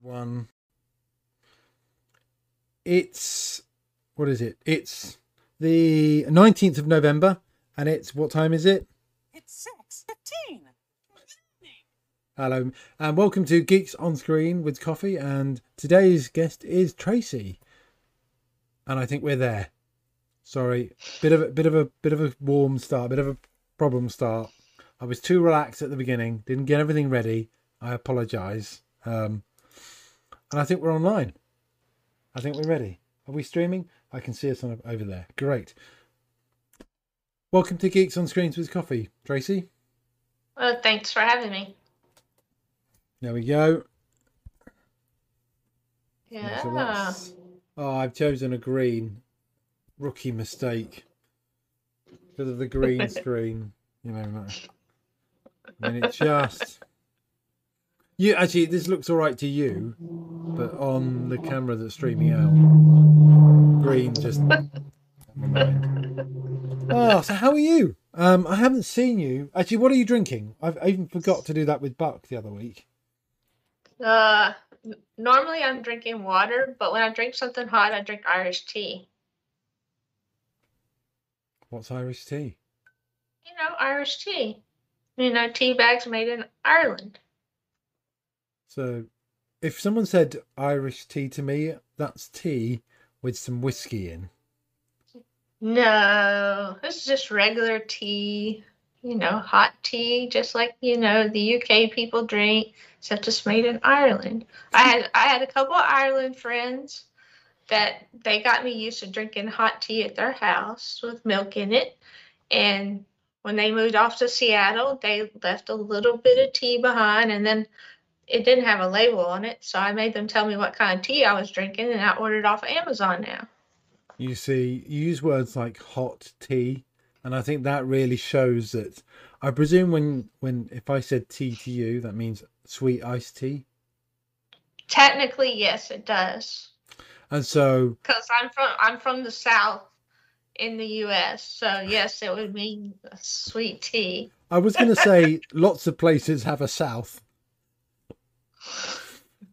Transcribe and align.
one. 0.00 0.48
It's 2.84 3.62
what 4.14 4.28
is 4.28 4.40
it? 4.40 4.56
It's 4.64 5.18
the 5.58 6.24
19th 6.28 6.78
of 6.78 6.86
November 6.86 7.38
and 7.76 7.88
it's 7.88 8.14
what 8.14 8.30
time 8.30 8.52
is 8.54 8.64
it? 8.64 8.86
It's 9.34 9.52
six 9.52 10.04
fifteen. 10.08 10.62
Hello 12.36 12.70
and 12.98 13.16
welcome 13.16 13.44
to 13.44 13.60
Geeks 13.60 13.94
on 13.96 14.16
Screen 14.16 14.62
with 14.62 14.80
Coffee 14.80 15.16
and 15.16 15.60
today's 15.76 16.28
guest 16.28 16.64
is 16.64 16.94
Tracy. 16.94 17.60
And 18.86 18.98
I 18.98 19.04
think 19.04 19.22
we're 19.22 19.36
there. 19.36 19.68
Sorry, 20.42 20.92
bit 21.20 21.32
of 21.32 21.42
a 21.42 21.48
bit 21.48 21.66
of 21.66 21.74
a 21.74 21.90
bit 22.00 22.14
of 22.14 22.22
a 22.22 22.32
warm 22.40 22.78
start, 22.78 23.10
bit 23.10 23.18
of 23.18 23.28
a 23.28 23.36
problem 23.76 24.08
start. 24.08 24.50
I 24.98 25.04
was 25.04 25.20
too 25.20 25.42
relaxed 25.42 25.82
at 25.82 25.90
the 25.90 25.96
beginning, 25.96 26.42
didn't 26.46 26.64
get 26.64 26.80
everything 26.80 27.10
ready. 27.10 27.50
I 27.82 27.92
apologise. 27.92 28.82
Um, 29.04 29.42
and 30.50 30.60
I 30.60 30.64
think 30.64 30.80
we're 30.80 30.94
online. 30.94 31.32
I 32.34 32.40
think 32.40 32.56
we're 32.56 32.68
ready. 32.68 33.00
Are 33.28 33.32
we 33.32 33.42
streaming? 33.42 33.88
I 34.12 34.20
can 34.20 34.34
see 34.34 34.50
us 34.50 34.64
on 34.64 34.80
over 34.84 35.04
there. 35.04 35.26
Great. 35.36 35.74
Welcome 37.52 37.78
to 37.78 37.88
Geeks 37.88 38.16
on 38.16 38.26
Screens 38.26 38.56
with 38.56 38.70
Coffee, 38.70 39.08
Tracy. 39.24 39.68
Well, 40.56 40.80
thanks 40.82 41.12
for 41.12 41.20
having 41.20 41.50
me. 41.50 41.74
There 43.20 43.32
we 43.32 43.44
go. 43.44 43.84
Yeah. 46.28 46.62
So 46.62 47.34
Oh, 47.76 47.96
I've 47.96 48.14
chosen 48.14 48.52
a 48.52 48.58
green. 48.58 49.22
Rookie 49.98 50.32
mistake. 50.32 51.04
Because 52.30 52.50
of 52.50 52.58
the 52.58 52.68
green 52.68 53.08
screen. 53.08 53.72
You 54.04 54.12
know, 54.12 54.22
no. 54.22 54.46
I 55.82 55.90
mean, 55.90 56.04
it 56.04 56.12
just. 56.12 56.82
You 58.20 58.34
actually, 58.34 58.66
this 58.66 58.86
looks 58.86 59.08
all 59.08 59.16
right 59.16 59.38
to 59.38 59.46
you, 59.46 59.94
but 59.98 60.74
on 60.74 61.30
the 61.30 61.38
camera 61.38 61.74
that's 61.74 61.94
streaming 61.94 62.34
out, 62.34 62.52
green 63.82 64.12
just. 64.12 64.42
Oh, 66.90 67.22
so 67.24 67.32
how 67.32 67.52
are 67.52 67.58
you? 67.58 67.96
Um, 68.12 68.46
I 68.46 68.56
haven't 68.56 68.82
seen 68.82 69.18
you. 69.18 69.48
Actually, 69.54 69.78
what 69.78 69.90
are 69.90 69.94
you 69.94 70.04
drinking? 70.04 70.54
I've 70.60 70.76
I 70.82 70.88
even 70.88 71.08
forgot 71.08 71.46
to 71.46 71.54
do 71.54 71.64
that 71.64 71.80
with 71.80 71.96
Buck 71.96 72.28
the 72.28 72.36
other 72.36 72.50
week. 72.50 72.86
Uh, 74.04 74.52
normally 75.16 75.62
I'm 75.62 75.80
drinking 75.80 76.22
water, 76.22 76.76
but 76.78 76.92
when 76.92 77.00
I 77.00 77.08
drink 77.14 77.34
something 77.34 77.68
hot, 77.68 77.94
I 77.94 78.02
drink 78.02 78.24
Irish 78.28 78.66
tea. 78.66 79.08
What's 81.70 81.90
Irish 81.90 82.26
tea? 82.26 82.58
You 83.46 83.52
know, 83.56 83.74
Irish 83.78 84.22
tea. 84.22 84.62
You 85.16 85.32
know, 85.32 85.50
tea 85.50 85.72
bags 85.72 86.06
made 86.06 86.28
in 86.28 86.44
Ireland. 86.62 87.18
So, 88.70 89.06
if 89.60 89.80
someone 89.80 90.06
said 90.06 90.44
Irish 90.56 91.06
tea 91.06 91.28
to 91.30 91.42
me, 91.42 91.74
that's 91.96 92.28
tea 92.28 92.82
with 93.20 93.36
some 93.36 93.62
whiskey 93.62 94.12
in. 94.12 94.30
No, 95.60 96.76
this 96.80 96.98
is 96.98 97.04
just 97.04 97.32
regular 97.32 97.80
tea. 97.80 98.62
You 99.02 99.16
know, 99.16 99.38
hot 99.38 99.72
tea, 99.82 100.28
just 100.28 100.54
like 100.54 100.76
you 100.80 100.98
know 100.98 101.26
the 101.26 101.56
UK 101.56 101.90
people 101.90 102.26
drink, 102.26 102.74
except 102.98 103.26
it's 103.26 103.44
made 103.44 103.64
in 103.64 103.80
Ireland. 103.82 104.44
I 104.72 104.82
had 104.82 105.10
I 105.14 105.26
had 105.26 105.42
a 105.42 105.48
couple 105.48 105.74
of 105.74 105.84
Ireland 105.84 106.36
friends 106.36 107.06
that 107.68 108.06
they 108.12 108.40
got 108.40 108.62
me 108.62 108.70
used 108.70 109.00
to 109.00 109.08
drinking 109.08 109.48
hot 109.48 109.82
tea 109.82 110.04
at 110.04 110.14
their 110.14 110.32
house 110.32 111.00
with 111.02 111.26
milk 111.26 111.56
in 111.56 111.72
it, 111.72 111.98
and 112.52 113.04
when 113.42 113.56
they 113.56 113.72
moved 113.72 113.96
off 113.96 114.18
to 114.18 114.28
Seattle, 114.28 115.00
they 115.02 115.28
left 115.42 115.70
a 115.70 115.74
little 115.74 116.16
bit 116.16 116.46
of 116.46 116.52
tea 116.52 116.80
behind, 116.80 117.32
and 117.32 117.44
then 117.44 117.66
it 118.30 118.44
didn't 118.44 118.64
have 118.64 118.80
a 118.80 118.88
label 118.88 119.24
on 119.26 119.44
it, 119.44 119.58
so 119.60 119.78
I 119.78 119.92
made 119.92 120.14
them 120.14 120.28
tell 120.28 120.46
me 120.46 120.56
what 120.56 120.74
kind 120.74 120.98
of 120.98 121.04
tea 121.04 121.24
I 121.24 121.38
was 121.38 121.50
drinking, 121.50 121.92
and 121.92 122.00
I 122.00 122.16
ordered 122.16 122.44
off 122.44 122.64
Amazon 122.64 123.22
now. 123.22 123.46
You 124.18 124.34
see, 124.34 124.84
you 124.86 125.06
use 125.06 125.22
words 125.22 125.56
like 125.56 125.82
hot 125.82 126.32
tea, 126.40 126.84
and 127.24 127.34
I 127.34 127.42
think 127.42 127.64
that 127.64 127.86
really 127.86 128.16
shows 128.16 128.72
that. 128.72 129.02
I 129.42 129.50
presume 129.50 129.90
when 129.90 130.28
when 130.40 130.68
if 130.70 130.90
I 130.90 131.00
said 131.00 131.28
tea 131.28 131.56
to 131.56 131.70
you, 131.70 132.00
that 132.02 132.14
means 132.14 132.44
sweet 132.66 133.02
iced 133.02 133.38
tea, 133.38 133.64
Technically, 134.90 135.56
yes, 135.56 135.90
it 135.90 136.04
does. 136.04 136.68
and 137.30 137.46
so 137.46 137.96
Because 138.02 138.26
I'm 138.40 138.50
from 138.50 138.68
I'm 138.78 138.98
from 138.98 139.22
the 139.22 139.30
South 139.30 139.82
in 140.56 140.76
the 140.76 140.86
U.S., 140.86 141.42
so 141.42 141.80
yes, 141.86 142.22
it 142.22 142.34
would 142.34 142.52
mean 142.52 142.94
sweet 143.20 143.80
tea. 143.80 144.30
I 144.50 144.58
was 144.58 144.76
going 144.76 144.88
to 144.88 144.96
say 144.96 145.40
lots 145.52 145.86
of 145.86 145.96
places 145.96 146.42
have 146.42 146.60
a 146.60 146.68
south, 146.68 147.22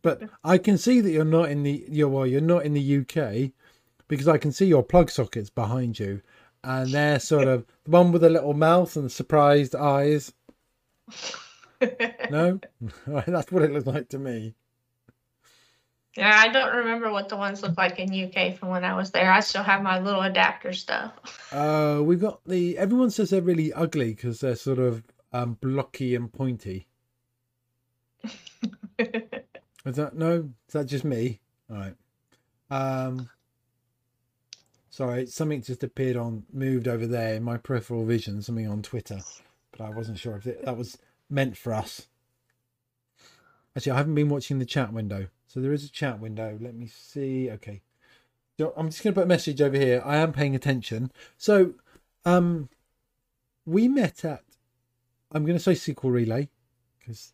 but 0.02 0.24
I 0.44 0.58
can 0.58 0.78
see 0.78 1.02
that 1.02 1.12
you're 1.12 1.26
not 1.26 1.50
in 1.50 1.64
the 1.64 1.86
you're 1.90 2.10
well, 2.10 2.28
you're 2.28 2.42
not 2.42 2.66
in 2.66 2.74
the 2.74 2.98
UK 3.00 3.52
because 4.08 4.28
I 4.28 4.38
can 4.38 4.52
see 4.52 4.66
your 4.66 4.84
plug 4.84 5.10
sockets 5.10 5.50
behind 5.50 6.00
you, 6.00 6.22
and 6.64 6.92
they're 6.92 7.20
sort 7.20 7.48
of 7.48 7.66
the 7.86 7.92
one 7.92 8.12
with 8.12 8.24
a 8.24 8.30
little 8.30 8.54
mouth 8.54 8.96
and 8.96 9.12
surprised 9.12 9.76
eyes. 9.76 10.34
No, 12.30 12.60
that's 13.08 13.52
what 13.52 13.64
it 13.64 13.72
looks 13.72 13.88
like 13.88 14.10
to 14.10 14.20
me. 14.20 14.56
yeah, 16.16 16.36
I 16.36 16.50
don't 16.50 16.76
remember 16.76 17.12
what 17.12 17.30
the 17.30 17.38
ones 17.38 17.62
look 17.62 17.78
like 17.78 18.00
in 18.00 18.12
UK 18.12 18.58
from 18.58 18.70
when 18.70 18.84
I 18.84 18.96
was 18.96 19.12
there. 19.12 19.32
I 19.32 19.40
still 19.42 19.64
have 19.64 19.82
my 19.82 20.00
little 20.00 20.22
adapter 20.22 20.74
stuff. 20.74 21.12
Uh, 21.52 22.02
we've 22.04 22.22
got 22.22 22.42
the. 22.46 22.78
Everyone 22.78 23.12
says 23.12 23.30
they're 23.30 23.42
really 23.42 23.74
ugly 23.74 24.14
because 24.14 24.40
they're 24.40 24.56
sort 24.56 24.80
of 24.80 25.04
um, 25.32 25.58
blocky 25.62 26.16
and 26.16 26.32
pointy. 26.32 26.88
Is 29.00 29.96
that 29.96 30.16
no? 30.16 30.50
Is 30.68 30.74
that 30.74 30.86
just 30.86 31.04
me? 31.04 31.40
All 31.70 31.78
right. 31.78 31.96
Um. 32.70 33.30
Sorry, 34.90 35.28
something 35.28 35.62
just 35.62 35.84
appeared 35.84 36.18
on, 36.18 36.44
moved 36.52 36.88
over 36.88 37.06
there 37.06 37.36
in 37.36 37.44
my 37.44 37.58
peripheral 37.58 38.04
vision. 38.04 38.42
Something 38.42 38.68
on 38.68 38.82
Twitter, 38.82 39.20
but 39.72 39.82
I 39.82 39.90
wasn't 39.92 40.18
sure 40.18 40.36
if 40.38 40.48
it, 40.48 40.66
that 40.66 40.76
was 40.76 40.98
meant 41.30 41.56
for 41.56 41.72
us. 41.72 42.08
Actually, 43.76 43.92
I 43.92 43.98
haven't 43.98 44.16
been 44.16 44.30
watching 44.30 44.58
the 44.58 44.66
chat 44.66 44.92
window, 44.92 45.28
so 45.46 45.60
there 45.60 45.72
is 45.72 45.84
a 45.84 45.92
chat 45.92 46.20
window. 46.20 46.58
Let 46.60 46.74
me 46.74 46.88
see. 46.88 47.52
Okay, 47.52 47.84
so 48.58 48.74
I'm 48.76 48.90
just 48.90 49.04
going 49.04 49.14
to 49.14 49.20
put 49.20 49.26
a 49.26 49.30
message 49.30 49.62
over 49.62 49.78
here. 49.78 50.02
I 50.04 50.18
am 50.18 50.34
paying 50.34 50.56
attention. 50.56 51.12
So, 51.38 51.76
um, 52.26 52.70
we 53.68 53.88
met 53.88 54.26
at. 54.26 54.42
I'm 55.32 55.46
going 55.46 55.60
to 55.60 55.64
say 55.64 55.74
SQL 55.74 56.12
Relay, 56.12 56.50
because, 56.98 57.34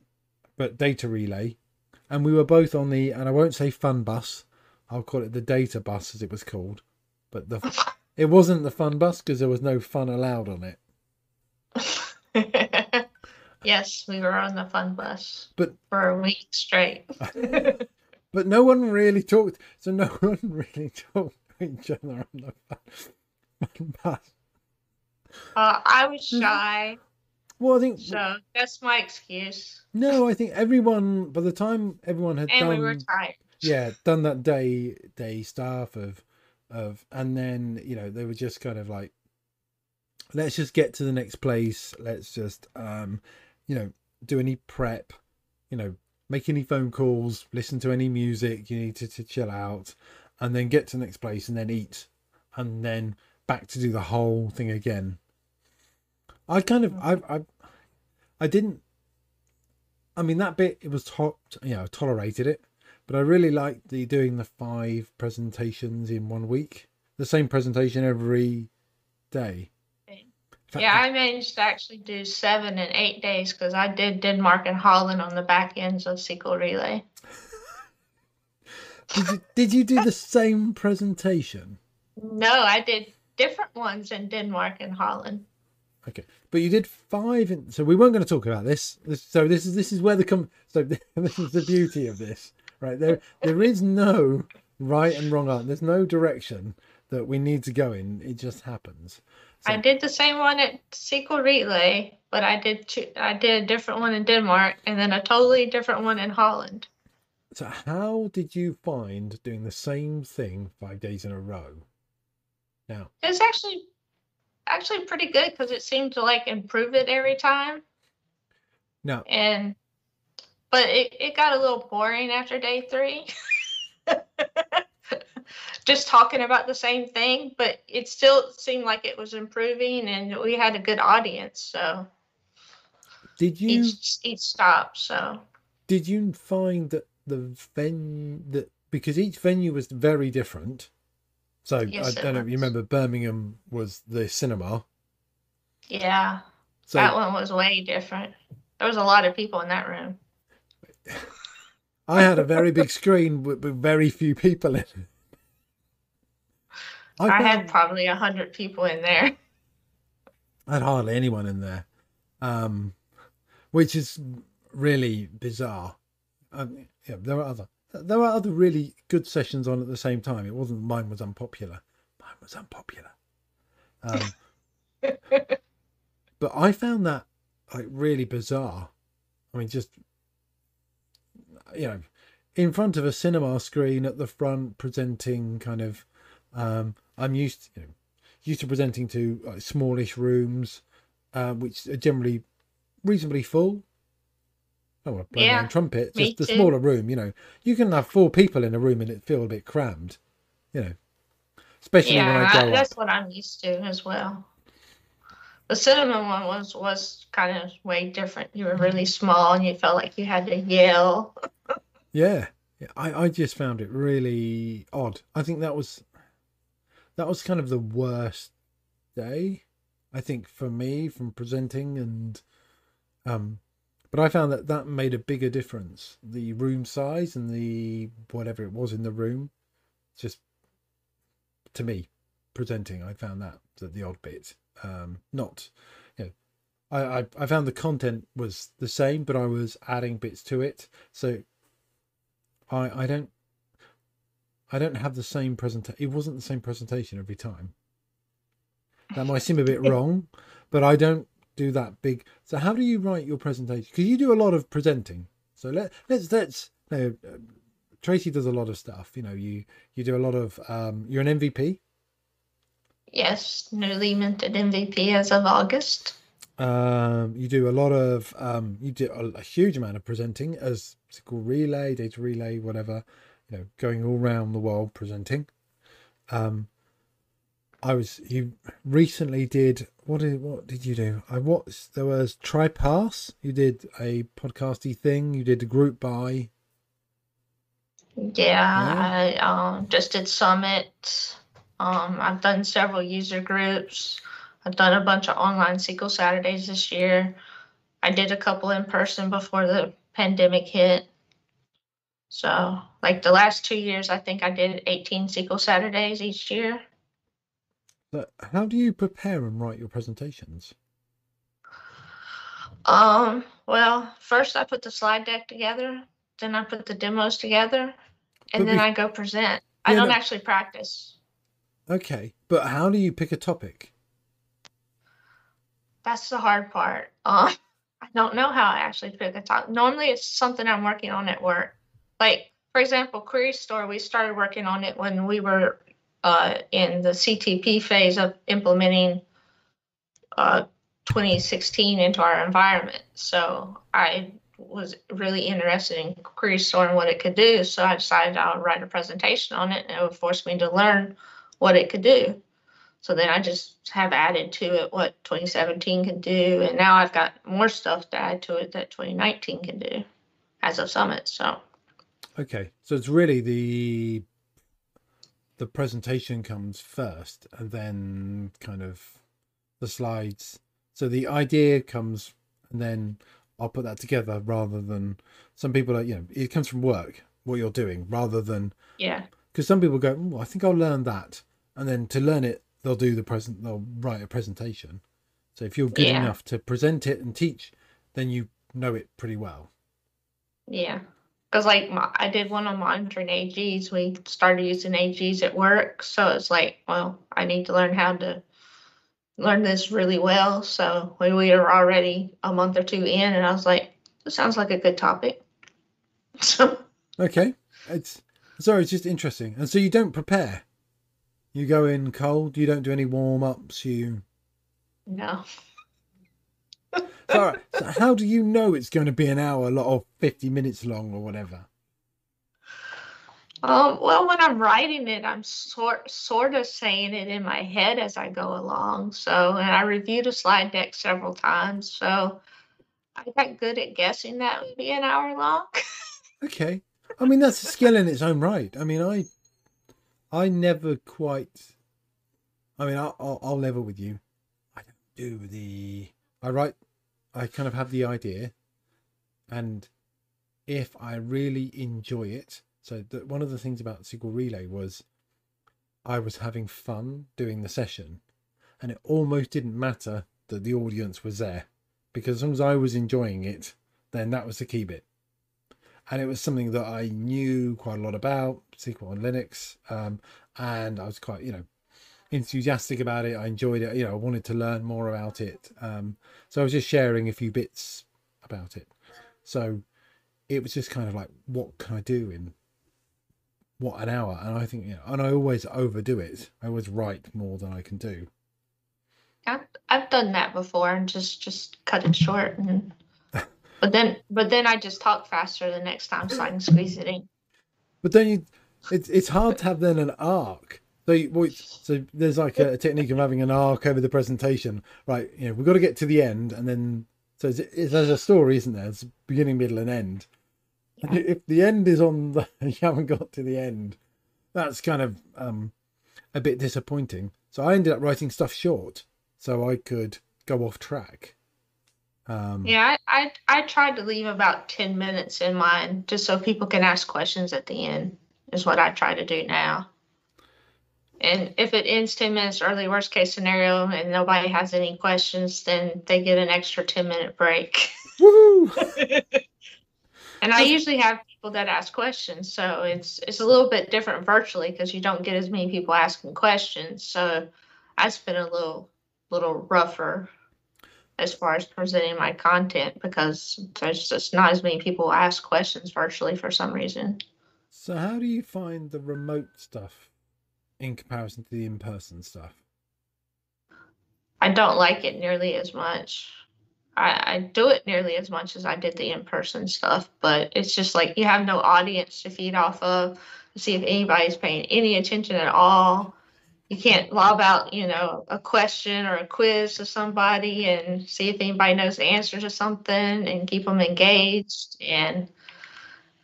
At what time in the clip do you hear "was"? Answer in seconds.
6.31-6.43, 9.49-9.61, 26.07-26.27, 60.91-61.03, 129.17-129.33, 139.73-139.87, 143.71-144.01, 147.33-147.51, 148.87-148.97, 171.09-171.21, 172.41-172.55, 206.45-206.73, 206.73-207.25, 215.75-216.03, 217.27-217.43, 228.71-228.93, 238.35-238.69, 239.47-239.77, 277.95-278.21, 282.05-282.37, 344.57-344.95, 403.51-403.67, 454.67-455.03, 456.19-456.37, 461.23-461.39, 462.75-462.93, 464.45-464.59, 466.25-466.41, 471.05-471.17, 476.63-476.73, 480.63-480.73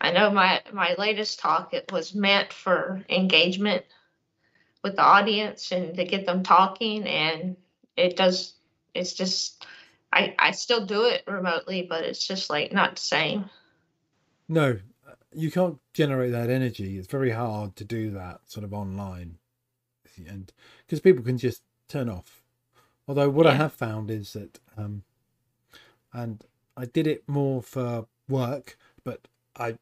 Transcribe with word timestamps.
I 0.02 0.12
know 0.12 0.30
my 0.30 0.62
my 0.72 0.96
latest 0.98 1.40
talk 1.40 1.74
it 1.74 1.92
was 1.92 2.16
meant 2.16 2.54
for 2.54 3.04
engagement 3.10 3.86
with 4.84 4.96
the 4.96 5.02
audience 5.02 5.72
and 5.72 5.96
to 5.96 6.06
get 6.06 6.26
them 6.26 6.44
talking 6.44 7.06
and 7.06 7.58
it 7.98 8.16
does 8.16 8.54
it's 8.94 9.14
just 9.14 9.66
I, 10.12 10.36
I 10.40 10.52
still 10.52 10.86
do 10.86 11.06
it 11.06 11.24
remotely, 11.28 11.86
but 11.88 12.04
it's 12.04 12.26
just 12.26 12.50
like 12.50 12.74
not 12.74 12.96
the 12.96 13.02
same. 13.02 13.50
No, 14.48 14.80
you 15.34 15.52
can't 15.52 15.78
generate 15.94 16.32
that 16.32 16.50
energy. 16.50 16.98
It's 16.98 17.08
very 17.08 17.32
hard 17.32 17.76
to 17.78 17.84
do 17.84 18.12
that 18.12 18.42
sort 18.46 18.64
of 18.64 18.74
online, 18.74 19.38
and 20.28 20.52
because 20.86 21.00
people 21.00 21.24
can 21.24 21.38
just 21.38 21.62
turn 21.88 22.10
off. 22.10 22.42
Although 23.08 23.30
what 23.30 23.48
I 23.48 23.54
have 23.56 23.74
found 23.74 24.12
is 24.12 24.34
that, 24.34 24.60
um, 24.78 25.04
and 26.14 26.44
I 26.78 26.86
did 26.86 27.08
it 27.08 27.28
more 27.28 27.62
for 27.62 28.08
work, 28.28 28.78
but 29.04 29.28
I 29.56 29.78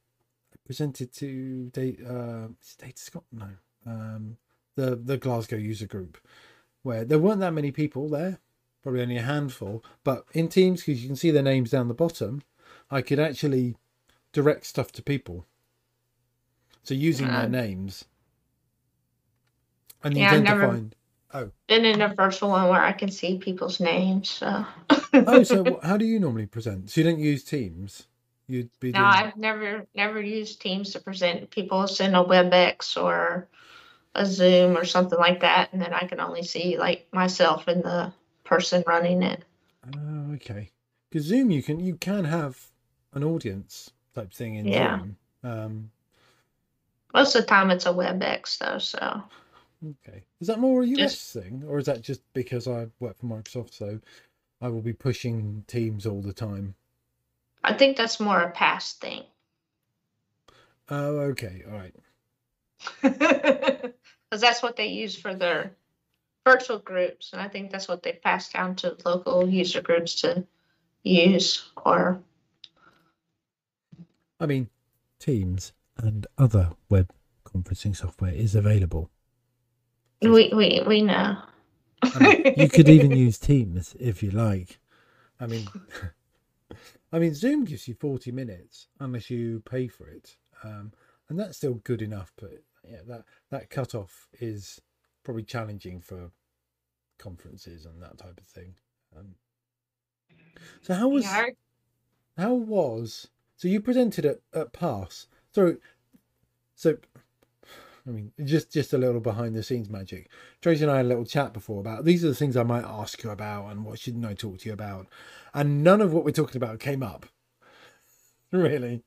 presented 0.65 1.13
to 1.13 1.69
date 1.69 1.99
uh, 2.05 2.47
Data 2.77 2.97
Scotland, 2.97 3.57
no, 3.85 3.91
um, 3.91 4.37
the 4.77 4.95
the 4.95 5.17
Glasgow 5.17 5.57
user 5.57 5.87
group, 5.87 6.17
where 6.83 7.03
there 7.03 7.19
weren't 7.19 7.41
that 7.41 7.53
many 7.53 7.71
people 7.71 8.07
there, 8.07 8.39
probably 8.81 9.01
only 9.01 9.17
a 9.17 9.21
handful, 9.23 9.83
but 10.05 10.23
in 10.33 10.47
teams 10.47 10.81
because 10.83 11.01
you 11.01 11.09
can 11.09 11.17
see 11.17 11.31
their 11.31 11.43
names 11.43 11.71
down 11.71 11.89
the 11.89 11.93
bottom, 11.93 12.43
I 12.89 13.01
could 13.01 13.19
actually 13.19 13.75
direct 14.31 14.65
stuff 14.65 14.91
to 14.93 15.01
people. 15.03 15.45
So 16.83 16.93
using 16.93 17.27
their 17.27 17.43
Ah. 17.43 17.47
names. 17.47 18.05
And 20.03 20.15
Yeah, 20.15 20.31
I've 20.31 20.43
never- 20.43 20.67
find 20.67 20.95
Been 21.67 21.85
in 21.85 22.01
a 22.01 22.13
virtual 22.15 22.49
one 22.49 22.69
where 22.69 22.81
I 22.81 22.93
can 22.93 23.11
see 23.11 23.37
people's 23.37 23.79
names. 23.79 24.29
So 24.29 24.65
Oh, 25.13 25.43
so 25.43 25.79
how 25.83 25.97
do 25.97 26.05
you 26.05 26.19
normally 26.19 26.45
present? 26.45 26.89
So 26.89 27.01
you 27.01 27.05
don't 27.05 27.19
use 27.19 27.43
Teams? 27.43 28.07
You'd 28.47 28.69
be 28.79 28.91
no, 28.91 28.99
doing 28.99 29.05
I've 29.11 29.35
never 29.35 29.85
never 29.93 30.21
used 30.21 30.61
Teams 30.61 30.93
to 30.93 30.99
present. 31.01 31.49
People 31.51 31.85
send 31.87 32.15
a 32.15 32.23
WebEx 32.23 32.95
or 33.01 33.49
a 34.17 34.25
Zoom 34.25 34.77
or 34.77 34.83
something 34.83 35.17
like 35.19 35.39
that, 35.41 35.71
and 35.71 35.81
then 35.81 35.93
I 35.93 36.05
can 36.07 36.19
only 36.19 36.43
see 36.43 36.77
like 36.77 37.07
myself 37.13 37.67
and 37.67 37.81
the 37.83 38.11
person 38.43 38.83
running 38.85 39.23
it. 39.23 39.43
Oh, 39.95 40.33
okay. 40.33 40.69
Because 41.09 41.25
Zoom, 41.25 41.51
you 41.51 41.63
can 41.63 41.79
you 41.79 41.95
can 41.95 42.25
have 42.25 42.59
an 43.13 43.23
audience 43.23 43.91
type 44.13 44.33
thing 44.33 44.55
in 44.55 44.67
Yeah. 44.67 44.99
Zoom. 44.99 45.17
Um, 45.43 45.91
Most 47.13 47.35
of 47.35 47.41
the 47.43 47.47
time, 47.47 47.69
it's 47.71 47.85
a 47.85 47.89
WebEx 47.93 48.57
though. 48.57 48.79
So 48.79 49.23
okay. 50.05 50.23
Is 50.41 50.47
that 50.47 50.59
more 50.59 50.83
a 50.83 50.87
US 50.87 50.97
Just- 51.13 51.33
thing, 51.33 51.63
or 51.67 51.77
is 51.77 51.85
that 51.85 52.01
just 52.01 52.21
because 52.33 52.67
I 52.67 52.87
work 52.99 53.17
for 53.17 53.27
Microsoft, 53.27 53.73
so 53.73 53.99
I 54.61 54.67
will 54.69 54.81
be 54.81 54.93
pushing 54.93 55.63
Teams 55.67 56.05
all 56.05 56.21
the 56.21 56.33
time? 56.33 56.75
I 57.63 57.73
think 57.73 57.95
that's 57.97 58.19
more 58.19 58.41
a 58.41 58.51
PASS 58.51 58.93
thing. 58.93 59.23
Oh, 60.89 61.17
okay. 61.31 61.63
All 61.67 61.73
right. 61.77 61.93
because 64.29 64.41
that's 64.41 64.63
what 64.63 64.75
they 64.75 64.87
use 64.87 65.15
for 65.15 65.33
their 65.33 65.71
virtual 66.45 66.79
groups 66.79 67.31
and 67.33 67.41
i 67.41 67.47
think 67.47 67.71
that's 67.71 67.87
what 67.87 68.03
they 68.03 68.13
pass 68.13 68.49
down 68.49 68.75
to 68.75 68.95
local 69.05 69.47
user 69.47 69.81
groups 69.81 70.21
to 70.21 70.45
use 71.03 71.69
or 71.85 72.21
I 74.39 74.45
mean, 74.45 74.69
Teams 75.19 75.73
and 75.97 76.27
other 76.37 76.71
web 76.89 77.11
conferencing 77.43 77.95
software 77.95 78.33
is 78.33 78.53
available. 78.53 79.09
We 80.21 80.51
we 80.53 80.81
we 80.85 81.01
know. 81.01 81.37
I 82.03 82.19
mean, 82.19 82.53
you 82.55 82.69
could 82.69 82.87
even 82.87 83.11
use 83.25 83.39
Teams 83.39 83.95
if 83.99 84.21
you 84.21 84.29
like. 84.29 84.79
I 85.39 85.47
mean, 85.47 85.67
I 87.11 87.19
mean, 87.19 87.33
Zoom 87.33 87.65
gives 87.65 87.87
you 87.87 87.95
forty 87.95 88.31
minutes 88.31 88.87
unless 88.99 89.29
you 89.31 89.61
pay 89.61 89.87
for 89.87 90.07
it, 90.07 90.37
um, 90.63 90.91
and 91.29 91.39
that's 91.39 91.57
still 91.57 91.75
good 91.75 92.03
enough. 92.03 92.31
But 92.37 92.61
yeah, 92.89 93.01
that 93.07 93.23
that 93.51 93.69
cutoff 93.69 94.27
is 94.39 94.81
probably 95.23 95.43
challenging 95.43 95.99
for 95.99 96.31
conferences 97.17 97.85
and 97.85 98.01
that 98.01 98.17
type 98.17 98.39
of 98.39 98.47
thing. 98.47 98.75
Um, 99.17 99.35
so 100.81 100.93
how 100.93 101.07
was 101.07 101.23
Yeah, 101.23 101.47
how 102.37 102.53
was 102.53 103.27
so 103.55 103.67
you 103.67 103.81
presented 103.81 104.25
at, 104.25 104.39
at 104.53 104.73
Pass? 104.73 105.27
So 105.51 105.77
so 106.75 106.97
I 108.07 108.11
mean 108.11 108.31
just 108.43 108.71
just 108.71 108.93
a 108.93 108.97
little 108.97 109.21
behind 109.21 109.55
the 109.55 109.63
scenes 109.63 109.89
magic. 109.89 110.29
Tracy 110.61 110.83
and 110.83 110.91
I 110.91 110.97
had 110.97 111.05
a 111.05 111.09
little 111.09 111.25
chat 111.25 111.53
before 111.53 111.79
about 111.79 112.05
these 112.05 112.23
are 112.23 112.29
the 112.29 112.35
things 112.35 112.55
I 112.55 112.63
might 112.63 112.85
ask 112.85 113.23
you 113.23 113.29
about 113.29 113.69
and 113.71 113.83
what 113.83 113.99
shouldn't 113.99 114.25
I 114.25 114.33
talk 114.33 114.59
to 114.59 114.69
you 114.69 114.73
about. 114.73 115.07
And 115.53 115.83
none 115.83 116.01
of 116.01 116.13
what 116.13 116.23
we're 116.23 116.31
talking 116.31 116.57
about 116.57 116.79
came 116.79 117.03
up. 117.03 117.25
Really. 118.49 119.03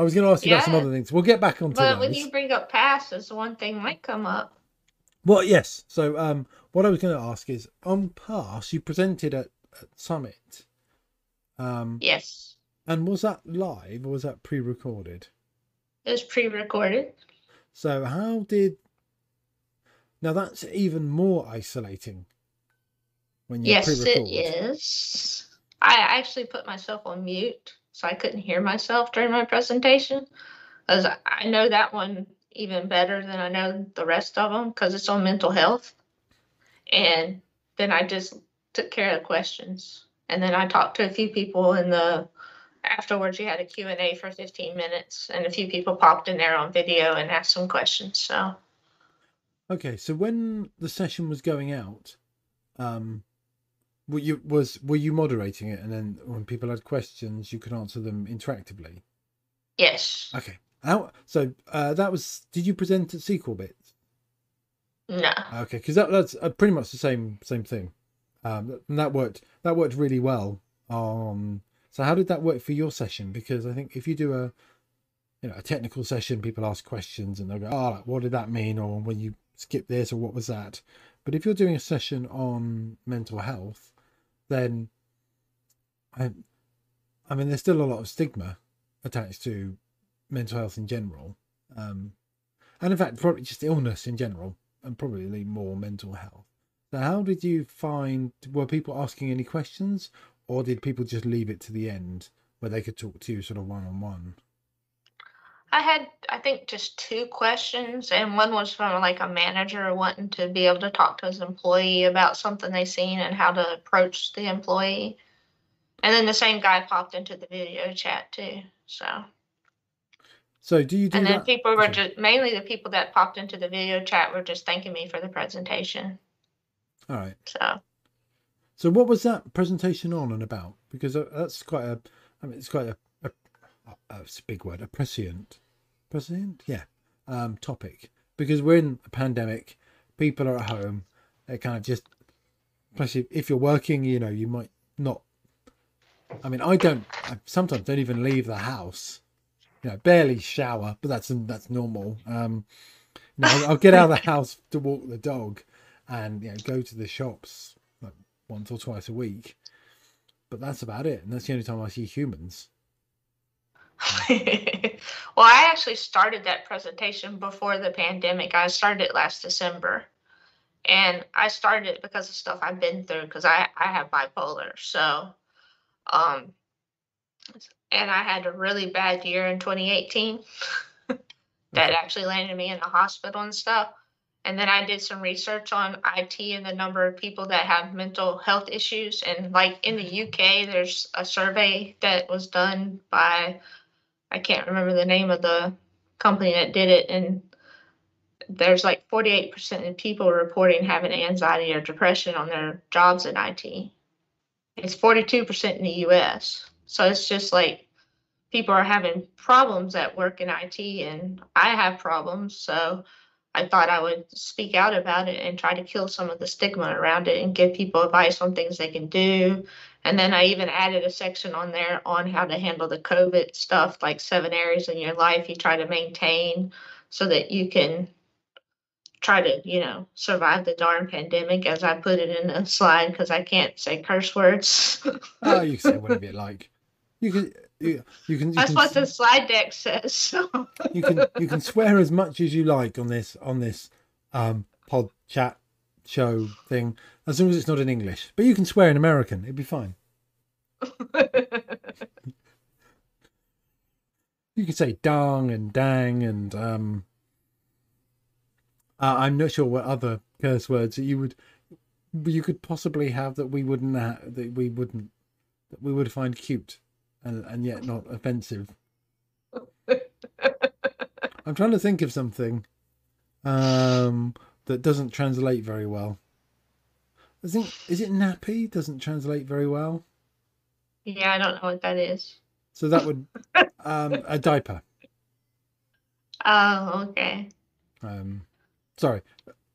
I 0.00 0.02
was 0.02 0.14
gonna 0.14 0.32
ask 0.32 0.46
you 0.46 0.54
about 0.54 0.64
some 0.64 0.74
other 0.74 0.90
things. 0.90 1.12
We'll 1.12 1.22
get 1.22 1.42
back 1.42 1.60
onto 1.60 1.76
but 1.76 1.96
those. 1.96 2.00
when 2.00 2.14
you 2.14 2.30
bring 2.30 2.50
up 2.52 2.72
passes, 2.72 3.30
one 3.30 3.54
thing 3.54 3.82
might 3.82 4.00
come 4.00 4.24
up. 4.24 4.58
Well, 5.26 5.44
yes. 5.44 5.84
So, 5.88 6.16
um, 6.18 6.46
what 6.72 6.86
I 6.86 6.88
was 6.88 7.00
going 7.00 7.14
to 7.14 7.22
ask 7.22 7.50
is, 7.50 7.68
on 7.84 8.08
Pass, 8.08 8.72
you 8.72 8.80
presented 8.80 9.34
at, 9.34 9.48
at 9.78 9.88
Summit, 9.96 10.64
um, 11.58 11.98
Yes, 12.00 12.56
and 12.86 13.06
was 13.06 13.20
that 13.20 13.42
live 13.44 14.06
or 14.06 14.12
was 14.12 14.22
that 14.22 14.42
pre-recorded? 14.42 15.28
it 16.06 16.10
was 16.12 16.22
pre-recorded. 16.22 17.12
So, 17.74 18.06
how 18.06 18.46
did? 18.48 18.78
Now 20.22 20.32
that's 20.32 20.64
even 20.64 21.10
more 21.10 21.46
isolating. 21.46 22.24
When 23.48 23.66
you 23.66 23.72
Yes, 23.72 23.84
pre-record. 23.84 24.28
it 24.28 24.70
is. 24.70 25.46
I 25.82 25.96
actually 25.96 26.46
put 26.46 26.66
myself 26.66 27.02
on 27.04 27.22
mute 27.22 27.74
so 28.00 28.08
I 28.08 28.14
couldn't 28.14 28.40
hear 28.40 28.60
myself 28.60 29.12
during 29.12 29.30
my 29.30 29.44
presentation, 29.44 30.26
because 30.86 31.06
I 31.26 31.46
know 31.46 31.68
that 31.68 31.92
one 31.92 32.26
even 32.52 32.88
better 32.88 33.20
than 33.20 33.38
I 33.38 33.48
know 33.48 33.86
the 33.94 34.06
rest 34.06 34.38
of 34.38 34.50
them 34.50 34.70
because 34.70 34.94
it's 34.94 35.08
on 35.08 35.22
mental 35.22 35.50
health. 35.50 35.94
And 36.90 37.42
then 37.76 37.92
I 37.92 38.06
just 38.06 38.34
took 38.72 38.90
care 38.90 39.10
of 39.10 39.20
the 39.20 39.26
questions, 39.26 40.06
and 40.28 40.42
then 40.42 40.54
I 40.54 40.66
talked 40.66 40.96
to 40.96 41.08
a 41.08 41.10
few 41.10 41.28
people 41.28 41.74
in 41.74 41.90
the. 41.90 42.28
Afterwards, 42.82 43.38
you 43.38 43.44
had 43.44 43.60
a 43.60 43.66
Q 43.66 43.88
and 43.88 44.00
A 44.00 44.14
for 44.14 44.30
15 44.30 44.74
minutes, 44.74 45.28
and 45.28 45.44
a 45.44 45.50
few 45.50 45.68
people 45.68 45.96
popped 45.96 46.28
in 46.28 46.38
there 46.38 46.56
on 46.56 46.72
video 46.72 47.12
and 47.12 47.30
asked 47.30 47.52
some 47.52 47.68
questions. 47.68 48.18
So 48.18 48.56
Okay, 49.70 49.96
so 49.96 50.14
when 50.14 50.70
the 50.78 50.88
session 50.88 51.28
was 51.28 51.42
going 51.42 51.70
out, 51.70 52.16
um, 52.76 53.22
were 54.10 54.18
you 54.18 54.40
was 54.44 54.80
were 54.82 54.96
you 54.96 55.12
moderating 55.12 55.68
it, 55.68 55.80
and 55.80 55.92
then 55.92 56.18
when 56.24 56.44
people 56.44 56.70
had 56.70 56.84
questions, 56.84 57.52
you 57.52 57.58
could 57.58 57.72
answer 57.72 58.00
them 58.00 58.26
interactively? 58.26 59.02
yes, 59.78 60.30
Okay. 60.34 60.58
How, 60.82 61.10
so 61.26 61.52
uh, 61.70 61.92
that 61.94 62.10
was. 62.10 62.46
Did 62.52 62.66
you 62.66 62.72
present 62.74 63.12
at 63.12 63.20
SQLBits 63.20 63.92
no, 65.10 65.32
Okay, 65.54 65.78
because 65.78 65.96
that, 65.96 66.10
that's 66.10 66.36
uh, 66.40 66.50
pretty 66.50 66.72
much 66.72 66.90
the 66.90 66.96
same 66.96 67.38
same 67.42 67.64
thing. 67.64 67.92
Um, 68.44 68.80
and 68.88 68.98
that 68.98 69.12
worked. 69.12 69.42
That 69.62 69.76
worked 69.76 69.94
really 69.94 70.20
well. 70.20 70.60
Um, 70.88 71.62
so 71.90 72.04
how 72.04 72.14
did 72.14 72.28
that 72.28 72.42
work 72.42 72.62
for 72.62 72.72
your 72.72 72.92
session? 72.92 73.32
Because 73.32 73.66
I 73.66 73.72
think 73.72 73.96
if 73.96 74.06
you 74.06 74.14
do 74.14 74.32
a, 74.32 74.52
you 75.42 75.48
know, 75.48 75.54
a 75.56 75.62
technical 75.62 76.04
session, 76.04 76.40
people 76.40 76.64
ask 76.64 76.84
questions 76.84 77.40
and 77.40 77.50
they'll 77.50 77.58
go, 77.58 77.68
"Oh, 77.70 77.90
like, 77.90 78.06
what 78.06 78.22
did 78.22 78.32
that 78.32 78.50
mean?" 78.50 78.78
Or 78.78 79.00
when 79.00 79.18
you 79.18 79.34
skip 79.56 79.88
this, 79.88 80.12
or 80.12 80.16
what 80.16 80.32
was 80.32 80.46
that? 80.46 80.80
But 81.24 81.34
if 81.34 81.44
you're 81.44 81.54
doing 81.54 81.74
a 81.74 81.80
session 81.80 82.26
on 82.28 82.96
mental 83.04 83.40
health, 83.40 83.92
then 84.50 84.90
I, 86.14 86.30
I 87.30 87.34
mean, 87.34 87.48
there's 87.48 87.60
still 87.60 87.80
a 87.80 87.84
lot 87.84 88.00
of 88.00 88.08
stigma 88.08 88.58
attached 89.04 89.42
to 89.44 89.78
mental 90.28 90.58
health 90.58 90.76
in 90.76 90.86
general, 90.86 91.36
um, 91.74 92.12
and 92.80 92.92
in 92.92 92.98
fact, 92.98 93.16
probably 93.16 93.42
just 93.42 93.62
illness 93.62 94.06
in 94.06 94.16
general, 94.16 94.56
and 94.82 94.98
probably 94.98 95.44
more 95.44 95.76
mental 95.76 96.14
health. 96.14 96.44
So, 96.90 96.98
how 96.98 97.22
did 97.22 97.44
you 97.44 97.64
find? 97.64 98.32
Were 98.52 98.66
people 98.66 99.00
asking 99.00 99.30
any 99.30 99.44
questions, 99.44 100.10
or 100.48 100.62
did 100.62 100.82
people 100.82 101.04
just 101.04 101.24
leave 101.24 101.48
it 101.48 101.60
to 101.60 101.72
the 101.72 101.88
end 101.88 102.28
where 102.58 102.70
they 102.70 102.82
could 102.82 102.98
talk 102.98 103.20
to 103.20 103.32
you 103.32 103.42
sort 103.42 103.58
of 103.58 103.66
one 103.66 103.86
on 103.86 104.00
one? 104.00 104.34
I 105.72 105.80
had, 105.82 106.08
I 106.28 106.38
think, 106.38 106.66
just 106.66 106.98
two 106.98 107.26
questions, 107.26 108.10
and 108.10 108.36
one 108.36 108.52
was 108.52 108.72
from 108.74 109.00
like 109.00 109.20
a 109.20 109.28
manager 109.28 109.94
wanting 109.94 110.28
to 110.30 110.48
be 110.48 110.66
able 110.66 110.80
to 110.80 110.90
talk 110.90 111.18
to 111.18 111.26
his 111.26 111.40
employee 111.40 112.04
about 112.04 112.36
something 112.36 112.72
they 112.72 112.84
seen 112.84 113.20
and 113.20 113.34
how 113.34 113.52
to 113.52 113.74
approach 113.74 114.32
the 114.32 114.48
employee. 114.48 115.18
And 116.02 116.14
then 116.14 116.26
the 116.26 116.34
same 116.34 116.60
guy 116.60 116.80
popped 116.82 117.14
into 117.14 117.36
the 117.36 117.46
video 117.46 117.92
chat 117.94 118.32
too. 118.32 118.62
So, 118.86 119.24
So, 120.60 120.82
do 120.82 120.96
you 120.96 121.08
do 121.08 121.18
and 121.18 121.26
then 121.26 121.38
that? 121.38 121.46
people 121.46 121.76
were 121.76 121.88
just 121.88 122.18
mainly 122.18 122.54
the 122.54 122.62
people 122.62 122.90
that 122.92 123.12
popped 123.14 123.38
into 123.38 123.56
the 123.56 123.68
video 123.68 124.02
chat 124.04 124.32
were 124.34 124.42
just 124.42 124.66
thanking 124.66 124.92
me 124.92 125.08
for 125.08 125.20
the 125.20 125.28
presentation. 125.28 126.18
All 127.08 127.16
right. 127.16 127.36
So, 127.46 127.80
So, 128.76 128.90
what 128.90 129.06
was 129.06 129.22
that 129.24 129.52
presentation 129.52 130.12
on 130.12 130.32
and 130.32 130.42
about? 130.42 130.74
Because 130.90 131.16
uh, 131.16 131.26
that's 131.34 131.62
quite 131.62 131.84
a. 131.84 132.00
I 132.42 132.46
mean, 132.46 132.58
it's 132.58 132.68
quite 132.68 132.86
a. 132.88 132.96
a, 134.08 134.20
big 134.46 134.64
word. 134.64 134.80
A 134.80 134.86
prescient. 134.86 135.58
Prescient. 136.10 136.62
Yeah. 136.66 136.84
Um, 137.28 137.56
topic 137.58 138.10
because 138.36 138.62
we're 138.62 138.76
in 138.76 138.98
a 139.04 139.10
pandemic. 139.10 139.78
People 140.16 140.48
are 140.48 140.58
at 140.58 140.70
home. 140.70 141.04
They 141.46 141.58
kind 141.58 141.76
of 141.76 141.82
just. 141.82 142.04
Especially 142.94 143.26
if 143.30 143.48
you're 143.48 143.58
working, 143.58 144.04
you 144.04 144.18
know, 144.18 144.28
you 144.28 144.48
might 144.48 144.70
not. 144.98 145.22
I 146.42 146.48
mean, 146.48 146.60
I 146.60 146.76
don't. 146.76 147.04
I 147.24 147.38
sometimes 147.46 147.82
don't 147.82 147.98
even 147.98 148.22
leave 148.22 148.46
the 148.46 148.56
house. 148.56 149.20
You 149.82 149.90
know, 149.90 149.96
barely 149.98 150.38
shower, 150.38 150.96
but 151.00 151.08
that's 151.08 151.30
that's 151.46 151.70
normal. 151.70 152.16
Um, 152.26 152.64
you 153.14 153.42
know, 153.42 153.48
I'll, 153.48 153.66
I'll 153.70 153.76
get 153.76 153.94
out 153.94 154.10
of 154.10 154.16
the 154.16 154.30
house 154.30 154.58
to 154.70 154.78
walk 154.78 155.08
the 155.08 155.18
dog, 155.18 155.62
and 156.08 156.42
you 156.42 156.50
know, 156.50 156.56
go 156.64 156.82
to 156.82 156.94
the 156.94 157.06
shops 157.06 157.76
like 158.02 158.14
once 158.48 158.70
or 158.70 158.78
twice 158.78 159.08
a 159.08 159.12
week. 159.12 159.56
But 160.50 160.60
that's 160.60 160.82
about 160.82 161.06
it, 161.06 161.22
and 161.22 161.32
that's 161.32 161.46
the 161.46 161.52
only 161.52 161.64
time 161.64 161.80
I 161.80 161.88
see 161.88 162.04
humans. 162.04 162.68
well, 164.28 165.46
I 165.46 165.68
actually 165.70 165.96
started 165.96 166.44
that 166.44 166.66
presentation 166.66 167.36
before 167.36 167.78
the 167.78 167.90
pandemic. 167.90 168.54
I 168.54 168.68
started 168.68 169.04
it 169.04 169.14
last 169.14 169.42
December. 169.42 170.04
And 170.84 171.24
I 171.34 171.48
started 171.48 171.88
it 171.88 172.02
because 172.02 172.28
of 172.28 172.34
stuff 172.34 172.60
I've 172.62 172.80
been 172.80 173.04
through 173.04 173.22
because 173.22 173.44
I, 173.44 173.68
I 173.76 173.92
have 173.92 174.10
bipolar. 174.10 174.72
So, 174.76 175.28
um, 176.10 176.52
and 177.92 178.10
I 178.10 178.22
had 178.22 178.46
a 178.46 178.52
really 178.52 178.86
bad 178.90 179.24
year 179.24 179.46
in 179.46 179.58
2018 179.58 180.40
that 181.72 181.92
actually 181.92 182.24
landed 182.24 182.56
me 182.56 182.70
in 182.70 182.78
the 182.78 182.86
hospital 182.86 183.42
and 183.42 183.54
stuff. 183.54 183.92
And 184.44 184.58
then 184.58 184.70
I 184.70 184.86
did 184.86 185.02
some 185.02 185.20
research 185.20 185.72
on 185.72 186.00
IT 186.16 186.40
and 186.40 186.64
the 186.64 186.74
number 186.74 187.06
of 187.06 187.18
people 187.18 187.46
that 187.48 187.66
have 187.66 187.92
mental 187.92 188.38
health 188.38 188.70
issues. 188.70 189.22
And 189.22 189.52
like 189.52 189.78
in 189.82 189.96
the 189.96 190.22
UK, 190.22 190.66
there's 190.66 191.08
a 191.14 191.26
survey 191.26 191.96
that 192.00 192.30
was 192.30 192.46
done 192.46 193.00
by, 193.10 193.60
I 194.30 194.38
can't 194.38 194.66
remember 194.66 194.94
the 194.94 195.04
name 195.04 195.30
of 195.30 195.42
the 195.42 195.74
company 196.18 196.52
that 196.52 196.72
did 196.72 196.88
it. 196.88 197.10
And 197.10 197.42
there's 198.48 198.84
like 198.84 199.08
48% 199.08 199.88
of 199.88 199.96
people 199.96 200.30
reporting 200.30 200.84
having 200.84 201.12
anxiety 201.12 201.72
or 201.72 201.80
depression 201.80 202.34
on 202.34 202.48
their 202.48 202.82
jobs 202.90 203.26
in 203.26 203.36
IT. 203.36 203.90
It's 204.76 204.96
42% 204.96 205.76
in 205.76 205.82
the 205.82 206.06
US. 206.06 206.68
So 206.86 207.04
it's 207.06 207.28
just 207.28 207.52
like 207.52 207.86
people 208.50 208.74
are 208.74 208.84
having 208.84 209.26
problems 209.36 209.94
at 209.94 210.16
work 210.16 210.40
in 210.40 210.48
IT, 210.48 210.78
and 210.78 211.40
I 211.54 211.70
have 211.70 212.00
problems. 212.00 212.56
So 212.56 213.04
I 213.54 213.66
thought 213.66 213.88
I 213.88 214.00
would 214.00 214.24
speak 214.36 214.74
out 214.74 214.94
about 214.94 215.28
it 215.28 215.40
and 215.40 215.58
try 215.58 215.74
to 215.74 215.84
kill 215.84 216.08
some 216.08 216.30
of 216.30 216.38
the 216.38 216.46
stigma 216.46 216.88
around 216.88 217.28
it 217.28 217.42
and 217.42 217.54
give 217.54 217.74
people 217.74 218.02
advice 218.02 218.40
on 218.40 218.54
things 218.54 218.78
they 218.78 218.90
can 218.90 219.06
do. 219.06 219.64
And 220.04 220.18
then 220.18 220.32
I 220.32 220.44
even 220.44 220.68
added 220.68 221.04
a 221.04 221.10
section 221.10 221.54
on 221.54 221.72
there 221.72 222.00
on 222.06 222.28
how 222.28 222.46
to 222.46 222.58
handle 222.58 222.88
the 222.88 222.98
COVID 222.98 223.54
stuff, 223.54 223.98
like 224.02 224.20
seven 224.20 224.52
areas 224.52 224.88
in 224.88 224.98
your 224.98 225.14
life 225.14 225.48
you 225.48 225.54
try 225.54 225.76
to 225.76 225.86
maintain 225.86 226.72
so 227.10 227.26
that 227.28 227.50
you 227.50 227.68
can 227.68 228.08
try 229.20 229.42
to, 229.42 229.60
you 229.68 229.80
know, 229.80 230.06
survive 230.14 230.64
the 230.64 230.74
darn 230.74 231.06
pandemic, 231.06 231.66
as 231.66 231.84
I 231.84 231.96
put 231.96 232.18
it 232.18 232.40
in 232.40 232.48
the 232.48 232.64
slide, 232.64 233.08
because 233.08 233.30
I 233.30 233.42
can't 233.42 233.78
say 233.78 234.02
curse 234.02 234.34
words. 234.34 235.06
Oh, 235.42 235.60
you 235.60 235.76
can 235.76 235.92
say 235.92 235.96
whatever 235.98 236.24
you 236.24 236.32
like. 236.32 236.70
You 237.20 237.32
can. 237.32 237.52
You, 237.78 238.04
you 238.26 238.38
can. 238.38 238.48
You 238.48 238.54
That's 238.54 238.68
can, 238.68 238.76
what 238.76 238.94
the 238.94 239.06
slide 239.06 239.48
deck 239.48 239.72
says. 239.72 240.14
So. 240.14 240.48
you 240.92 241.02
can. 241.02 241.26
You 241.38 241.46
can 241.46 241.60
swear 241.60 241.98
as 241.98 242.10
much 242.10 242.40
as 242.40 242.54
you 242.54 242.64
like 242.64 242.98
on 242.98 243.08
this 243.08 243.36
on 243.42 243.60
this 243.60 243.90
um 244.32 244.64
pod 244.86 245.10
chat 245.28 245.59
show 246.10 246.46
thing, 246.68 246.96
as 247.26 247.40
long 247.40 247.50
as 247.50 247.56
it's 247.56 247.68
not 247.68 247.78
in 247.78 247.88
English. 247.88 248.32
But 248.36 248.44
you 248.44 248.54
can 248.54 248.64
swear 248.64 248.90
in 248.90 248.96
American. 248.96 249.44
It'd 249.44 249.56
be 249.56 249.62
fine. 249.62 249.94
You 254.60 254.66
can 254.66 254.74
say 254.74 254.98
dong 255.00 255.50
and 255.50 255.72
dang 255.72 256.22
and 256.22 256.54
um. 256.54 257.04
Uh, 258.98 259.14
I'm 259.20 259.38
not 259.38 259.52
sure 259.52 259.64
what 259.64 259.84
other 259.84 260.20
curse 260.42 260.68
words 260.68 260.96
that 260.96 261.04
you 261.04 261.18
would 261.18 261.34
you 262.26 262.42
could 262.42 262.60
possibly 262.60 263.08
have 263.10 263.36
that 263.36 263.46
we 263.46 263.62
wouldn't 263.64 263.96
ha- 263.96 264.18
that 264.22 264.52
we 264.52 264.68
wouldn't 264.68 265.12
that 265.70 265.82
we 265.82 265.94
would 265.94 266.12
find 266.12 266.36
cute 266.36 266.78
and 267.24 267.42
and 267.46 267.64
yet 267.64 267.84
not 267.84 268.04
offensive. 268.12 268.68
I'm 271.46 271.54
trying 271.54 271.70
to 271.70 271.78
think 271.78 272.02
of 272.02 272.12
something 272.12 272.66
um 273.44 274.34
that 274.66 274.82
doesn't 274.82 275.10
translate 275.10 275.64
very 275.64 275.86
well. 275.86 276.18
I 277.44 277.48
think 277.48 277.66
is 277.88 278.00
it 278.00 278.10
nappy 278.10 278.70
doesn't 278.70 278.98
translate 278.98 279.46
very 279.46 279.66
well. 279.66 280.04
Yeah, 281.04 281.32
I 281.32 281.38
don't 281.38 281.54
know 281.54 281.70
what 281.70 281.82
that 281.82 281.96
is. 281.96 282.36
So 282.72 282.88
that 282.88 283.04
would 283.04 283.26
um 283.84 284.22
a 284.26 284.38
diaper. 284.38 284.82
Oh, 286.42 287.06
okay. 287.10 287.50
Um 288.02 288.46
sorry. 288.96 289.20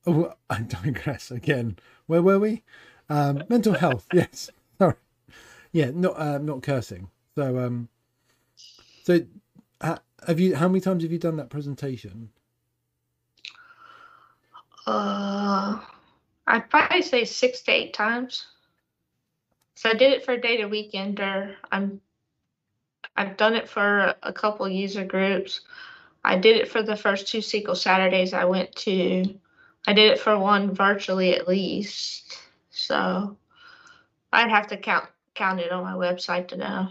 Oh, 0.08 0.34
I 0.50 0.62
digress 0.62 1.30
again. 1.30 1.78
Where 2.08 2.24
were 2.24 2.40
we? 2.40 2.64
Um 3.08 3.44
mental 3.50 3.74
health. 3.74 4.08
Yes. 4.14 4.50
Sorry. 4.80 4.96
Yeah, 5.72 5.92
not 5.94 6.18
uh, 6.20 6.40
not 6.40 6.64
cursing. 6.64 7.10
So 7.36 7.60
um 7.60 7.90
so 9.04 9.20
ha- 9.82 10.00
have 10.26 10.40
you 10.40 10.56
how 10.56 10.68
many 10.68 10.82
times 10.82 11.04
have 11.04 11.12
you 11.12 11.20
done 11.20 11.36
that 11.38 11.50
presentation? 11.52 12.30
Uh, 14.86 15.80
I'd 16.48 16.70
probably 16.70 17.02
say 17.02 17.26
six 17.26 17.62
to 17.62 17.72
eight 17.72 17.94
times. 17.94 18.46
So 19.76 19.90
I 19.90 19.94
did 19.94 20.14
it 20.14 20.24
for 20.26 20.34
a 20.34 20.42
day 20.42 20.58
to 20.58 20.68
weekend, 20.68 21.20
or 21.20 21.56
I'm 21.72 22.02
I've 23.18 23.38
done 23.38 23.56
it 23.56 23.70
for 23.70 24.16
a 24.24 24.34
couple 24.34 24.68
user 24.68 25.06
groups. 25.06 25.62
I 26.24 26.38
did 26.38 26.58
it 26.58 26.70
for 26.70 26.82
the 26.82 26.96
first 26.96 27.28
two 27.28 27.40
SQL 27.40 27.76
Saturdays 27.76 28.34
I 28.34 28.46
went 28.46 28.76
to. 28.78 29.24
I 29.88 29.94
did 29.94 30.12
it 30.12 30.20
for 30.20 30.38
one 30.38 30.74
virtually 30.74 31.36
at 31.36 31.48
least. 31.48 32.38
So 32.72 33.38
I'd 34.34 34.50
have 34.50 34.68
to 34.68 34.78
count 34.78 35.06
count 35.34 35.60
it 35.60 35.72
on 35.72 35.84
my 35.84 35.94
website 35.94 36.48
to 36.50 36.58
know 36.58 36.88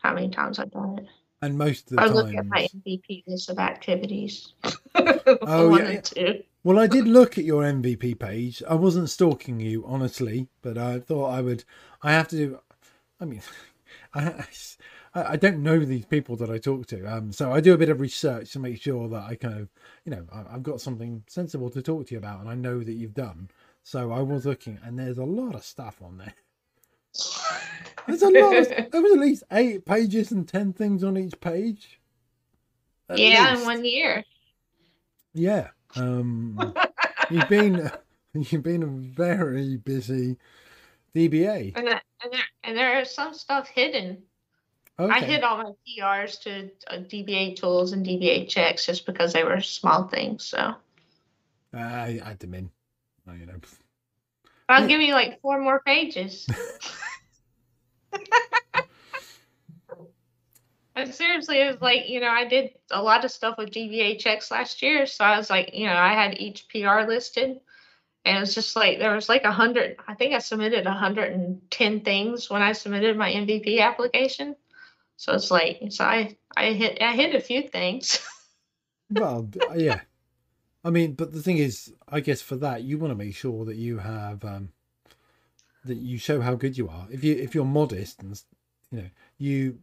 how 0.00 0.14
many 0.14 0.30
times 0.30 0.58
I've 0.58 0.70
done 0.70 0.98
it. 0.98 1.06
And 1.42 1.58
most 1.58 1.90
of 1.90 1.96
the 1.96 2.02
I 2.02 2.06
times 2.06 2.16
look 2.16 2.34
at 2.34 2.46
my 2.46 2.68
MVP 2.74 3.24
list 3.26 3.50
of 3.50 3.58
activities. 3.58 4.52
Oh, 4.94 5.76
yeah. 5.76 6.00
Well, 6.64 6.78
I 6.78 6.86
did 6.86 7.08
look 7.08 7.38
at 7.38 7.44
your 7.44 7.64
MVP 7.64 8.20
page. 8.20 8.62
I 8.68 8.74
wasn't 8.74 9.10
stalking 9.10 9.58
you, 9.58 9.84
honestly, 9.84 10.46
but 10.62 10.78
I 10.78 11.00
thought 11.00 11.30
I 11.30 11.40
would. 11.40 11.64
I 12.02 12.12
have 12.12 12.28
to 12.28 12.36
do. 12.36 12.60
I 13.20 13.24
mean, 13.24 13.42
I, 14.14 14.44
I 15.12 15.36
don't 15.36 15.62
know 15.62 15.80
these 15.80 16.04
people 16.04 16.36
that 16.36 16.50
I 16.50 16.58
talk 16.58 16.86
to, 16.88 17.04
um, 17.04 17.32
so 17.32 17.52
I 17.52 17.60
do 17.60 17.74
a 17.74 17.78
bit 17.78 17.88
of 17.88 18.00
research 18.00 18.52
to 18.52 18.60
make 18.60 18.80
sure 18.80 19.08
that 19.08 19.24
I 19.24 19.34
kind 19.34 19.58
of, 19.58 19.68
you 20.04 20.12
know, 20.12 20.24
I've 20.32 20.62
got 20.62 20.80
something 20.80 21.24
sensible 21.26 21.68
to 21.70 21.82
talk 21.82 22.06
to 22.06 22.14
you 22.14 22.18
about, 22.18 22.40
and 22.40 22.48
I 22.48 22.54
know 22.54 22.78
that 22.82 22.92
you've 22.92 23.14
done. 23.14 23.50
So 23.82 24.12
I 24.12 24.20
was 24.20 24.46
looking, 24.46 24.78
and 24.84 24.96
there's 24.96 25.18
a 25.18 25.24
lot 25.24 25.56
of 25.56 25.64
stuff 25.64 26.00
on 26.00 26.18
there. 26.18 26.34
There's 28.06 28.22
a 28.22 28.30
lot. 28.30 28.56
Of, 28.56 28.68
there 28.90 29.02
was 29.02 29.12
at 29.12 29.18
least 29.20 29.44
eight 29.52 29.84
pages 29.84 30.32
and 30.32 30.48
ten 30.48 30.72
things 30.72 31.04
on 31.04 31.16
each 31.16 31.38
page. 31.40 32.00
At 33.08 33.18
yeah, 33.18 33.56
in 33.56 33.64
one 33.64 33.84
year. 33.84 34.24
Yeah. 35.34 35.68
Um, 35.96 36.74
you've 37.30 37.48
been 37.48 37.90
you've 38.34 38.62
been 38.62 38.82
a 38.82 38.86
very 38.86 39.76
busy 39.76 40.36
DBA. 41.14 41.76
And, 41.76 41.86
there, 41.86 42.00
and 42.64 42.76
there 42.76 43.00
is 43.00 43.10
some 43.10 43.34
stuff 43.34 43.68
hidden. 43.68 44.22
Okay. 44.98 45.12
I 45.12 45.20
hid 45.20 45.42
all 45.42 45.56
my 45.56 45.72
PRs 45.86 46.40
to 46.42 46.70
uh, 46.88 46.98
dbatools 46.98 47.92
and 47.92 48.04
dbachecks 48.06 48.86
just 48.86 49.06
because 49.06 49.32
they 49.32 49.42
were 49.42 49.60
small 49.60 50.06
things. 50.06 50.44
So 50.44 50.74
I 51.74 52.20
add 52.24 52.38
them 52.40 52.54
in. 52.54 52.70
You 53.26 53.46
know. 53.46 53.60
I'll 54.68 54.82
Yeah. 54.82 54.88
give 54.88 55.00
you 55.00 55.14
like 55.14 55.40
four 55.40 55.60
more 55.60 55.80
pages. 55.80 56.46
But 60.94 61.14
seriously, 61.14 61.60
it 61.60 61.72
was 61.72 61.80
like, 61.80 62.08
you 62.08 62.20
know, 62.20 62.28
I 62.28 62.46
did 62.46 62.70
a 62.90 63.02
lot 63.02 63.24
of 63.24 63.30
stuff 63.30 63.56
with 63.56 63.72
checks 63.72 64.50
last 64.50 64.82
year. 64.82 65.06
So 65.06 65.24
I 65.24 65.38
was 65.38 65.48
like, 65.48 65.74
you 65.74 65.86
know, 65.86 65.96
I 65.96 66.12
had 66.12 66.38
each 66.38 66.68
PR 66.68 67.00
listed. 67.08 67.60
And 68.24 68.36
it 68.36 68.40
was 68.40 68.54
just 68.54 68.76
like, 68.76 68.98
there 68.98 69.14
was 69.14 69.28
like 69.28 69.44
a 69.44 69.50
hundred, 69.50 69.96
I 70.06 70.14
think 70.14 70.34
I 70.34 70.38
submitted 70.38 70.84
110 70.84 72.00
things 72.02 72.50
when 72.50 72.62
I 72.62 72.72
submitted 72.72 73.16
my 73.16 73.32
MVP 73.32 73.80
application. 73.80 74.54
So 75.16 75.32
it's 75.32 75.50
like, 75.50 75.80
so 75.90 76.04
I, 76.04 76.36
I 76.56 76.72
hit, 76.72 76.98
I 77.00 77.12
hit 77.12 77.34
a 77.34 77.40
few 77.40 77.68
things. 77.68 78.20
Well, 79.14 79.48
uh, 79.70 79.74
yeah. 79.74 80.00
I 80.84 80.90
mean, 80.90 81.12
but 81.12 81.32
the 81.32 81.42
thing 81.42 81.58
is, 81.58 81.92
I 82.08 82.20
guess 82.20 82.40
for 82.42 82.56
that 82.56 82.82
you 82.82 82.98
want 82.98 83.12
to 83.12 83.16
make 83.16 83.34
sure 83.36 83.64
that 83.64 83.76
you 83.76 83.98
have 83.98 84.44
um 84.44 84.70
that 85.84 85.96
you 85.96 86.18
show 86.18 86.40
how 86.40 86.54
good 86.54 86.78
you 86.78 86.88
are. 86.88 87.06
If 87.10 87.22
you 87.22 87.34
if 87.36 87.54
you're 87.54 87.64
modest 87.64 88.22
and 88.22 88.40
you 88.90 88.98
know 88.98 89.08
you, 89.38 89.78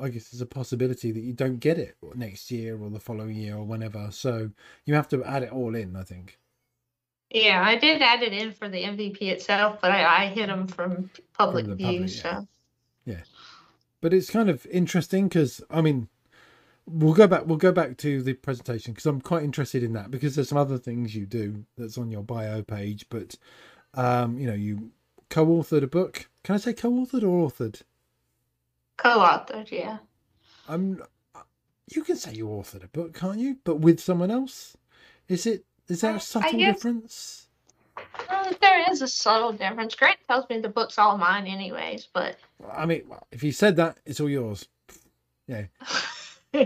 I 0.00 0.08
guess 0.08 0.28
there's 0.28 0.40
a 0.40 0.46
possibility 0.46 1.12
that 1.12 1.20
you 1.20 1.32
don't 1.32 1.58
get 1.58 1.78
it 1.78 1.96
next 2.14 2.50
year 2.50 2.80
or 2.80 2.90
the 2.90 3.00
following 3.00 3.36
year 3.36 3.56
or 3.56 3.64
whenever. 3.64 4.10
So 4.10 4.50
you 4.86 4.94
have 4.94 5.08
to 5.08 5.22
add 5.24 5.42
it 5.42 5.52
all 5.52 5.74
in. 5.74 5.96
I 5.96 6.02
think. 6.02 6.38
Yeah, 7.30 7.62
I 7.64 7.76
did 7.76 8.02
add 8.02 8.22
it 8.22 8.32
in 8.32 8.52
for 8.52 8.68
the 8.68 8.82
MVP 8.82 9.22
itself, 9.22 9.78
but 9.80 9.90
I, 9.90 10.24
I 10.24 10.26
hit 10.26 10.48
them 10.48 10.66
from 10.66 11.10
public 11.32 11.66
the 11.66 11.74
view. 11.74 11.86
public, 11.86 12.24
yeah. 12.24 12.36
so 12.38 12.46
but 14.02 14.12
it's 14.12 14.28
kind 14.28 14.50
of 14.50 14.66
interesting 14.66 15.28
because 15.28 15.62
I 15.70 15.80
mean, 15.80 16.08
we'll 16.86 17.14
go 17.14 17.26
back. 17.26 17.46
We'll 17.46 17.56
go 17.56 17.72
back 17.72 17.96
to 17.98 18.22
the 18.22 18.34
presentation 18.34 18.92
because 18.92 19.06
I'm 19.06 19.22
quite 19.22 19.44
interested 19.44 19.82
in 19.82 19.94
that 19.94 20.10
because 20.10 20.34
there's 20.34 20.50
some 20.50 20.58
other 20.58 20.76
things 20.76 21.14
you 21.14 21.24
do 21.24 21.64
that's 21.78 21.96
on 21.96 22.10
your 22.10 22.22
bio 22.22 22.62
page. 22.62 23.06
But 23.08 23.36
um, 23.94 24.38
you 24.38 24.46
know, 24.46 24.54
you 24.54 24.90
co-authored 25.30 25.84
a 25.84 25.86
book. 25.86 26.28
Can 26.42 26.56
I 26.56 26.58
say 26.58 26.74
co-authored 26.74 27.22
or 27.22 27.48
authored? 27.48 27.82
Co-authored, 28.96 29.70
yeah. 29.70 29.98
I'm. 30.68 31.02
You 31.92 32.02
can 32.04 32.16
say 32.16 32.32
you 32.34 32.46
authored 32.46 32.84
a 32.84 32.88
book, 32.88 33.12
can't 33.14 33.38
you? 33.38 33.58
But 33.64 33.80
with 33.80 34.00
someone 34.00 34.30
else, 34.30 34.76
is 35.28 35.46
it? 35.46 35.64
Is 35.88 36.00
there 36.02 36.12
I- 36.12 36.16
a 36.16 36.20
subtle 36.20 36.58
guess- 36.58 36.76
difference? 36.76 37.38
Well, 38.28 38.52
there 38.60 38.90
is 38.90 39.02
a 39.02 39.08
subtle 39.08 39.52
difference. 39.52 39.94
Grant 39.94 40.18
tells 40.26 40.48
me 40.48 40.58
the 40.60 40.68
book's 40.68 40.98
all 40.98 41.18
mine, 41.18 41.46
anyways, 41.46 42.08
but 42.14 42.36
I 42.72 42.86
mean, 42.86 43.02
if 43.30 43.42
you 43.42 43.52
said 43.52 43.76
that, 43.76 43.98
it's 44.06 44.18
all 44.20 44.30
yours. 44.30 44.66
Yeah, 45.46 45.64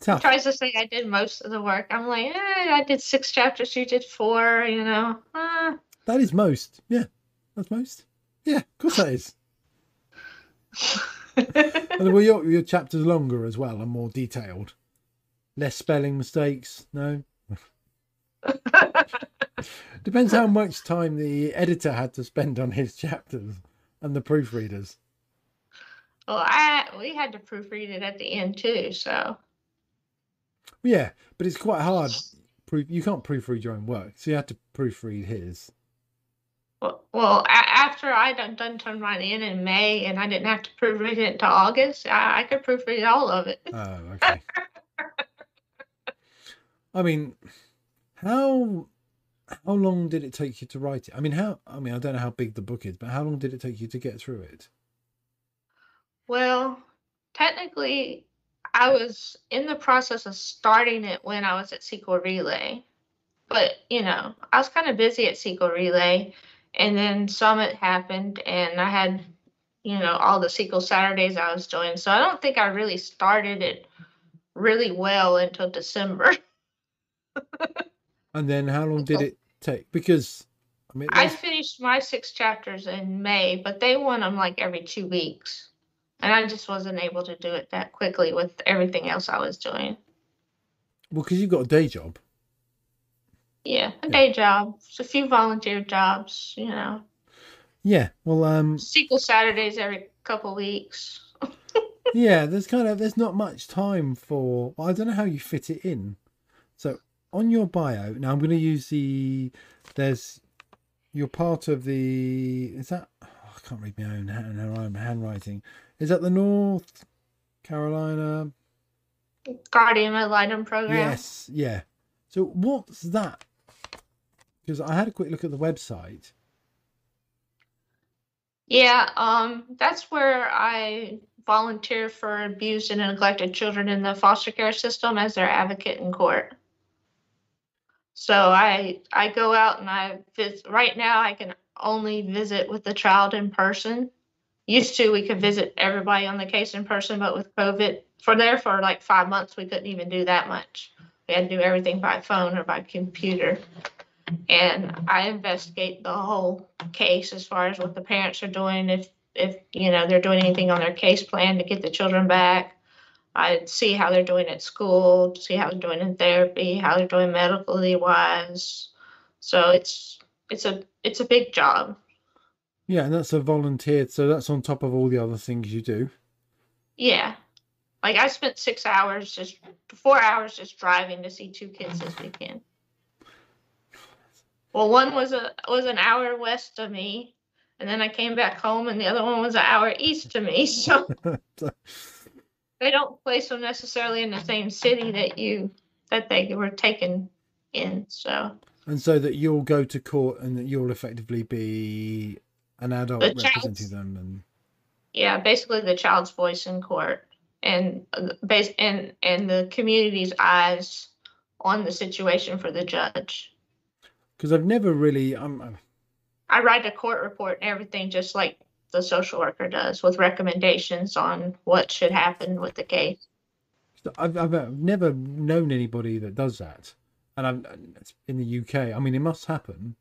tough. 0.00 0.20
tries 0.20 0.44
to 0.44 0.52
say 0.52 0.72
I 0.76 0.86
did 0.86 1.06
most 1.08 1.40
of 1.40 1.50
the 1.50 1.60
work. 1.60 1.86
I'm 1.90 2.06
like, 2.06 2.26
eh, 2.26 2.72
I 2.72 2.84
did 2.86 3.00
six 3.02 3.32
chapters, 3.32 3.74
you 3.74 3.84
did 3.86 4.04
four, 4.04 4.64
you 4.64 4.84
know. 4.84 5.18
Uh, 5.34 5.72
That 6.04 6.20
is 6.20 6.32
most. 6.32 6.80
Yeah, 6.88 7.04
that's 7.56 7.70
most. 7.70 8.04
Yeah, 8.44 8.58
of 8.58 8.78
course 8.78 8.96
that 8.96 9.08
is. 9.08 9.34
Well, 11.98 12.20
your 12.20 12.44
your 12.44 12.62
chapters 12.62 13.06
longer 13.06 13.44
as 13.44 13.56
well 13.58 13.80
and 13.80 13.90
more 13.90 14.10
detailed. 14.10 14.74
Less 15.56 15.74
spelling 15.76 16.18
mistakes. 16.18 16.86
No, 16.92 17.22
depends 20.02 20.32
how 20.32 20.46
much 20.46 20.84
time 20.84 21.16
the 21.16 21.54
editor 21.54 21.92
had 21.92 22.12
to 22.14 22.24
spend 22.24 22.58
on 22.58 22.72
his 22.72 22.94
chapters 22.96 23.56
and 24.02 24.14
the 24.14 24.20
proofreaders. 24.22 24.96
well, 26.28 26.38
I 26.38 26.88
we 26.98 27.14
had 27.14 27.32
to 27.32 27.38
proofread 27.38 27.88
it 27.90 28.02
at 28.02 28.18
the 28.18 28.32
end 28.32 28.58
too, 28.58 28.92
so 28.92 29.36
Yeah, 30.82 31.10
but 31.38 31.46
it's 31.46 31.56
quite 31.56 31.82
hard. 31.82 32.12
You 32.72 33.02
can't 33.02 33.24
proofread 33.24 33.62
your 33.64 33.74
own 33.74 33.86
work, 33.86 34.14
so 34.16 34.30
you 34.30 34.36
had 34.36 34.48
to 34.48 34.56
proofread 34.74 35.24
his. 35.26 35.70
Well, 36.80 37.04
well 37.12 37.40
a- 37.40 37.50
after 37.50 38.12
I 38.12 38.32
done, 38.32 38.56
done 38.56 38.78
turned 38.78 39.00
mine 39.00 39.22
in 39.22 39.42
in 39.42 39.64
May 39.64 40.04
and 40.06 40.18
I 40.18 40.26
didn't 40.26 40.46
have 40.46 40.62
to 40.62 40.70
proofread 40.80 41.18
it 41.18 41.32
until 41.34 41.48
August, 41.48 42.06
I, 42.06 42.40
I 42.40 42.44
could 42.44 42.64
proofread 42.64 43.06
all 43.06 43.28
of 43.30 43.46
it. 43.46 43.60
Oh, 43.72 44.00
okay. 44.14 44.42
I 46.94 47.02
mean, 47.02 47.34
how 48.14 48.88
how 49.64 49.74
long 49.74 50.08
did 50.08 50.24
it 50.24 50.32
take 50.32 50.60
you 50.60 50.66
to 50.68 50.78
write 50.78 51.08
it? 51.08 51.14
I 51.14 51.20
mean, 51.20 51.32
how 51.32 51.60
I 51.66 51.78
mean, 51.78 51.94
I 51.94 51.98
don't 51.98 52.14
know 52.14 52.18
how 52.20 52.30
big 52.30 52.54
the 52.54 52.62
book 52.62 52.86
is, 52.86 52.96
but 52.96 53.10
how 53.10 53.22
long 53.22 53.38
did 53.38 53.54
it 53.54 53.60
take 53.60 53.80
you 53.80 53.86
to 53.88 53.98
get 53.98 54.20
through 54.20 54.40
it? 54.42 54.68
Well, 56.28 56.80
technically, 57.34 58.26
I 58.74 58.90
was 58.90 59.36
in 59.50 59.66
the 59.66 59.74
process 59.74 60.26
of 60.26 60.34
starting 60.34 61.04
it 61.04 61.20
when 61.22 61.44
I 61.44 61.54
was 61.54 61.72
at 61.72 61.80
SQL 61.80 62.22
Relay. 62.22 62.84
But, 63.48 63.76
you 63.88 64.02
know, 64.02 64.34
I 64.52 64.58
was 64.58 64.68
kind 64.68 64.88
of 64.88 64.96
busy 64.96 65.28
at 65.28 65.34
SQL 65.34 65.72
Relay, 65.72 66.34
and 66.76 66.96
then 66.96 67.28
Summit 67.28 67.74
happened, 67.76 68.40
and 68.40 68.80
I 68.80 68.88
had, 68.88 69.24
you 69.82 69.98
know, 69.98 70.12
all 70.12 70.40
the 70.40 70.48
SQL 70.48 70.82
Saturdays 70.82 71.36
I 71.36 71.52
was 71.52 71.66
doing. 71.66 71.96
So 71.96 72.10
I 72.10 72.18
don't 72.18 72.40
think 72.40 72.58
I 72.58 72.66
really 72.66 72.96
started 72.98 73.62
it 73.62 73.86
really 74.54 74.90
well 74.90 75.36
until 75.36 75.70
December. 75.70 76.36
And 78.36 78.50
then 78.50 78.68
how 78.68 78.84
long 78.84 79.02
did 79.02 79.22
it 79.22 79.38
take? 79.62 79.90
Because 79.92 80.46
I 80.94 80.98
mean, 80.98 81.08
I 81.10 81.26
finished 81.26 81.80
my 81.80 82.00
six 82.00 82.32
chapters 82.32 82.86
in 82.86 83.22
May, 83.22 83.56
but 83.64 83.80
they 83.80 83.96
want 83.96 84.20
them 84.20 84.36
like 84.36 84.60
every 84.60 84.82
two 84.82 85.06
weeks. 85.06 85.70
And 86.20 86.30
I 86.30 86.46
just 86.46 86.68
wasn't 86.68 87.02
able 87.02 87.22
to 87.22 87.34
do 87.36 87.54
it 87.54 87.70
that 87.70 87.92
quickly 87.92 88.34
with 88.34 88.60
everything 88.66 89.08
else 89.08 89.30
I 89.30 89.38
was 89.38 89.56
doing. 89.56 89.96
Well, 91.10 91.22
because 91.22 91.40
you've 91.40 91.48
got 91.48 91.62
a 91.62 91.66
day 91.66 91.88
job. 91.88 92.18
Yeah, 93.66 93.92
a 94.02 94.06
Yeah. 94.06 94.12
day 94.12 94.32
job, 94.32 94.78
a 94.98 95.04
few 95.04 95.28
volunteer 95.28 95.80
jobs, 95.80 96.54
you 96.56 96.68
know, 96.68 97.02
Yeah. 97.82 98.08
Well, 98.24 98.44
um, 98.44 98.78
SQL 98.78 99.18
Saturdays 99.18 99.78
every 99.78 100.08
couple 100.24 100.54
weeks. 100.54 101.20
yeah. 102.14 102.46
There's 102.46 102.66
kind 102.66 102.88
of 102.88 102.98
there's 102.98 103.16
not 103.16 103.34
much 103.34 103.68
time 103.68 104.14
for. 104.14 104.72
Well, 104.76 104.88
I 104.88 104.92
don't 104.92 105.06
know 105.08 105.12
how 105.14 105.24
you 105.24 105.38
fit 105.40 105.70
it 105.70 105.84
in. 105.84 106.16
So 106.76 106.98
on 107.32 107.50
your 107.50 107.66
bio 107.66 108.12
now, 108.14 108.32
I'm 108.32 108.38
going 108.38 108.50
to 108.50 108.56
use 108.56 108.88
the. 108.88 109.50
There's. 109.94 110.40
You're 111.12 111.28
part 111.28 111.68
of 111.68 111.84
the. 111.84 112.72
Is 112.76 112.88
that? 112.88 113.08
oh, 113.22 113.26
I 113.56 113.68
can't 113.68 113.80
read 113.80 113.98
my 113.98 114.04
own 114.04 114.28
hand, 114.28 114.58
hand- 114.60 114.96
handwriting. 114.96 115.62
Is 115.98 116.08
that 116.10 116.22
the 116.22 116.30
North 116.30 117.04
Carolina? 117.62 118.50
Guardian 119.70 120.14
Ad 120.14 120.30
Litem 120.30 120.64
program. 120.64 120.96
Yes. 120.96 121.48
Yeah. 121.52 121.82
So 122.28 122.44
what's 122.46 123.00
that? 123.02 123.44
Because 124.66 124.80
I 124.80 124.94
had 124.94 125.08
a 125.08 125.12
quick 125.12 125.30
look 125.30 125.44
at 125.44 125.52
the 125.52 125.58
website. 125.58 126.32
Yeah, 128.66 129.08
um, 129.16 129.64
that's 129.78 130.10
where 130.10 130.50
I 130.50 131.20
volunteer 131.46 132.08
for 132.08 132.44
abused 132.44 132.90
and 132.90 133.00
neglected 133.00 133.54
children 133.54 133.88
in 133.88 134.02
the 134.02 134.16
foster 134.16 134.50
care 134.50 134.72
system 134.72 135.16
as 135.18 135.34
their 135.34 135.48
advocate 135.48 136.00
in 136.00 136.12
court. 136.12 136.54
So 138.14 138.34
I 138.34 139.00
I 139.12 139.28
go 139.30 139.54
out 139.54 139.78
and 139.78 139.88
I 139.88 140.18
visit. 140.34 140.66
Right 140.68 140.96
now, 140.96 141.20
I 141.20 141.34
can 141.34 141.54
only 141.80 142.22
visit 142.22 142.68
with 142.68 142.82
the 142.82 142.94
child 142.94 143.34
in 143.34 143.50
person. 143.50 144.10
Used 144.66 144.96
to, 144.96 145.12
we 145.12 145.28
could 145.28 145.40
visit 145.40 145.74
everybody 145.76 146.26
on 146.26 146.38
the 146.38 146.46
case 146.46 146.74
in 146.74 146.84
person, 146.84 147.20
but 147.20 147.36
with 147.36 147.54
COVID, 147.54 148.00
for 148.20 148.34
there 148.34 148.58
for 148.58 148.80
like 148.80 149.00
five 149.00 149.28
months, 149.28 149.56
we 149.56 149.66
couldn't 149.66 149.86
even 149.86 150.08
do 150.08 150.24
that 150.24 150.48
much. 150.48 150.92
We 151.28 151.34
had 151.34 151.48
to 151.48 151.56
do 151.56 151.62
everything 151.62 152.00
by 152.00 152.20
phone 152.20 152.58
or 152.58 152.64
by 152.64 152.80
computer. 152.80 153.58
And 154.48 155.04
I 155.08 155.28
investigate 155.28 156.02
the 156.02 156.12
whole 156.12 156.68
case 156.92 157.32
as 157.32 157.46
far 157.46 157.68
as 157.68 157.78
what 157.78 157.94
the 157.94 158.00
parents 158.00 158.42
are 158.42 158.48
doing, 158.48 158.90
if 158.90 159.08
if 159.34 159.56
you 159.72 159.90
know 159.90 160.06
they're 160.06 160.20
doing 160.20 160.40
anything 160.40 160.70
on 160.70 160.80
their 160.80 160.94
case 160.94 161.22
plan 161.22 161.58
to 161.58 161.64
get 161.64 161.82
the 161.82 161.90
children 161.90 162.26
back. 162.26 162.72
I 163.34 163.66
see 163.66 163.92
how 163.92 164.10
they're 164.10 164.24
doing 164.24 164.48
at 164.48 164.62
school, 164.62 165.36
see 165.36 165.56
how 165.56 165.70
they're 165.70 165.78
doing 165.78 166.00
in 166.00 166.16
therapy, 166.16 166.78
how 166.78 166.96
they're 166.96 167.06
doing 167.06 167.32
medically 167.32 167.94
wise. 167.94 168.88
So 169.40 169.70
it's 169.70 170.18
it's 170.50 170.64
a 170.64 170.82
it's 171.04 171.20
a 171.20 171.24
big 171.24 171.52
job. 171.52 171.96
Yeah, 172.86 173.04
and 173.04 173.14
that's 173.14 173.32
a 173.32 173.40
volunteer. 173.40 174.08
So 174.08 174.28
that's 174.28 174.48
on 174.48 174.62
top 174.62 174.82
of 174.82 174.94
all 174.94 175.08
the 175.08 175.18
other 175.18 175.36
things 175.36 175.72
you 175.72 175.82
do. 175.82 176.10
Yeah. 176.96 177.34
Like 178.02 178.16
I 178.16 178.28
spent 178.28 178.58
six 178.58 178.86
hours 178.86 179.32
just 179.32 179.58
four 179.88 180.20
hours 180.20 180.56
just 180.56 180.78
driving 180.78 181.22
to 181.22 181.30
see 181.30 181.50
two 181.50 181.68
kids 181.68 181.98
this 181.98 182.18
weekend. 182.18 182.60
Well, 184.76 184.90
one 184.90 185.14
was 185.14 185.32
a 185.32 185.52
was 185.66 185.86
an 185.86 185.96
hour 185.96 186.36
west 186.36 186.78
of 186.78 186.90
me, 186.90 187.34
and 187.80 187.88
then 187.88 188.02
I 188.02 188.08
came 188.08 188.34
back 188.34 188.60
home, 188.60 188.88
and 188.88 189.00
the 189.00 189.06
other 189.06 189.22
one 189.22 189.40
was 189.40 189.54
an 189.54 189.62
hour 189.64 189.94
east 189.98 190.36
of 190.36 190.44
me. 190.44 190.66
So 190.66 191.08
they 192.80 192.90
don't 192.90 193.18
place 193.24 193.48
them 193.48 193.62
necessarily 193.62 194.22
in 194.22 194.30
the 194.30 194.44
same 194.44 194.68
city 194.68 195.12
that 195.12 195.38
you 195.38 195.70
that 196.10 196.28
they 196.28 196.52
were 196.54 196.68
taken 196.68 197.30
in. 197.72 198.04
So 198.08 198.50
and 198.86 199.00
so 199.00 199.18
that 199.18 199.36
you'll 199.36 199.62
go 199.62 199.82
to 199.82 199.98
court 199.98 200.40
and 200.40 200.58
that 200.58 200.66
you'll 200.66 200.90
effectively 200.90 201.42
be 201.42 202.36
an 202.78 202.92
adult 202.92 203.22
The 203.22 203.28
representing 203.28 203.88
them 203.88 204.16
and 204.18 204.42
yeah, 205.14 205.38
basically 205.38 205.80
the 205.80 205.96
child's 205.96 206.32
voice 206.32 206.66
in 206.66 206.82
court, 206.82 207.26
and 207.62 208.04
uh, 208.12 208.34
base 208.46 208.74
and 208.78 209.14
and 209.22 209.48
the 209.48 209.68
community's 209.70 210.34
eyes 210.38 211.08
on 211.62 211.86
the 211.86 211.92
situation 211.92 212.58
for 212.58 212.70
the 212.70 212.84
judge. 212.84 213.55
Because 214.36 214.52
I've 214.52 214.64
never 214.64 214.92
really 214.92 215.36
I'm 215.36 215.60
I'm- 215.62 215.78
I 216.48 216.60
write 216.60 216.84
a 216.86 216.90
court 216.90 217.22
report 217.22 217.58
and 217.62 217.70
everything 217.70 218.10
just 218.10 218.34
like 218.34 218.58
the 218.90 219.00
social 219.00 219.38
worker 219.38 219.68
does 219.68 220.02
with 220.02 220.18
recommendations 220.18 221.16
on 221.16 221.56
what 221.62 221.92
should 221.92 222.10
happen 222.10 222.60
with 222.60 222.74
the 222.74 222.82
case. 222.82 223.28
I've, 224.18 224.36
I've 224.36 224.54
I've 224.54 224.78
never 224.78 225.12
known 225.12 225.72
anybody 225.72 226.18
that 226.18 226.34
does 226.34 226.58
that, 226.58 226.94
and 227.36 227.46
I'm 227.46 227.66
in 228.28 228.36
the 228.38 228.44
UK. 228.44 228.92
I 228.92 228.98
mean, 228.98 229.14
it 229.14 229.20
must 229.20 229.46
happen. 229.46 229.96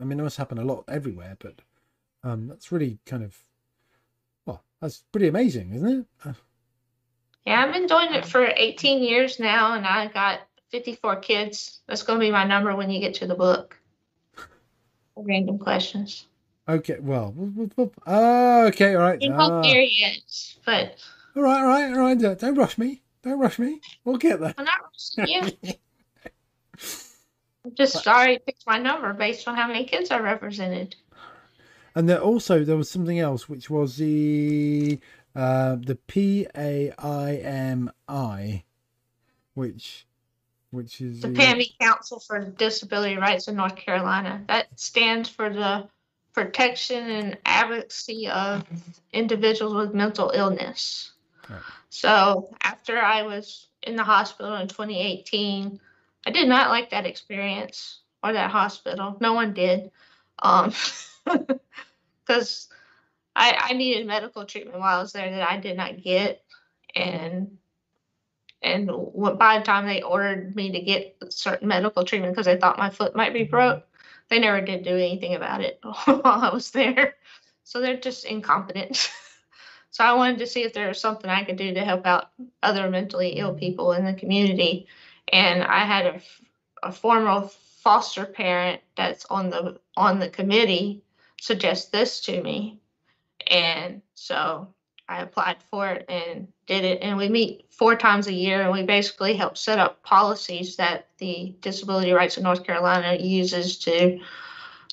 I 0.00 0.04
mean, 0.04 0.20
it 0.20 0.22
must 0.22 0.36
happen 0.36 0.58
a 0.58 0.64
lot 0.64 0.84
everywhere, 0.88 1.36
but 1.40 1.60
um, 2.24 2.48
that's 2.48 2.72
really 2.72 2.98
kind 3.06 3.24
of 3.24 3.38
well, 4.46 4.64
that's 4.80 5.04
pretty 5.12 5.28
amazing, 5.28 5.72
isn't 5.74 5.88
it? 6.00 6.06
Uh, 6.24 6.32
Yeah, 7.46 7.62
I've 7.64 7.72
been 7.72 7.86
doing 7.86 8.12
it 8.12 8.26
for 8.26 8.44
18 8.44 9.02
years 9.02 9.40
now 9.40 9.72
and 9.74 9.86
I 9.86 10.08
got 10.08 10.40
54 10.70 11.16
kids. 11.16 11.80
That's 11.86 12.02
going 12.02 12.18
to 12.18 12.26
be 12.26 12.30
my 12.30 12.44
number 12.44 12.74
when 12.74 12.90
you 12.90 13.00
get 13.00 13.14
to 13.14 13.26
the 13.26 13.34
book. 13.34 13.78
Random 15.16 15.58
questions. 15.58 16.26
okay, 16.68 16.98
well. 17.00 17.34
Ah, 18.06 18.62
okay, 18.64 18.94
all 18.94 19.02
right, 19.02 19.18
ah, 19.22 19.26
not 19.28 19.62
there 19.62 19.82
yet, 19.82 20.18
but 20.64 20.98
all 21.36 21.42
right, 21.42 21.60
all 21.60 21.66
right, 21.66 21.92
all 21.92 21.98
right. 21.98 22.18
Don't 22.18 22.38
don't 22.38 22.54
rush 22.54 22.78
me. 22.78 23.02
Don't 23.22 23.38
rush 23.38 23.58
me. 23.58 23.80
We'll 24.04 24.16
get 24.16 24.40
there. 24.40 24.54
I'm 24.56 24.64
not 24.64 24.80
rushing 25.18 25.52
you. 25.62 25.72
I'm 27.64 27.74
just 27.74 28.02
sorry 28.04 28.34
I 28.34 28.38
picked 28.38 28.66
my 28.66 28.78
number 28.78 29.12
based 29.12 29.48
on 29.48 29.56
how 29.56 29.66
many 29.66 29.84
kids 29.84 30.10
I 30.10 30.20
represented. 30.20 30.94
And 31.94 32.08
there 32.08 32.20
also 32.20 32.64
there 32.64 32.76
was 32.76 32.88
something 32.88 33.18
else, 33.18 33.48
which 33.48 33.68
was 33.68 33.96
the 33.96 34.98
uh, 35.34 35.76
the 35.76 35.96
P 36.06 36.46
A 36.56 36.92
I 36.98 37.34
M 37.36 37.90
I, 38.08 38.64
which 39.54 40.06
which 40.70 41.00
is 41.00 41.20
The 41.20 41.28
PAIMI 41.28 41.74
Council 41.80 42.20
for 42.20 42.44
Disability 42.44 43.16
Rights 43.16 43.48
in 43.48 43.56
North 43.56 43.76
Carolina. 43.76 44.44
That 44.48 44.68
stands 44.78 45.28
for 45.28 45.50
the 45.50 45.88
protection 46.32 47.08
and 47.08 47.38
advocacy 47.46 48.28
of 48.28 48.64
individuals 49.12 49.74
with 49.74 49.94
mental 49.94 50.30
illness. 50.34 51.12
Right. 51.48 51.60
So 51.88 52.54
after 52.60 52.98
I 52.98 53.22
was 53.22 53.68
in 53.82 53.96
the 53.96 54.04
hospital 54.04 54.54
in 54.56 54.68
2018, 54.68 55.80
I 56.26 56.30
did 56.30 56.48
not 56.48 56.70
like 56.70 56.90
that 56.90 57.06
experience 57.06 58.00
or 58.22 58.32
that 58.32 58.50
hospital. 58.50 59.16
No 59.20 59.32
one 59.32 59.54
did. 59.54 59.90
Um, 60.40 60.72
because 62.26 62.68
I, 63.34 63.68
I 63.70 63.72
needed 63.74 64.06
medical 64.06 64.44
treatment 64.44 64.78
while 64.78 64.98
I 64.98 65.00
was 65.00 65.12
there 65.12 65.30
that 65.30 65.48
I 65.48 65.58
did 65.58 65.76
not 65.76 66.02
get. 66.02 66.42
And 66.94 67.58
and 68.66 68.90
by 69.38 69.58
the 69.58 69.64
time 69.64 69.86
they 69.86 70.02
ordered 70.02 70.56
me 70.56 70.72
to 70.72 70.80
get 70.80 71.16
certain 71.28 71.68
medical 71.68 72.04
treatment 72.04 72.34
because 72.34 72.46
they 72.46 72.56
thought 72.56 72.78
my 72.78 72.90
foot 72.90 73.14
might 73.14 73.32
be 73.32 73.42
mm-hmm. 73.42 73.50
broke, 73.50 73.86
they 74.28 74.40
never 74.40 74.60
did 74.60 74.82
do 74.82 74.90
anything 74.90 75.34
about 75.34 75.60
it 75.60 75.78
while 76.04 76.22
I 76.24 76.50
was 76.52 76.70
there. 76.72 77.14
So 77.62 77.80
they're 77.80 77.96
just 77.96 78.24
incompetent. 78.24 79.10
so 79.90 80.04
I 80.04 80.14
wanted 80.14 80.38
to 80.38 80.46
see 80.46 80.64
if 80.64 80.72
there 80.72 80.88
was 80.88 81.00
something 81.00 81.30
I 81.30 81.44
could 81.44 81.56
do 81.56 81.74
to 81.74 81.84
help 81.84 82.06
out 82.06 82.30
other 82.62 82.90
mentally 82.90 83.38
ill 83.38 83.50
mm-hmm. 83.50 83.60
people 83.60 83.92
in 83.92 84.04
the 84.04 84.14
community. 84.14 84.88
And 85.28 85.62
I 85.62 85.84
had 85.84 86.06
a, 86.06 86.20
a 86.82 86.92
former 86.92 87.48
foster 87.82 88.24
parent 88.24 88.80
that's 88.96 89.26
on 89.26 89.50
the 89.50 89.78
on 89.96 90.18
the 90.18 90.28
committee 90.28 91.04
suggest 91.40 91.92
this 91.92 92.20
to 92.22 92.42
me. 92.42 92.80
And 93.46 94.02
so 94.14 94.74
I 95.08 95.22
applied 95.22 95.62
for 95.70 95.88
it 95.88 96.04
and 96.08 96.48
did 96.66 96.84
it. 96.84 97.00
And 97.02 97.16
we 97.16 97.28
meet 97.28 97.66
four 97.70 97.96
times 97.96 98.26
a 98.26 98.32
year 98.32 98.62
and 98.62 98.72
we 98.72 98.82
basically 98.82 99.34
help 99.34 99.56
set 99.56 99.78
up 99.78 100.02
policies 100.02 100.76
that 100.76 101.08
the 101.18 101.54
Disability 101.60 102.12
Rights 102.12 102.36
of 102.36 102.42
North 102.42 102.64
Carolina 102.64 103.16
uses 103.20 103.78
to 103.80 104.18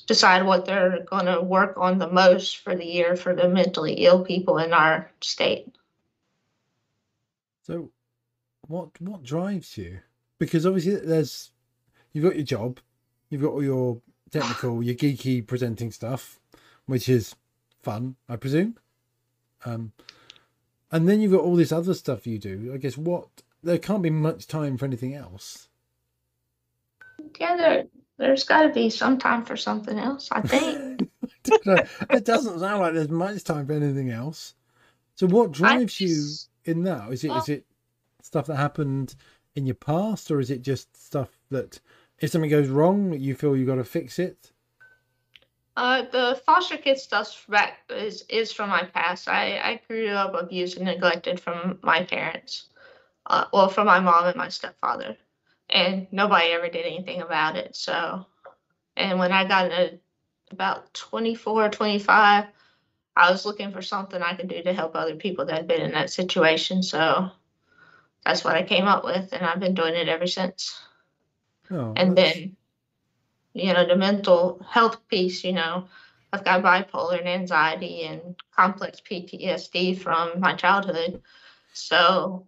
decide 0.06 0.44
what 0.44 0.66
they're 0.66 1.04
going 1.04 1.26
to 1.26 1.40
work 1.40 1.74
on 1.76 1.98
the 1.98 2.10
most 2.10 2.58
for 2.58 2.76
the 2.76 2.84
year 2.84 3.16
for 3.16 3.34
the 3.34 3.48
mentally 3.48 4.04
ill 4.04 4.24
people 4.24 4.58
in 4.58 4.72
our 4.72 5.10
state. 5.20 5.74
So, 7.62 7.90
what 8.66 8.90
what 9.00 9.22
drives 9.22 9.78
you? 9.78 10.00
Because 10.38 10.66
obviously, 10.66 10.96
there's 10.96 11.50
you've 12.12 12.24
got 12.24 12.36
your 12.36 12.44
job, 12.44 12.80
you've 13.30 13.42
got 13.42 13.52
all 13.52 13.64
your 13.64 14.00
technical, 14.30 14.82
your 14.82 14.94
geeky 14.94 15.46
presenting 15.46 15.90
stuff, 15.90 16.38
which 16.86 17.08
is 17.08 17.34
fun, 17.82 18.16
I 18.28 18.36
presume. 18.36 18.76
Um, 19.64 19.92
and 20.94 21.08
then 21.08 21.20
you've 21.20 21.32
got 21.32 21.40
all 21.40 21.56
this 21.56 21.72
other 21.72 21.92
stuff 21.92 22.24
you 22.24 22.38
do. 22.38 22.70
I 22.72 22.76
guess 22.76 22.96
what 22.96 23.26
there 23.64 23.78
can't 23.78 24.00
be 24.02 24.10
much 24.10 24.46
time 24.46 24.78
for 24.78 24.84
anything 24.84 25.12
else. 25.12 25.68
Yeah, 27.40 27.56
there, 27.56 27.84
there's 28.16 28.44
got 28.44 28.62
to 28.62 28.68
be 28.68 28.90
some 28.90 29.18
time 29.18 29.44
for 29.44 29.56
something 29.56 29.98
else, 29.98 30.28
I 30.30 30.42
think. 30.42 31.10
it 31.44 32.24
doesn't 32.24 32.60
sound 32.60 32.80
like 32.80 32.94
there's 32.94 33.08
much 33.08 33.42
time 33.42 33.66
for 33.66 33.72
anything 33.72 34.10
else. 34.10 34.54
So, 35.16 35.26
what 35.26 35.50
drives 35.50 36.00
you 36.00 36.16
in 36.64 36.84
that? 36.84 37.10
Is 37.12 37.24
it 37.24 37.32
is 37.32 37.48
it 37.48 37.66
stuff 38.22 38.46
that 38.46 38.56
happened 38.56 39.16
in 39.56 39.66
your 39.66 39.74
past, 39.74 40.30
or 40.30 40.38
is 40.38 40.48
it 40.48 40.62
just 40.62 40.96
stuff 40.96 41.40
that 41.50 41.80
if 42.20 42.30
something 42.30 42.50
goes 42.50 42.68
wrong, 42.68 43.14
you 43.14 43.34
feel 43.34 43.56
you 43.56 43.66
have 43.66 43.78
got 43.78 43.82
to 43.82 43.90
fix 43.90 44.20
it? 44.20 44.52
Uh, 45.76 46.02
the 46.02 46.40
foster 46.46 46.76
kid 46.76 46.98
stuff 46.98 47.46
is 47.90 48.22
is 48.28 48.52
from 48.52 48.68
my 48.70 48.84
past. 48.84 49.28
I 49.28 49.58
I 49.58 49.80
grew 49.88 50.08
up 50.08 50.34
abused 50.34 50.76
and 50.76 50.86
neglected 50.86 51.40
from 51.40 51.80
my 51.82 52.04
parents, 52.04 52.68
uh, 53.26 53.46
well, 53.52 53.68
from 53.68 53.86
my 53.86 53.98
mom 53.98 54.26
and 54.26 54.36
my 54.36 54.48
stepfather, 54.48 55.16
and 55.68 56.06
nobody 56.12 56.52
ever 56.52 56.68
did 56.68 56.86
anything 56.86 57.22
about 57.22 57.56
it. 57.56 57.74
So, 57.74 58.26
and 58.96 59.18
when 59.18 59.32
I 59.32 59.46
got 59.48 59.72
into 59.72 59.98
about 60.52 60.94
24, 60.94 61.70
25, 61.70 62.44
I 63.16 63.30
was 63.30 63.44
looking 63.44 63.72
for 63.72 63.82
something 63.82 64.22
I 64.22 64.34
could 64.34 64.48
do 64.48 64.62
to 64.62 64.72
help 64.72 64.94
other 64.94 65.16
people 65.16 65.46
that 65.46 65.56
had 65.56 65.66
been 65.68 65.80
in 65.80 65.92
that 65.92 66.10
situation. 66.10 66.84
So, 66.84 67.30
that's 68.24 68.44
what 68.44 68.54
I 68.54 68.62
came 68.62 68.86
up 68.86 69.04
with, 69.04 69.32
and 69.32 69.44
I've 69.44 69.58
been 69.60 69.74
doing 69.74 69.94
it 69.96 70.08
ever 70.08 70.28
since. 70.28 70.80
Oh, 71.70 71.94
And 71.96 72.16
that's- 72.16 72.34
then, 72.34 72.56
you 73.54 73.72
know, 73.72 73.86
the 73.86 73.96
mental 73.96 74.60
health 74.68 75.06
piece, 75.08 75.44
you 75.44 75.52
know, 75.52 75.86
I've 76.32 76.44
got 76.44 76.62
bipolar 76.62 77.18
and 77.18 77.28
anxiety 77.28 78.02
and 78.02 78.34
complex 78.54 79.00
PTSD 79.00 79.98
from 79.98 80.40
my 80.40 80.54
childhood. 80.54 81.22
So, 81.72 82.46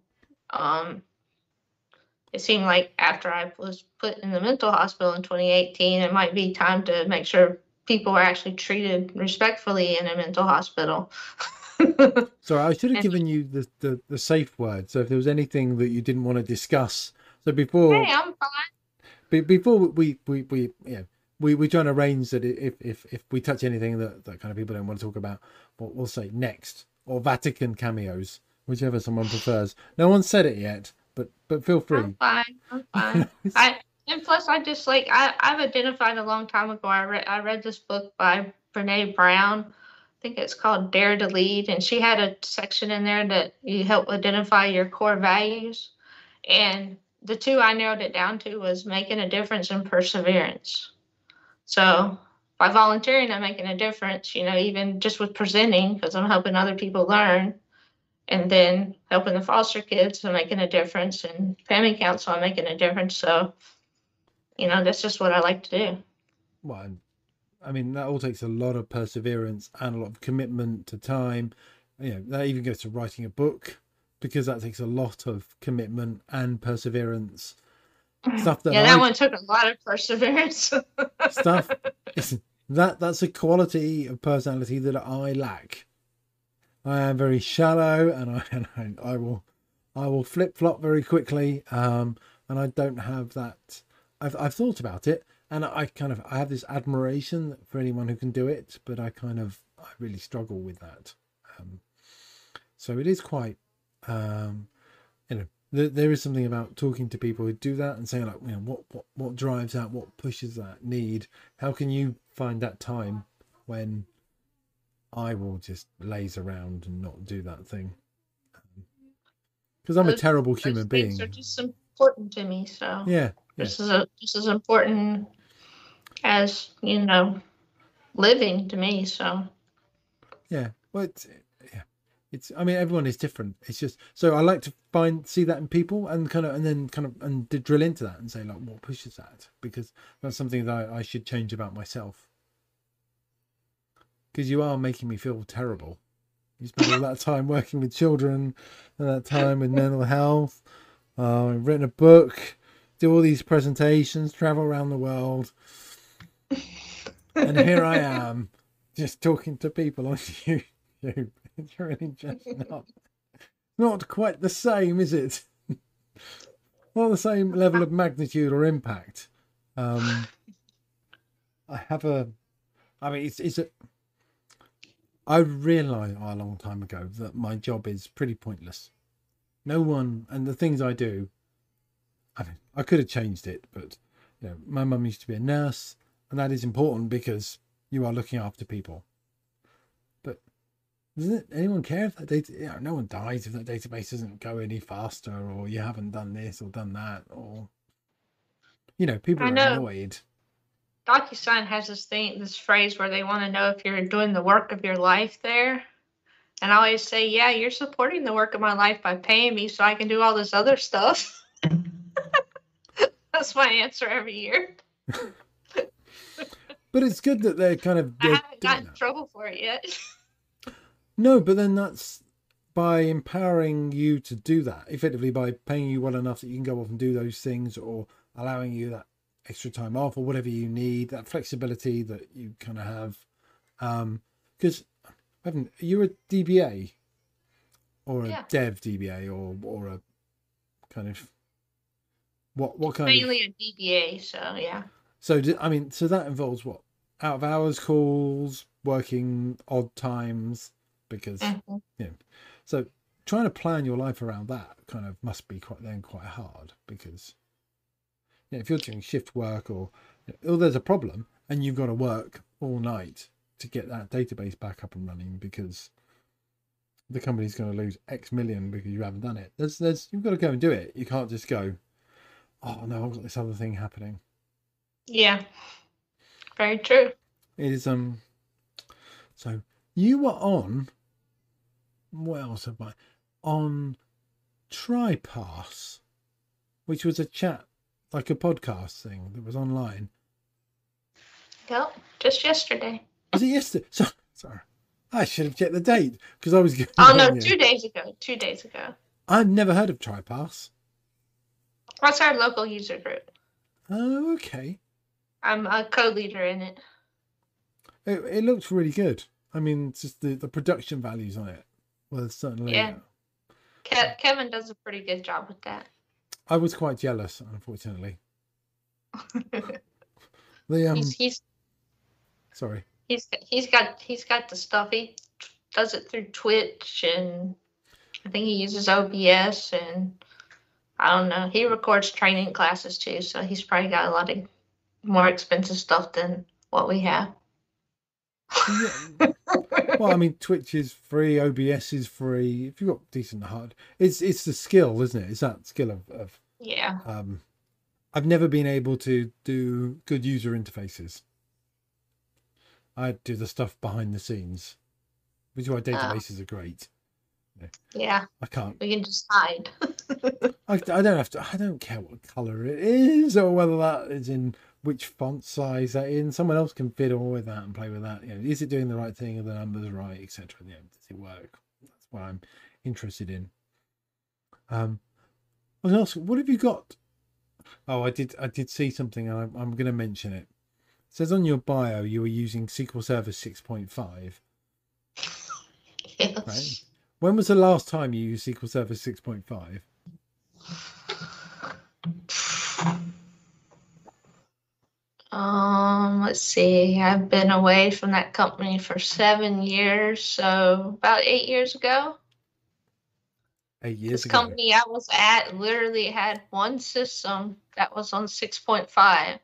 um, 0.49 1.01
it 2.33 2.41
seemed 2.41 2.65
like 2.65 2.93
after 2.99 3.31
I 3.31 3.53
was 3.57 3.85
put 3.99 4.17
in 4.19 4.31
the 4.31 4.41
mental 4.41 4.71
hospital 4.71 5.13
in 5.13 5.23
2018, 5.23 6.01
it 6.01 6.13
might 6.13 6.35
be 6.35 6.53
time 6.53 6.83
to 6.83 7.07
make 7.07 7.25
sure 7.25 7.57
people 7.85 8.13
are 8.13 8.21
actually 8.21 8.55
treated 8.55 9.13
respectfully 9.15 9.97
in 9.97 10.07
a 10.07 10.15
mental 10.15 10.43
hospital. 10.43 11.09
Sorry, 12.41 12.61
I 12.61 12.73
should 12.73 12.93
have 12.93 13.03
given 13.03 13.25
you 13.25 13.45
the, 13.45 13.67
the, 13.79 14.01
the 14.09 14.17
safe 14.17 14.57
word. 14.59 14.89
So 14.91 14.99
if 14.99 15.07
there 15.07 15.17
was 15.17 15.27
anything 15.27 15.77
that 15.77 15.87
you 15.87 16.01
didn't 16.01 16.25
want 16.25 16.37
to 16.37 16.43
discuss, 16.43 17.13
so 17.45 17.53
before 17.53 17.93
hey, 17.95 18.11
I'm 18.11 18.33
fine. 18.33 18.76
Be, 19.29 19.41
before 19.41 19.77
we 19.77 20.17
we 20.27 20.43
we 20.43 20.69
yeah 20.85 21.01
we 21.39 21.55
we 21.55 21.67
try 21.67 21.81
and 21.81 21.89
arrange 21.89 22.31
that 22.31 22.43
if 22.43 22.75
if 22.81 23.05
if 23.11 23.23
we 23.31 23.41
touch 23.41 23.63
anything 23.63 23.99
that 23.99 24.25
that 24.25 24.39
kind 24.39 24.51
of 24.51 24.57
people 24.57 24.75
don't 24.75 24.87
want 24.87 24.99
to 24.99 25.05
talk 25.05 25.15
about, 25.15 25.39
what 25.77 25.95
we'll 25.95 26.07
say 26.07 26.29
next 26.33 26.85
or 27.05 27.19
Vatican 27.19 27.75
cameos, 27.75 28.39
whichever 28.65 28.99
someone 28.99 29.27
prefers. 29.27 29.75
No 29.97 30.09
one 30.09 30.23
said 30.23 30.45
it 30.45 30.57
yet, 30.57 30.91
but 31.15 31.29
but 31.47 31.63
feel 31.63 31.79
free. 31.79 31.99
I'm 31.99 32.13
fine. 32.15 32.55
I'm 32.71 32.83
fine. 32.93 33.29
I 33.55 33.79
and 34.07 34.23
plus 34.23 34.47
I 34.47 34.61
just 34.61 34.87
like 34.87 35.07
I 35.11 35.33
I've 35.39 35.59
identified 35.59 36.17
a 36.17 36.23
long 36.23 36.47
time 36.47 36.69
ago. 36.69 36.87
I 36.87 37.03
read 37.05 37.25
I 37.27 37.39
read 37.39 37.63
this 37.63 37.79
book 37.79 38.13
by 38.17 38.51
Brene 38.75 39.15
Brown. 39.15 39.65
I 39.67 40.21
think 40.21 40.39
it's 40.39 40.55
called 40.55 40.91
Dare 40.91 41.17
to 41.17 41.27
Lead, 41.27 41.69
and 41.69 41.83
she 41.83 41.99
had 41.99 42.19
a 42.19 42.35
section 42.41 42.89
in 42.89 43.03
there 43.03 43.27
that 43.27 43.53
you 43.61 43.83
help 43.83 44.09
identify 44.09 44.65
your 44.65 44.89
core 44.89 45.15
values. 45.15 45.91
And 46.49 46.97
the 47.21 47.35
two 47.35 47.59
I 47.59 47.73
narrowed 47.73 48.01
it 48.01 48.13
down 48.13 48.39
to 48.39 48.57
was 48.57 48.85
making 48.85 49.19
a 49.19 49.29
difference 49.29 49.71
and 49.71 49.89
perseverance. 49.89 50.91
So 51.65 52.17
by 52.57 52.71
volunteering, 52.71 53.31
I'm 53.31 53.41
making 53.41 53.67
a 53.67 53.77
difference. 53.77 54.35
You 54.35 54.45
know, 54.45 54.57
even 54.57 54.99
just 54.99 55.19
with 55.19 55.33
presenting, 55.33 55.95
because 55.95 56.15
I'm 56.15 56.29
helping 56.29 56.55
other 56.55 56.75
people 56.75 57.05
learn 57.07 57.55
and 58.27 58.49
then 58.49 58.95
helping 59.09 59.33
the 59.33 59.41
foster 59.41 59.81
kids 59.81 60.23
I'm 60.25 60.33
making 60.33 60.59
a 60.59 60.67
difference 60.67 61.23
and 61.23 61.55
family 61.67 61.95
council 61.95 62.33
I'm 62.33 62.41
making 62.41 62.67
a 62.67 62.77
difference. 62.77 63.15
So, 63.15 63.53
you 64.57 64.67
know, 64.67 64.83
that's 64.83 65.01
just 65.01 65.19
what 65.19 65.33
I 65.33 65.39
like 65.39 65.63
to 65.63 65.69
do. 65.77 65.97
well, 66.63 66.97
I 67.61 67.71
mean, 67.71 67.93
that 67.93 68.07
all 68.07 68.19
takes 68.19 68.43
a 68.43 68.47
lot 68.47 68.75
of 68.75 68.89
perseverance 68.89 69.69
and 69.79 69.95
a 69.95 69.99
lot 69.99 70.09
of 70.09 70.21
commitment 70.21 70.87
to 70.87 70.97
time. 70.97 71.53
You 71.99 72.15
know, 72.15 72.23
that 72.27 72.45
even 72.47 72.63
goes 72.63 72.79
to 72.79 72.89
writing 72.89 73.25
a 73.25 73.29
book 73.29 73.79
because 74.19 74.45
that 74.47 74.61
takes 74.61 74.79
a 74.79 74.85
lot 74.85 75.27
of 75.27 75.55
commitment 75.59 76.21
and 76.29 76.61
perseverance. 76.61 77.55
Stuff 78.37 78.63
that 78.63 78.73
yeah, 78.73 78.81
I 78.81 78.85
that 78.87 78.99
one 78.99 79.13
took 79.13 79.31
a 79.33 79.43
lot 79.45 79.69
of 79.69 79.81
perseverance. 79.85 80.73
stuff 81.29 81.69
that 82.69 82.99
that's 82.99 83.21
a 83.21 83.27
quality 83.27 84.07
of 84.07 84.21
personality 84.21 84.79
that 84.79 84.95
I 84.97 85.31
lack. 85.31 85.85
I 86.83 87.01
am 87.01 87.17
very 87.17 87.39
shallow, 87.39 88.09
and 88.09 88.37
I 88.37 88.43
and 88.51 88.67
I, 88.75 89.11
I 89.11 89.17
will 89.17 89.43
I 89.95 90.07
will 90.07 90.23
flip 90.23 90.57
flop 90.57 90.81
very 90.81 91.03
quickly, 91.03 91.63
um, 91.71 92.17
and 92.49 92.59
I 92.59 92.67
don't 92.67 92.97
have 92.97 93.33
that. 93.33 93.81
I've 94.19 94.35
I've 94.37 94.53
thought 94.53 94.79
about 94.79 95.07
it, 95.07 95.23
and 95.49 95.63
I 95.63 95.85
kind 95.85 96.11
of 96.11 96.21
I 96.29 96.39
have 96.39 96.49
this 96.49 96.65
admiration 96.67 97.57
for 97.65 97.79
anyone 97.79 98.07
who 98.07 98.15
can 98.15 98.31
do 98.31 98.47
it, 98.47 98.79
but 98.83 98.99
I 98.99 99.09
kind 99.09 99.39
of 99.39 99.59
I 99.79 99.87
really 99.99 100.19
struggle 100.19 100.59
with 100.59 100.79
that. 100.79 101.13
Um, 101.59 101.79
so 102.77 102.97
it 102.99 103.07
is 103.07 103.21
quite, 103.21 103.57
um, 104.07 104.67
you 105.29 105.37
know, 105.37 105.45
there, 105.71 105.89
there 105.89 106.11
is 106.11 106.21
something 106.21 106.45
about 106.45 106.75
talking 106.75 107.09
to 107.09 107.17
people 107.17 107.45
who 107.45 107.53
do 107.53 107.75
that 107.75 107.97
and 107.97 108.07
saying 108.07 108.25
like, 108.27 108.37
you 108.45 108.53
know, 108.53 108.59
what 108.59 108.79
what 108.91 109.05
what 109.15 109.35
drives 109.35 109.73
that, 109.73 109.91
what 109.91 110.15
pushes 110.17 110.55
that 110.55 110.83
need. 110.83 111.27
How 111.57 111.71
can 111.71 111.89
you 111.89 112.15
find 112.31 112.61
that 112.61 112.79
time 112.79 113.25
when 113.65 114.05
I 115.13 115.33
will 115.33 115.57
just 115.57 115.87
laze 115.99 116.37
around 116.37 116.85
and 116.85 117.01
not 117.01 117.25
do 117.25 117.41
that 117.43 117.67
thing? 117.67 117.93
Because 119.83 119.97
I'm 119.97 120.09
a 120.09 120.15
terrible 120.15 120.53
Those 120.55 120.63
human 120.63 120.87
things 120.87 121.19
being. 121.19 121.21
are 121.21 121.27
just 121.27 121.59
important 121.59 122.33
to 122.33 122.43
me. 122.43 122.65
So 122.65 123.03
Yeah, 123.07 123.31
this 123.57 123.69
yes. 123.69 123.79
is 123.79 123.89
a, 123.89 124.07
just 124.19 124.35
as 124.35 124.47
important 124.47 125.27
as 126.23 126.71
you 126.81 127.05
know 127.05 127.41
living 128.15 128.67
to 128.69 128.77
me. 128.77 129.05
So 129.05 129.47
Yeah. 130.49 130.69
Well, 130.93 131.05
it's. 131.05 131.27
It's. 132.37 132.51
I 132.55 132.63
mean, 132.63 132.75
everyone 132.75 133.07
is 133.07 133.17
different. 133.17 133.55
It's 133.63 133.79
just 133.79 133.97
so 134.13 134.35
I 134.35 134.41
like 134.41 134.61
to 134.61 134.73
find 134.93 135.25
see 135.25 135.43
that 135.45 135.57
in 135.57 135.67
people 135.67 136.07
and 136.07 136.29
kind 136.29 136.45
of 136.45 136.53
and 136.53 136.63
then 136.63 136.87
kind 136.87 137.07
of 137.07 137.21
and 137.21 137.49
drill 137.49 137.81
into 137.81 138.03
that 138.03 138.19
and 138.19 138.31
say 138.31 138.43
like 138.43 138.57
what 138.57 138.81
pushes 138.83 139.15
that 139.15 139.47
because 139.59 139.91
that's 140.21 140.37
something 140.37 140.65
that 140.65 140.89
I, 140.89 140.97
I 140.97 141.01
should 141.01 141.25
change 141.25 141.51
about 141.51 141.73
myself. 141.73 142.29
Because 144.31 144.51
you 144.51 144.61
are 144.61 144.77
making 144.77 145.09
me 145.09 145.17
feel 145.17 145.43
terrible. 145.43 145.97
You 146.59 146.67
spend 146.67 146.93
all 146.93 146.99
that 146.99 147.19
time 147.19 147.47
working 147.47 147.79
with 147.79 147.95
children, 147.95 148.53
and 148.99 149.07
that 149.07 149.25
time 149.25 149.59
with 149.61 149.71
mental 149.71 150.03
health. 150.03 150.61
Uh, 151.17 151.47
I've 151.47 151.65
written 151.65 151.83
a 151.83 151.87
book, 151.87 152.57
do 152.99 153.11
all 153.11 153.21
these 153.21 153.41
presentations, 153.41 154.31
travel 154.31 154.61
around 154.61 154.91
the 154.91 154.97
world, 154.97 155.51
and 157.33 157.59
here 157.59 157.83
I 157.83 157.97
am 157.97 158.49
just 158.95 159.23
talking 159.23 159.57
to 159.57 159.71
people 159.71 160.07
on 160.07 160.17
YouTube. 161.03 161.31
It's 161.63 161.79
really 161.79 162.13
just 162.15 162.45
not 162.69 162.85
not 163.77 164.07
quite 164.07 164.41
the 164.41 164.49
same, 164.49 164.99
is 164.99 165.13
it? 165.13 165.43
not 166.95 167.09
the 167.09 167.17
same 167.17 167.51
level 167.51 167.81
of 167.81 167.91
magnitude 167.91 168.51
or 168.51 168.63
impact. 168.63 169.27
Um, 169.75 170.27
I 171.69 171.77
have 171.89 172.05
a, 172.05 172.29
I 173.01 173.09
mean, 173.09 173.25
it's 173.25 173.39
it's 173.39 173.57
a. 173.57 173.67
I 175.25 175.37
realised 175.37 176.17
a 176.21 176.35
long 176.35 176.57
time 176.57 176.81
ago 176.81 177.09
that 177.17 177.35
my 177.35 177.55
job 177.55 177.87
is 177.87 178.07
pretty 178.07 178.35
pointless. 178.35 178.91
No 179.65 179.81
one, 179.81 180.25
and 180.29 180.47
the 180.47 180.53
things 180.53 180.81
I 180.81 180.93
do. 180.93 181.29
I 182.37 182.43
mean, 182.43 182.57
I 182.75 182.83
could 182.83 182.99
have 182.99 183.07
changed 183.07 183.47
it, 183.47 183.65
but 183.71 183.97
you 184.41 184.49
know, 184.49 184.55
my 184.65 184.83
mum 184.83 185.05
used 185.05 185.21
to 185.21 185.27
be 185.27 185.33
a 185.33 185.39
nurse, 185.39 185.95
and 186.29 186.39
that 186.39 186.51
is 186.51 186.63
important 186.63 187.09
because 187.09 187.57
you 187.89 188.05
are 188.05 188.13
looking 188.13 188.39
after 188.39 188.63
people. 188.63 189.03
But 191.17 191.23
doesn't 191.23 191.47
anyone 191.51 191.81
care 191.81 192.05
if 192.05 192.15
that 192.17 192.27
data? 192.27 192.53
You 192.53 192.67
know, 192.67 192.77
no 192.79 192.93
one 192.93 193.07
dies 193.07 193.47
if 193.47 193.53
that 193.53 193.65
database 193.65 194.11
doesn't 194.11 194.39
go 194.39 194.59
any 194.59 194.79
faster, 194.79 195.49
or 195.51 195.67
you 195.67 195.79
haven't 195.79 196.11
done 196.11 196.31
this 196.31 196.61
or 196.61 196.69
done 196.69 196.93
that, 196.93 197.23
or 197.31 197.67
you 198.99 199.07
know, 199.07 199.17
people 199.17 199.43
I 199.43 199.49
are 199.49 199.51
know. 199.51 199.73
annoyed. 199.73 200.17
DocuSign 201.07 201.65
has 201.65 201.87
this 201.87 202.05
thing, 202.05 202.37
this 202.37 202.55
phrase 202.55 202.99
where 202.99 203.09
they 203.09 203.23
want 203.23 203.43
to 203.43 203.51
know 203.51 203.69
if 203.69 203.83
you're 203.83 204.05
doing 204.05 204.31
the 204.31 204.43
work 204.43 204.71
of 204.71 204.85
your 204.85 204.97
life 204.97 205.39
there. 205.41 205.81
And 206.61 206.71
I 206.71 206.75
always 206.75 207.03
say, 207.03 207.29
yeah, 207.29 207.49
you're 207.49 207.71
supporting 207.71 208.23
the 208.23 208.33
work 208.33 208.53
of 208.53 208.61
my 208.61 208.73
life 208.73 209.01
by 209.01 209.15
paying 209.15 209.55
me 209.55 209.69
so 209.69 209.83
I 209.83 209.95
can 209.95 210.07
do 210.07 210.21
all 210.21 210.35
this 210.35 210.53
other 210.53 210.77
stuff. 210.77 211.43
That's 213.31 213.55
my 213.55 213.67
answer 213.67 214.07
every 214.07 214.35
year. 214.35 214.75
But 216.91 217.03
it's 217.03 217.21
good 217.21 217.43
that 217.43 217.57
they're 217.57 217.75
kind 217.75 217.99
of 217.99 218.13
I 218.21 218.27
they're 218.27 218.35
haven't 218.35 218.61
doing 218.61 218.73
gotten 218.73 218.87
in 218.87 218.93
trouble 218.95 219.29
for 219.31 219.45
it 219.45 219.61
yet. 219.61 219.85
No, 221.17 221.39
but 221.39 221.55
then 221.55 221.75
that's 221.75 222.23
by 222.73 223.01
empowering 223.01 223.91
you 223.91 224.19
to 224.19 224.35
do 224.35 224.61
that 224.61 224.85
effectively 224.87 225.31
by 225.31 225.51
paying 225.65 225.89
you 225.89 225.99
well 226.01 226.15
enough 226.15 226.41
that 226.41 226.47
you 226.47 226.55
can 226.57 226.63
go 226.63 226.79
off 226.79 226.89
and 226.89 226.99
do 226.99 227.11
those 227.11 227.39
things 227.39 227.75
or 227.77 228.05
allowing 228.35 228.71
you 228.71 228.91
that 228.91 229.07
extra 229.49 229.71
time 229.71 229.97
off 229.97 230.15
or 230.15 230.23
whatever 230.23 230.47
you 230.49 230.69
need, 230.69 231.09
that 231.09 231.27
flexibility 231.27 232.03
that 232.03 232.27
you 232.35 232.53
kind 232.59 232.77
of 232.77 232.85
have. 232.85 233.17
Um, 233.79 234.21
because 234.57 234.85
I 235.05 235.09
haven't 235.45 235.71
you're 235.79 236.03
a 236.03 236.09
DBA 236.29 236.93
or 238.05 238.25
a 238.25 238.29
Yeah. 238.29 238.43
dev 238.47 238.79
DBA 238.81 239.27
or 239.27 239.55
or 239.63 239.87
a 239.87 240.01
kind 240.89 241.07
of 241.07 241.31
what 242.53 242.79
what 242.79 242.95
kind 242.95 243.09
of 243.09 243.15
Mainly 243.15 243.41
a 243.41 243.49
DBA, 243.59 244.21
so 244.21 244.55
yeah. 244.55 244.83
so 245.19 245.41
I 245.59 245.69
mean 245.69 245.89
so 245.91 246.07
that 246.07 246.27
involves 246.27 246.63
what 246.65 246.81
out 247.21 247.35
of 247.35 247.43
hours 247.43 247.79
calls, 247.79 248.65
working 248.83 249.57
odd 249.67 249.95
times 249.95 250.71
because 251.09 251.41
Mhm. 251.41 251.81
so 252.65 252.85
trying 253.25 253.43
to 253.43 253.49
plan 253.49 253.85
your 253.85 253.97
life 253.97 254.21
around 254.21 254.47
that 254.47 254.77
kind 254.87 255.05
of 255.05 255.17
must 255.21 255.47
be 255.47 255.59
quite 255.59 255.81
then 255.81 256.01
quite 256.01 256.25
hard 256.25 256.73
because 256.87 257.35
you 258.49 258.57
know, 258.57 258.61
if 258.61 258.69
you're 258.69 258.79
doing 258.79 259.01
shift 259.01 259.35
work 259.35 259.69
or 259.69 259.89
or 260.45 260.57
there's 260.57 260.75
a 260.75 260.79
problem 260.81 261.27
and 261.49 261.63
you've 261.63 261.75
got 261.75 261.87
to 261.87 261.93
work 261.93 262.43
all 262.59 262.79
night 262.79 263.29
to 263.59 263.67
get 263.67 263.89
that 263.89 264.09
database 264.09 264.57
back 264.59 264.83
up 264.83 264.95
and 264.95 265.07
running 265.07 265.37
because 265.37 265.89
the 267.09 267.19
company's 267.19 267.55
going 267.55 267.71
to 267.71 267.77
lose 267.77 267.97
X 268.07 268.31
million 268.31 268.69
because 268.69 268.91
you 268.91 269.01
haven't 269.01 269.21
done 269.21 269.37
it. 269.37 269.53
There's, 269.57 269.77
there's, 269.77 270.09
you've 270.11 270.23
got 270.23 270.31
to 270.31 270.37
go 270.37 270.49
and 270.49 270.59
do 270.59 270.71
it. 270.71 270.91
You 270.93 271.05
can't 271.05 271.29
just 271.29 271.47
go, 271.47 271.75
oh 272.61 272.83
no, 272.85 273.05
I've 273.05 273.13
got 273.13 273.23
this 273.23 273.37
other 273.37 273.53
thing 273.53 273.73
happening. 273.73 274.19
Yeah. 275.07 275.43
Very 276.57 276.77
true. 276.79 277.11
It 277.57 277.71
is 277.71 277.87
um. 277.87 278.21
So 279.35 279.61
you 279.95 280.19
were 280.19 280.31
on. 280.31 280.89
What 282.11 282.41
else 282.41 282.65
have 282.65 282.81
I 282.81 282.93
on? 283.43 283.97
TriPASS, 284.69 285.99
which 286.85 287.05
was 287.05 287.19
a 287.19 287.25
chat 287.25 287.65
like 288.11 288.29
a 288.29 288.35
podcast 288.35 289.01
thing 289.01 289.31
that 289.33 289.45
was 289.45 289.55
online. 289.55 290.09
Yep. 291.69 291.97
Just 292.19 292.43
yesterday. 292.43 293.03
Was 293.33 293.41
it 293.41 293.47
yesterday? 293.47 293.85
So, 293.89 294.05
sorry, 294.33 294.59
I 295.11 295.25
should 295.25 295.45
have 295.45 295.55
checked 295.55 295.73
the 295.73 295.79
date 295.79 296.19
because 296.39 296.53
I 296.53 296.59
was. 296.59 296.81
Oh 296.97 297.13
no, 297.15 297.33
you. 297.33 297.41
two 297.41 297.57
days 297.57 297.83
ago. 297.83 298.15
Two 298.19 298.35
days 298.35 298.65
ago. 298.65 298.93
I'd 299.27 299.49
never 299.49 299.73
heard 299.73 299.89
of 299.89 299.99
TriPASS. 299.99 300.69
That's 302.01 302.21
our 302.21 302.37
local 302.37 302.65
user 302.65 302.97
group. 302.97 303.31
Oh, 303.89 304.33
okay. 304.33 304.79
I'm 305.43 305.65
a 305.65 305.85
co-leader 305.85 306.43
in 306.43 306.61
it. 306.61 306.79
It, 308.05 308.23
it 308.25 308.43
looks 308.43 308.71
really 308.71 308.91
good. 308.91 309.23
I 309.53 309.59
mean, 309.59 309.93
just 309.93 310.21
the, 310.21 310.35
the 310.35 310.47
production 310.47 311.01
values 311.01 311.37
on 311.37 311.49
it. 311.49 311.65
Well, 312.11 312.29
certainly. 312.29 312.73
Yeah. 312.73 312.95
Ke- 313.83 314.17
Kevin 314.17 314.49
does 314.49 314.69
a 314.69 314.75
pretty 314.75 315.01
good 315.01 315.23
job 315.23 315.45
with 315.47 315.61
that. 315.61 315.87
I 316.47 316.57
was 316.57 316.73
quite 316.73 316.97
jealous, 316.97 317.41
unfortunately. 317.41 318.19
The 320.69 320.87
um, 320.87 320.97
he's 320.97 321.13
he's 321.13 321.41
sorry. 322.53 322.83
he's 323.07 323.27
he's 323.45 323.67
got 323.67 324.01
he's 324.01 324.25
got 324.25 324.49
the 324.49 324.55
stuff. 324.55 324.89
He 324.91 325.15
does 325.73 325.93
it 325.93 326.09
through 326.09 326.25
Twitch 326.25 327.05
and 327.15 327.55
I 328.25 328.29
think 328.29 328.45
he 328.45 328.55
uses 328.55 328.89
OBS 328.89 329.73
and 329.73 330.23
I 330.99 331.17
don't 331.17 331.29
know. 331.29 331.49
He 331.49 331.65
records 331.65 332.11
training 332.11 332.53
classes 332.53 332.97
too, 332.97 333.21
so 333.21 333.41
he's 333.41 333.63
probably 333.63 333.89
got 333.89 334.07
a 334.07 334.11
lot 334.11 334.29
of 334.29 334.47
more 335.03 335.27
expensive 335.27 335.77
stuff 335.77 336.11
than 336.13 336.45
what 336.69 336.89
we 336.89 336.99
have. 337.01 337.31
Yeah. 338.69 339.27
well, 339.99 340.11
I 340.11 340.15
mean, 340.15 340.33
Twitch 340.39 340.73
is 340.73 340.93
free, 340.93 341.39
OBS 341.39 341.93
is 341.93 342.07
free. 342.07 342.67
If 342.67 342.81
you've 342.81 342.89
got 342.89 343.11
decent 343.11 343.45
hard, 343.45 343.75
it's 343.99 344.21
it's 344.21 344.45
the 344.45 344.53
skill, 344.53 345.01
isn't 345.01 345.21
it? 345.21 345.29
It's 345.29 345.41
that 345.41 345.65
skill 345.67 345.91
of, 345.91 346.09
of 346.09 346.39
yeah. 346.59 346.99
um. 347.05 347.41
I've 348.13 348.25
never 348.25 348.47
been 348.47 348.65
able 348.65 348.97
to 348.97 349.31
do 349.43 349.99
good 350.05 350.25
user 350.25 350.51
interfaces. 350.51 351.21
I 352.95 353.11
do 353.23 353.35
the 353.35 353.45
stuff 353.45 353.79
behind 353.79 354.15
the 354.15 354.19
scenes, 354.19 354.75
which 355.53 355.67
is 355.67 355.69
why 355.69 355.81
databases 355.81 356.39
are 356.39 356.45
great. 356.45 356.87
Yeah. 357.93 358.25
I 358.41 358.45
can't. 358.45 358.79
We 358.79 358.89
can 358.89 359.03
just 359.03 359.25
hide. 359.29 359.69
I, 360.67 360.73
I 360.73 361.01
don't 361.01 361.17
have 361.17 361.29
to. 361.31 361.45
I 361.53 361.57
don't 361.57 361.79
care 361.79 362.01
what 362.01 362.23
color 362.23 362.65
it 362.65 362.79
is 362.79 363.37
or 363.37 363.51
whether 363.51 363.77
that 363.77 364.11
is 364.11 364.29
in 364.29 364.55
which 364.87 365.07
font 365.07 365.43
size 365.43 365.91
that 365.91 366.07
in. 366.07 366.31
Someone 366.31 366.55
else 366.55 366.71
can 366.71 366.89
fiddle 366.91 367.29
with 367.29 367.45
that 367.45 367.63
and 367.63 367.75
play 367.75 367.89
with 367.89 368.03
that. 368.03 368.23
You 368.23 368.35
know, 368.35 368.49
is 368.49 368.61
it 368.61 368.69
doing 368.69 368.87
the 368.87 368.95
right 368.95 369.15
thing? 369.15 369.37
Are 369.37 369.43
the 369.43 369.53
numbers 369.53 369.91
right, 369.91 370.17
etc. 370.21 370.61
You 370.63 370.71
know, 370.71 370.77
does 370.77 371.07
it 371.09 371.19
work? 371.19 371.59
That's 371.81 372.07
what 372.09 372.23
I'm 372.23 372.39
interested 372.85 373.29
in. 373.29 373.49
Um, 374.69 375.01
I 375.83 375.89
was 375.89 375.93
asking, 375.93 376.25
what 376.25 376.37
have 376.37 376.47
you 376.47 376.57
got? 376.57 376.95
Oh, 377.85 378.03
I 378.03 378.11
did. 378.11 378.33
I 378.39 378.47
did 378.47 378.69
see 378.69 378.89
something, 378.89 379.27
and 379.27 379.37
I'm, 379.37 379.55
I'm 379.57 379.71
going 379.71 379.87
to 379.87 379.91
mention 379.91 380.31
it. 380.31 380.47
It 380.47 380.47
says 381.09 381.33
on 381.33 381.43
your 381.43 381.57
bio 381.57 382.03
you 382.03 382.21
were 382.21 382.27
using 382.27 382.67
SQL 382.67 383.03
Server 383.03 383.31
6.5. 383.31 384.33
yes. 386.17 386.47
Right. 386.47 386.81
When 387.19 387.35
was 387.35 387.47
the 387.47 387.55
last 387.55 387.89
time 387.89 388.13
you 388.13 388.21
used 388.21 388.47
SQL 388.47 388.69
Server 388.69 388.93
6.5? 388.93 389.81
Um, 395.37 396.21
let's 396.21 396.41
see. 396.41 396.99
I've 396.99 397.29
been 397.29 397.51
away 397.51 397.91
from 397.91 398.11
that 398.11 398.33
company 398.33 398.79
for 398.79 398.97
seven 398.97 399.61
years, 399.61 400.23
so 400.23 400.95
about 400.97 401.25
eight 401.25 401.47
years 401.47 401.75
ago. 401.75 402.17
Eight 403.83 403.99
years 403.99 404.23
This 404.23 404.25
ago. 404.25 404.39
company 404.39 404.73
I 404.73 404.81
was 404.87 405.07
at 405.13 405.55
literally 405.55 406.07
had 406.07 406.41
one 406.49 406.79
system 406.79 407.57
that 407.75 407.95
was 407.95 408.13
on 408.13 408.25
6.5. 408.25 409.39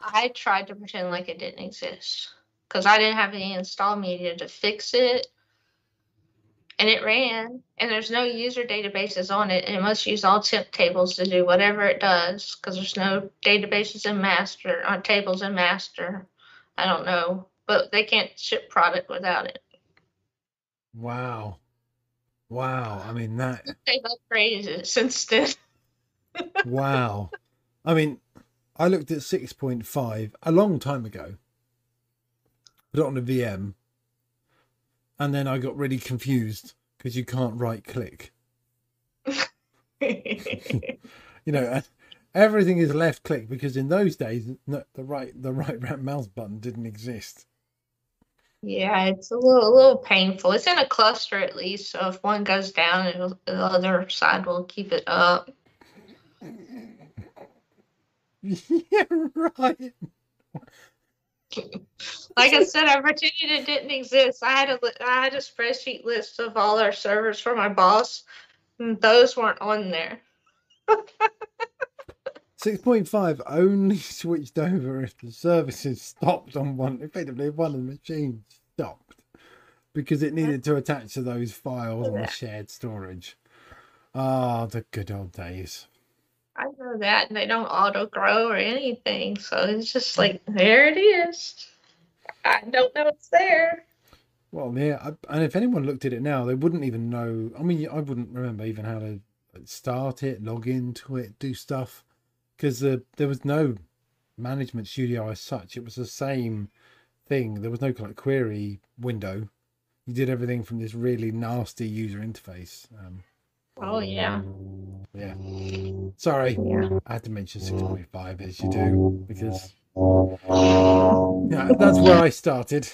I 0.00 0.28
tried 0.28 0.68
to 0.68 0.76
pretend 0.76 1.10
like 1.10 1.28
it 1.28 1.40
didn't 1.40 1.64
exist 1.64 2.28
because 2.68 2.86
I 2.86 2.98
didn't 2.98 3.16
have 3.16 3.34
any 3.34 3.54
install 3.54 3.96
media 3.96 4.36
to 4.36 4.46
fix 4.46 4.94
it. 4.94 5.26
And 6.78 6.88
it 6.88 7.04
ran, 7.04 7.62
and 7.76 7.90
there's 7.90 8.10
no 8.10 8.22
user 8.22 8.62
databases 8.62 9.34
on 9.34 9.50
it, 9.50 9.64
and 9.64 9.74
it 9.74 9.82
must 9.82 10.06
use 10.06 10.24
all 10.24 10.40
temp 10.40 10.70
tables 10.70 11.16
to 11.16 11.24
do 11.24 11.44
whatever 11.44 11.82
it 11.82 12.00
does 12.00 12.56
because 12.56 12.76
there's 12.76 12.96
no 12.96 13.30
databases 13.44 14.08
in 14.08 14.20
master, 14.20 14.84
on 14.86 15.02
tables 15.02 15.42
in 15.42 15.54
master. 15.54 16.26
I 16.76 16.86
don't 16.86 17.04
know, 17.04 17.48
but 17.66 17.90
they 17.90 18.04
can't 18.04 18.30
ship 18.38 18.70
product 18.70 19.10
without 19.10 19.46
it. 19.46 19.58
Wow. 20.94 21.58
Wow. 22.48 23.02
I 23.04 23.12
mean 23.12 23.36
that 23.36 23.66
They've 23.86 24.00
upgraded 24.02 24.66
it 24.66 24.86
since 24.86 25.24
then. 25.26 25.48
wow. 26.64 27.30
I 27.84 27.94
mean 27.94 28.20
I 28.76 28.88
looked 28.88 29.10
at 29.10 29.18
6.5 29.18 30.32
a 30.42 30.52
long 30.52 30.78
time 30.78 31.04
ago. 31.04 31.34
It 32.94 33.00
on 33.00 33.16
a 33.16 33.22
VM. 33.22 33.74
And 35.18 35.34
then 35.34 35.48
I 35.48 35.58
got 35.58 35.76
really 35.76 35.98
confused 35.98 36.74
because 36.96 37.16
you 37.16 37.24
can't 37.24 37.58
right 37.58 37.84
click. 37.84 38.32
You 41.48 41.52
know, 41.52 41.80
everything 42.34 42.76
is 42.76 42.94
left 42.94 43.22
click 43.22 43.48
because 43.48 43.74
in 43.74 43.88
those 43.88 44.16
days 44.16 44.50
no, 44.66 44.82
the 44.92 45.02
right 45.02 45.32
the 45.34 45.50
right 45.50 45.80
mouse 46.02 46.26
button 46.26 46.58
didn't 46.58 46.84
exist. 46.84 47.46
Yeah, 48.60 49.06
it's 49.06 49.30
a 49.30 49.38
little, 49.38 49.66
a 49.66 49.72
little 49.74 49.96
painful. 49.96 50.52
It's 50.52 50.66
in 50.66 50.76
a 50.76 50.86
cluster 50.86 51.38
at 51.38 51.56
least, 51.56 51.90
so 51.90 52.08
if 52.08 52.22
one 52.22 52.44
goes 52.44 52.70
down, 52.70 53.38
the 53.46 53.54
other 53.54 54.06
side 54.10 54.44
will 54.44 54.64
keep 54.64 54.92
it 54.92 55.04
up. 55.06 55.50
yeah, 58.42 59.04
right. 59.34 59.94
Like 62.36 62.54
I 62.54 62.64
said, 62.64 62.84
I 62.84 63.00
pretended 63.00 63.50
it 63.50 63.66
didn't 63.66 63.90
exist. 63.90 64.42
I 64.42 64.50
had 64.50 64.70
a 64.70 64.78
I 65.04 65.24
had 65.24 65.34
a 65.34 65.38
spreadsheet 65.38 66.04
list 66.04 66.38
of 66.38 66.56
all 66.56 66.78
our 66.78 66.92
servers 66.92 67.40
for 67.40 67.56
my 67.56 67.68
boss, 67.68 68.24
and 68.78 69.00
those 69.00 69.36
weren't 69.36 69.60
on 69.60 69.90
there. 69.90 70.20
6.5 72.62 73.40
only 73.46 73.98
switched 73.98 74.58
over 74.58 75.02
if 75.02 75.16
the 75.18 75.30
services 75.30 76.02
stopped 76.02 76.56
on 76.56 76.76
one, 76.76 76.98
effectively, 77.02 77.50
one 77.50 77.74
of 77.74 77.86
the 77.86 77.92
machines 77.92 78.42
stopped 78.74 79.22
because 79.92 80.22
it 80.22 80.34
needed 80.34 80.64
to 80.64 80.74
attach 80.74 81.14
to 81.14 81.22
those 81.22 81.52
files 81.52 82.08
on 82.08 82.14
the 82.14 82.26
shared 82.26 82.70
storage. 82.70 83.36
Ah, 84.14 84.66
the 84.66 84.84
good 84.90 85.10
old 85.10 85.32
days. 85.32 85.86
I 86.58 86.64
know 86.78 86.98
that, 86.98 87.28
and 87.28 87.36
they 87.36 87.46
don't 87.46 87.66
auto 87.66 88.06
grow 88.06 88.48
or 88.48 88.56
anything, 88.56 89.38
so 89.38 89.58
it's 89.58 89.92
just 89.92 90.18
like 90.18 90.42
there 90.46 90.88
it 90.88 90.98
is. 90.98 91.68
I 92.44 92.62
don't 92.68 92.94
know 92.94 93.06
it's 93.08 93.28
there. 93.28 93.84
Well, 94.50 94.72
yeah, 94.76 94.98
I, 95.02 95.34
and 95.34 95.44
if 95.44 95.54
anyone 95.54 95.84
looked 95.84 96.04
at 96.04 96.12
it 96.12 96.22
now, 96.22 96.44
they 96.44 96.54
wouldn't 96.54 96.84
even 96.84 97.10
know. 97.10 97.50
I 97.58 97.62
mean, 97.62 97.88
I 97.88 98.00
wouldn't 98.00 98.34
remember 98.34 98.64
even 98.64 98.84
how 98.84 98.98
to 98.98 99.20
start 99.64 100.22
it, 100.22 100.42
log 100.42 100.66
into 100.66 101.16
it, 101.16 101.38
do 101.38 101.54
stuff, 101.54 102.04
because 102.56 102.82
uh, 102.82 102.98
there 103.16 103.28
was 103.28 103.44
no 103.44 103.76
management 104.36 104.88
studio 104.88 105.28
as 105.30 105.40
such. 105.40 105.76
It 105.76 105.84
was 105.84 105.94
the 105.94 106.06
same 106.06 106.70
thing. 107.28 107.60
There 107.62 107.70
was 107.70 107.80
no 107.80 107.94
like 107.98 108.16
query 108.16 108.80
window. 108.98 109.48
You 110.06 110.14
did 110.14 110.30
everything 110.30 110.62
from 110.64 110.80
this 110.80 110.94
really 110.94 111.30
nasty 111.30 111.86
user 111.86 112.18
interface. 112.18 112.86
Um, 112.98 113.22
Oh, 113.80 113.96
oh 113.96 113.98
yeah, 114.00 114.42
yeah. 115.14 115.34
Sorry, 116.16 116.58
yeah. 116.60 116.98
I 117.06 117.14
had 117.14 117.24
to 117.24 117.30
mention 117.30 117.60
six 117.60 117.80
point 117.80 118.08
five 118.12 118.40
as 118.40 118.60
you 118.60 118.70
do 118.70 119.24
because 119.26 119.74
yeah, 119.96 121.70
that's 121.78 121.98
where 121.98 122.18
I 122.18 122.30
started. 122.30 122.88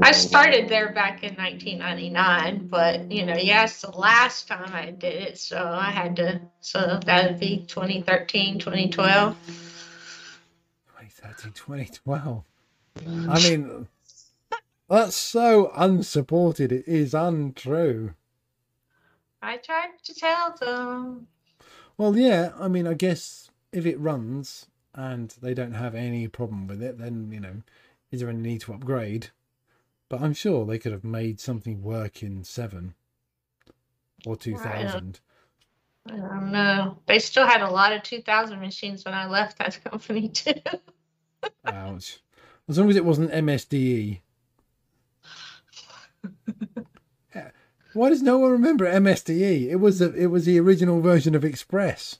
I 0.00 0.12
started 0.12 0.68
there 0.68 0.92
back 0.92 1.24
in 1.24 1.34
1999, 1.34 2.68
but 2.68 3.10
you 3.10 3.26
know, 3.26 3.36
yeah, 3.36 3.64
it's 3.64 3.80
the 3.82 3.90
last 3.90 4.46
time 4.46 4.72
I 4.72 4.92
did 4.92 5.14
it, 5.14 5.38
so 5.38 5.58
I 5.58 5.90
had 5.90 6.16
to. 6.16 6.40
So 6.60 7.00
that 7.04 7.30
would 7.30 7.40
be 7.40 7.64
2013, 7.66 8.60
2012. 8.60 9.36
2013, 10.86 11.52
2012. 11.52 12.44
I 13.28 13.40
mean, 13.40 13.88
that's 14.88 15.16
so 15.16 15.72
unsupported. 15.74 16.70
It 16.70 16.86
is 16.86 17.14
untrue. 17.14 18.14
I 19.42 19.56
tried 19.56 19.90
to 20.04 20.14
tell 20.14 20.54
them. 20.58 21.26
Well, 21.98 22.16
yeah. 22.16 22.52
I 22.58 22.68
mean, 22.68 22.86
I 22.86 22.94
guess 22.94 23.50
if 23.72 23.84
it 23.84 23.98
runs 23.98 24.66
and 24.94 25.34
they 25.42 25.52
don't 25.54 25.74
have 25.74 25.94
any 25.94 26.28
problem 26.28 26.66
with 26.66 26.82
it, 26.82 26.98
then 26.98 27.30
you 27.32 27.40
know, 27.40 27.62
is 28.10 28.20
there 28.20 28.28
any 28.28 28.38
need 28.38 28.60
to 28.62 28.74
upgrade? 28.74 29.28
But 30.08 30.20
I'm 30.20 30.34
sure 30.34 30.64
they 30.64 30.78
could 30.78 30.92
have 30.92 31.04
made 31.04 31.40
something 31.40 31.82
work 31.82 32.22
in 32.22 32.44
seven 32.44 32.94
or 34.26 34.36
two 34.36 34.54
uh, 34.54 34.58
thousand. 34.58 35.20
I 36.06 36.16
don't 36.16 36.52
know. 36.52 36.98
They 37.06 37.18
still 37.18 37.46
had 37.46 37.62
a 37.62 37.70
lot 37.70 37.92
of 37.92 38.02
2000 38.02 38.60
machines 38.60 39.04
when 39.04 39.14
I 39.14 39.26
left 39.26 39.58
that 39.58 39.82
company 39.90 40.28
too. 40.28 40.54
Ouch. 41.64 42.20
As 42.68 42.78
long 42.78 42.90
as 42.90 42.96
it 42.96 43.04
wasn't 43.04 43.32
MSDE. 43.32 44.20
Why 47.94 48.08
does 48.08 48.22
no 48.22 48.38
one 48.38 48.50
remember 48.52 48.86
MSDE? 48.90 49.68
It 49.70 49.76
was 49.76 49.98
the 49.98 50.12
it 50.14 50.26
was 50.26 50.44
the 50.46 50.58
original 50.60 51.00
version 51.00 51.34
of 51.34 51.44
Express. 51.44 52.18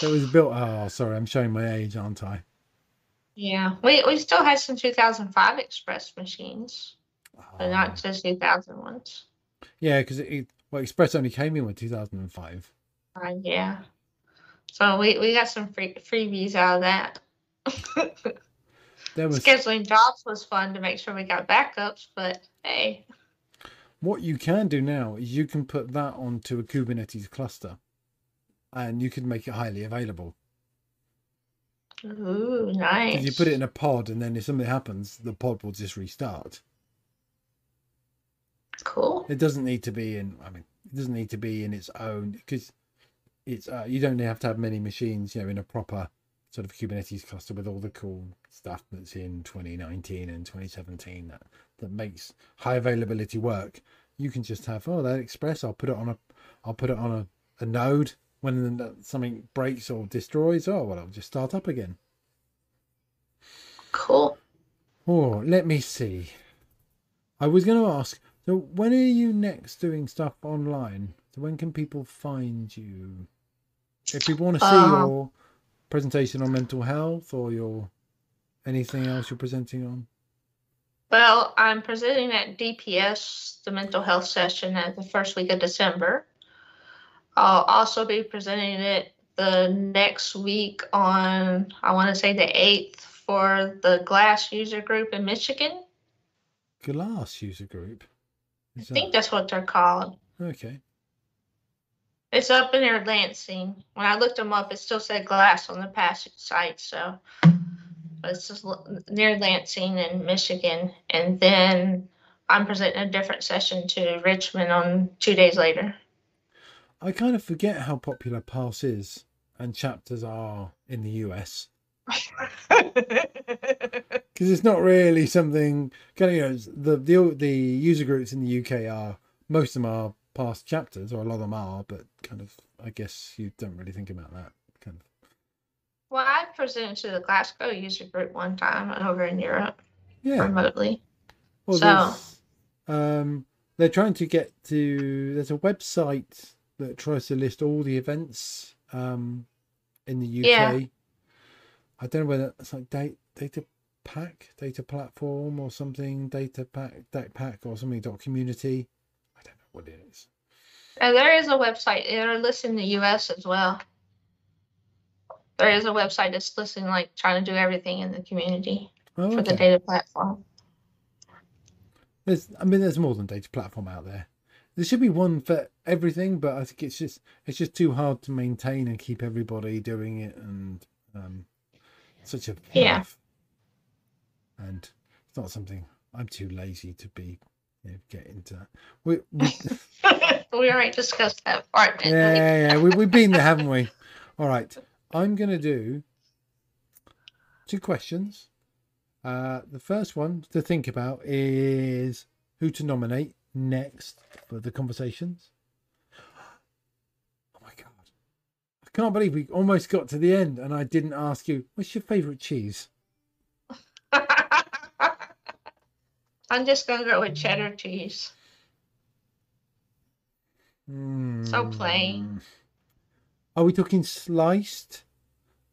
That 0.00 0.10
was 0.10 0.30
built. 0.30 0.52
Oh, 0.54 0.88
sorry, 0.88 1.16
I'm 1.16 1.26
showing 1.26 1.50
my 1.52 1.72
age, 1.72 1.96
aren't 1.96 2.22
I? 2.22 2.42
yeah, 3.34 3.76
we 3.82 4.02
we 4.06 4.18
still 4.18 4.44
had 4.44 4.58
some 4.58 4.76
2005 4.76 5.58
Express 5.58 6.16
machines, 6.16 6.96
but 7.58 7.66
Ah. 7.66 7.70
not 7.70 7.96
just 7.96 8.22
2000 8.24 8.78
ones. 8.78 9.24
Yeah, 9.80 10.00
because 10.00 10.18
it, 10.20 10.28
it 10.28 10.46
well, 10.70 10.82
Express 10.82 11.14
only 11.14 11.30
came 11.30 11.56
in 11.56 11.64
with 11.66 11.76
2005. 11.76 12.70
Uh, 13.16 13.34
yeah. 13.42 13.78
So 14.70 14.98
we, 14.98 15.18
we 15.18 15.34
got 15.34 15.48
some 15.48 15.68
free 15.68 15.94
freebies 15.94 16.54
out 16.54 16.76
of 16.76 16.80
that. 16.82 17.18
There 19.14 19.28
was 19.28 19.40
Scheduling 19.40 19.86
jobs 19.86 20.22
was 20.24 20.44
fun 20.44 20.72
to 20.74 20.80
make 20.80 20.98
sure 20.98 21.14
we 21.14 21.24
got 21.24 21.46
backups, 21.46 22.06
but 22.14 22.40
hey, 22.62 23.04
what 24.02 24.20
you 24.22 24.36
can 24.36 24.66
do 24.66 24.82
now 24.82 25.14
is 25.14 25.34
you 25.34 25.46
can 25.46 25.64
put 25.64 25.92
that 25.92 26.14
onto 26.14 26.58
a 26.58 26.64
Kubernetes 26.64 27.30
cluster, 27.30 27.78
and 28.72 29.00
you 29.00 29.08
can 29.08 29.28
make 29.28 29.46
it 29.46 29.52
highly 29.54 29.84
available. 29.84 30.34
ooh, 32.04 32.72
nice. 32.74 33.22
you 33.22 33.30
put 33.32 33.46
it 33.46 33.54
in 33.54 33.62
a 33.62 33.68
pod, 33.68 34.10
and 34.10 34.20
then 34.20 34.34
if 34.36 34.44
something 34.44 34.66
happens, 34.66 35.18
the 35.18 35.32
pod 35.32 35.62
will 35.62 35.70
just 35.70 35.96
restart. 35.96 36.60
cool. 38.84 39.24
It 39.28 39.38
doesn't 39.38 39.64
need 39.64 39.84
to 39.84 39.92
be 39.92 40.16
in. 40.16 40.36
I 40.44 40.50
mean, 40.50 40.64
it 40.92 40.96
doesn't 40.96 41.14
need 41.14 41.30
to 41.30 41.36
be 41.36 41.64
in 41.64 41.72
its 41.72 41.88
own 42.00 42.32
because 42.32 42.72
it's. 43.46 43.68
Uh, 43.68 43.84
you 43.86 44.00
don't 44.00 44.18
have 44.18 44.40
to 44.40 44.48
have 44.48 44.58
many 44.58 44.80
machines, 44.80 45.36
you 45.36 45.42
know, 45.42 45.48
in 45.48 45.58
a 45.58 45.62
proper 45.62 46.08
sort 46.52 46.66
of 46.66 46.74
Kubernetes 46.74 47.26
cluster 47.26 47.54
with 47.54 47.66
all 47.68 47.80
the 47.80 47.90
cool 47.90 48.28
stuff 48.50 48.84
that's 48.92 49.16
in 49.16 49.42
2019 49.44 50.30
and 50.30 50.46
2017 50.46 51.28
that 51.30 51.42
that 51.80 51.92
makes 51.92 52.34
high 52.58 52.76
availability 52.76 53.38
work. 53.38 53.82
You 54.18 54.30
can 54.30 54.44
just 54.44 54.66
have 54.66 54.88
oh 54.88 55.02
that 55.02 55.20
Express. 55.20 55.64
I'll 55.64 55.74
put 55.74 55.90
it 55.90 55.96
on 55.96 56.10
a. 56.10 56.18
I'll 56.64 56.74
put 56.74 56.90
it 56.90 56.98
on 56.98 57.12
a, 57.12 57.64
a 57.64 57.66
node 57.66 58.14
when 58.42 58.96
something 59.02 59.48
breaks 59.54 59.90
or 59.90 60.06
destroys. 60.06 60.68
Oh 60.68 60.84
well, 60.84 61.00
I'll 61.00 61.08
just 61.08 61.28
start 61.28 61.54
up 61.54 61.68
again. 61.68 61.96
Cool. 63.92 64.38
Oh, 65.06 65.42
let 65.46 65.66
me 65.66 65.80
see. 65.80 66.30
I 67.40 67.48
was 67.48 67.64
going 67.64 67.82
to 67.82 67.90
ask. 67.90 68.20
So, 68.46 68.56
when 68.56 68.92
are 68.92 68.96
you 68.96 69.32
next 69.32 69.76
doing 69.76 70.08
stuff 70.08 70.34
online? 70.44 71.14
So, 71.34 71.42
when 71.42 71.56
can 71.56 71.72
people 71.72 72.04
find 72.04 72.74
you? 72.76 73.26
If 74.12 74.26
people 74.26 74.46
want 74.46 74.60
to 74.60 74.64
see 74.64 74.66
Um, 74.66 74.92
your 74.92 75.30
presentation 75.92 76.40
on 76.40 76.50
mental 76.50 76.80
health 76.80 77.34
or 77.34 77.52
your 77.52 77.90
anything 78.64 79.06
else 79.06 79.28
you're 79.28 79.36
presenting 79.36 79.86
on. 79.86 80.06
Well, 81.10 81.52
I'm 81.58 81.82
presenting 81.82 82.32
at 82.32 82.56
DPS, 82.58 83.62
the 83.64 83.72
mental 83.72 84.00
health 84.00 84.24
session, 84.24 84.74
at 84.74 84.96
the 84.96 85.02
first 85.02 85.36
week 85.36 85.50
of 85.50 85.58
December. 85.58 86.26
I'll 87.36 87.64
also 87.64 88.06
be 88.06 88.22
presenting 88.22 88.80
it 88.80 89.12
the 89.36 89.68
next 89.68 90.34
week 90.34 90.82
on, 90.94 91.74
I 91.82 91.92
want 91.92 92.08
to 92.08 92.14
say 92.14 92.32
the 92.32 92.50
8th, 92.50 93.00
for 93.00 93.78
the 93.82 94.02
Glass 94.06 94.50
user 94.50 94.80
group 94.80 95.10
in 95.12 95.26
Michigan. 95.26 95.82
Glass 96.82 97.42
user 97.42 97.66
group. 97.66 98.04
I 98.76 98.80
Is 98.80 98.88
think 98.88 99.12
that's 99.12 99.30
what 99.30 99.48
they're 99.48 99.60
called. 99.60 100.16
okay? 100.40 100.80
It's 102.32 102.48
up 102.48 102.72
in 102.74 102.80
near 102.80 103.04
Lansing. 103.04 103.84
When 103.92 104.06
I 104.06 104.16
looked 104.16 104.36
them 104.36 104.52
up, 104.54 104.72
it 104.72 104.78
still 104.78 105.00
said 105.00 105.26
Glass 105.26 105.68
on 105.68 105.80
the 105.80 105.86
passage 105.86 106.32
site, 106.36 106.80
so 106.80 107.18
but 107.42 108.30
it's 108.30 108.48
just 108.48 108.64
near 109.10 109.38
Lansing 109.38 109.98
in 109.98 110.24
Michigan. 110.24 110.92
And 111.10 111.38
then 111.38 112.08
I'm 112.48 112.64
presenting 112.64 113.02
a 113.02 113.10
different 113.10 113.44
session 113.44 113.86
to 113.88 114.22
Richmond 114.24 114.72
on 114.72 115.10
two 115.18 115.34
days 115.34 115.56
later. 115.56 115.94
I 117.02 117.12
kind 117.12 117.34
of 117.34 117.42
forget 117.42 117.82
how 117.82 117.96
popular 117.96 118.40
PASS 118.40 118.84
is 118.84 119.24
and 119.58 119.74
chapters 119.74 120.24
are 120.24 120.72
in 120.88 121.02
the 121.02 121.10
US 121.10 121.68
because 122.68 122.92
it's 124.50 124.64
not 124.64 124.80
really 124.80 125.26
something. 125.26 125.92
Kind 126.16 126.30
of, 126.30 126.36
you 126.36 126.42
know, 126.42 126.56
the 126.56 126.96
the 126.96 127.34
the 127.36 127.50
user 127.50 128.04
groups 128.04 128.32
in 128.32 128.44
the 128.44 128.60
UK 128.60 128.90
are 128.90 129.18
most 129.48 129.76
of 129.76 129.82
them 129.82 129.90
are 129.90 130.14
PASS 130.34 130.62
chapters, 130.62 131.12
or 131.12 131.20
a 131.20 131.24
lot 131.24 131.34
of 131.34 131.40
them 131.40 131.54
are, 131.54 131.84
but 131.86 132.04
kind 132.22 132.40
of 132.40 132.56
I 132.82 132.90
guess 132.90 133.34
you 133.36 133.52
don't 133.58 133.76
really 133.76 133.92
think 133.92 134.10
about 134.10 134.32
that. 134.32 134.52
Kind 134.80 134.96
of 134.96 135.28
well, 136.10 136.26
I 136.26 136.44
presented 136.54 136.96
to 136.98 137.10
the 137.10 137.20
Glasgow 137.20 137.70
user 137.70 138.04
group 138.04 138.32
one 138.32 138.56
time 138.56 138.90
over 139.06 139.24
in 139.24 139.38
Europe 139.38 139.80
yeah. 140.22 140.42
remotely. 140.42 141.02
Well, 141.66 141.78
So- 141.78 142.92
um, 142.92 143.46
they're 143.76 143.88
trying 143.88 144.14
to 144.14 144.26
get 144.26 144.52
to. 144.64 145.34
There's 145.34 145.50
a 145.50 145.58
website 145.58 146.54
that 146.78 146.98
tries 146.98 147.26
to 147.28 147.36
list 147.36 147.62
all 147.62 147.82
the 147.82 147.96
events 147.96 148.74
um, 148.92 149.46
in 150.06 150.20
the 150.20 150.40
UK. 150.40 150.44
Yeah. 150.46 150.80
I 151.98 152.06
don't 152.06 152.22
know 152.22 152.26
whether 152.26 152.54
it's 152.58 152.72
like 152.72 152.90
data, 152.90 153.14
data 153.34 153.64
pack, 154.04 154.50
data 154.58 154.82
platform, 154.82 155.60
or 155.60 155.70
something. 155.70 156.28
Data 156.28 156.64
pack, 156.64 157.04
data 157.10 157.30
pack, 157.30 157.60
or 157.64 157.76
something. 157.76 158.00
Dot 158.00 158.18
community. 158.18 158.88
I 159.74 159.78
don't 159.80 159.86
know 159.86 159.88
what 159.88 159.88
it 159.88 160.08
is. 160.10 160.26
And 161.00 161.16
there 161.16 161.36
is 161.38 161.48
a 161.48 161.52
website. 161.52 162.08
They're 162.08 162.38
listing 162.38 162.76
the 162.76 162.84
US 162.98 163.30
as 163.30 163.46
well. 163.46 163.80
There 165.58 165.70
is 165.70 165.84
a 165.86 165.90
website 165.90 166.32
that's 166.32 166.56
listing 166.58 166.86
like 166.86 167.14
trying 167.16 167.44
to 167.44 167.50
do 167.50 167.56
everything 167.56 168.00
in 168.00 168.12
the 168.12 168.22
community 168.22 168.90
Oh, 169.18 169.30
for 169.30 169.42
the 169.42 169.54
data 169.54 169.80
platform. 169.80 170.44
There's, 172.26 172.48
I 172.60 172.64
mean, 172.64 172.80
there's 172.80 172.98
more 172.98 173.14
than 173.14 173.26
data 173.26 173.50
platform 173.50 173.88
out 173.88 174.04
there. 174.04 174.28
There 174.76 174.84
should 174.84 175.00
be 175.00 175.10
one 175.10 175.42
for 175.42 175.68
everything, 175.86 176.38
but 176.38 176.54
I 176.54 176.64
think 176.64 176.82
it's 176.84 176.98
just 176.98 177.20
it's 177.46 177.58
just 177.58 177.74
too 177.74 177.92
hard 177.92 178.22
to 178.22 178.30
maintain 178.32 178.88
and 178.88 178.98
keep 178.98 179.22
everybody 179.22 179.80
doing 179.80 180.18
it, 180.18 180.36
and 180.36 180.86
um, 181.14 181.46
such 182.24 182.48
a 182.48 182.56
Yeah. 182.72 183.04
And 184.58 184.88
it's 185.28 185.36
not 185.36 185.50
something 185.50 185.86
I'm 186.14 186.28
too 186.28 186.48
lazy 186.48 186.94
to 186.94 187.08
be 187.10 187.40
know, 187.84 187.96
get 188.08 188.26
into. 188.26 188.54
That. 188.54 188.68
We, 189.04 189.18
we 189.32 189.48
we 190.58 190.70
already 190.70 190.90
discussed 190.90 191.44
that 191.44 191.70
part. 191.72 192.02
we? 192.04 192.10
yeah, 192.10 192.68
yeah, 192.68 192.78
we, 192.78 192.90
we've 192.90 193.10
been 193.10 193.32
there, 193.32 193.42
haven't 193.42 193.68
we? 193.68 193.88
All 194.38 194.48
right, 194.48 194.76
I'm 195.12 195.34
gonna 195.34 195.58
do 195.58 196.02
two 197.66 197.80
questions. 197.80 198.48
Uh, 199.24 199.60
the 199.70 199.78
first 199.78 200.16
one 200.16 200.44
to 200.50 200.60
think 200.60 200.88
about 200.88 201.20
is 201.24 202.26
who 202.60 202.70
to 202.70 202.84
nominate 202.84 203.34
next 203.54 204.20
for 204.48 204.58
the 204.58 204.70
conversations. 204.70 205.50
Oh 207.54 207.60
my 207.62 207.70
god, 207.76 208.10
I 208.84 208.90
can't 208.92 209.12
believe 209.12 209.34
we 209.34 209.46
almost 209.52 209.88
got 209.88 210.08
to 210.08 210.18
the 210.18 210.34
end 210.34 210.58
and 210.58 210.74
I 210.74 210.84
didn't 210.84 211.12
ask 211.12 211.46
you 211.48 211.64
what's 211.74 211.94
your 211.94 212.02
favourite 212.02 212.40
cheese. 212.40 212.88
I'm 216.52 216.66
just 216.66 216.86
gonna 216.86 217.06
go 217.06 217.20
with 217.20 217.34
cheddar 217.34 217.74
cheese. 217.74 218.30
So 220.86 221.70
plain. 221.70 222.24
Hmm. 222.24 222.38
Are 223.56 223.64
we 223.64 223.72
talking 223.72 224.02
sliced 224.02 225.04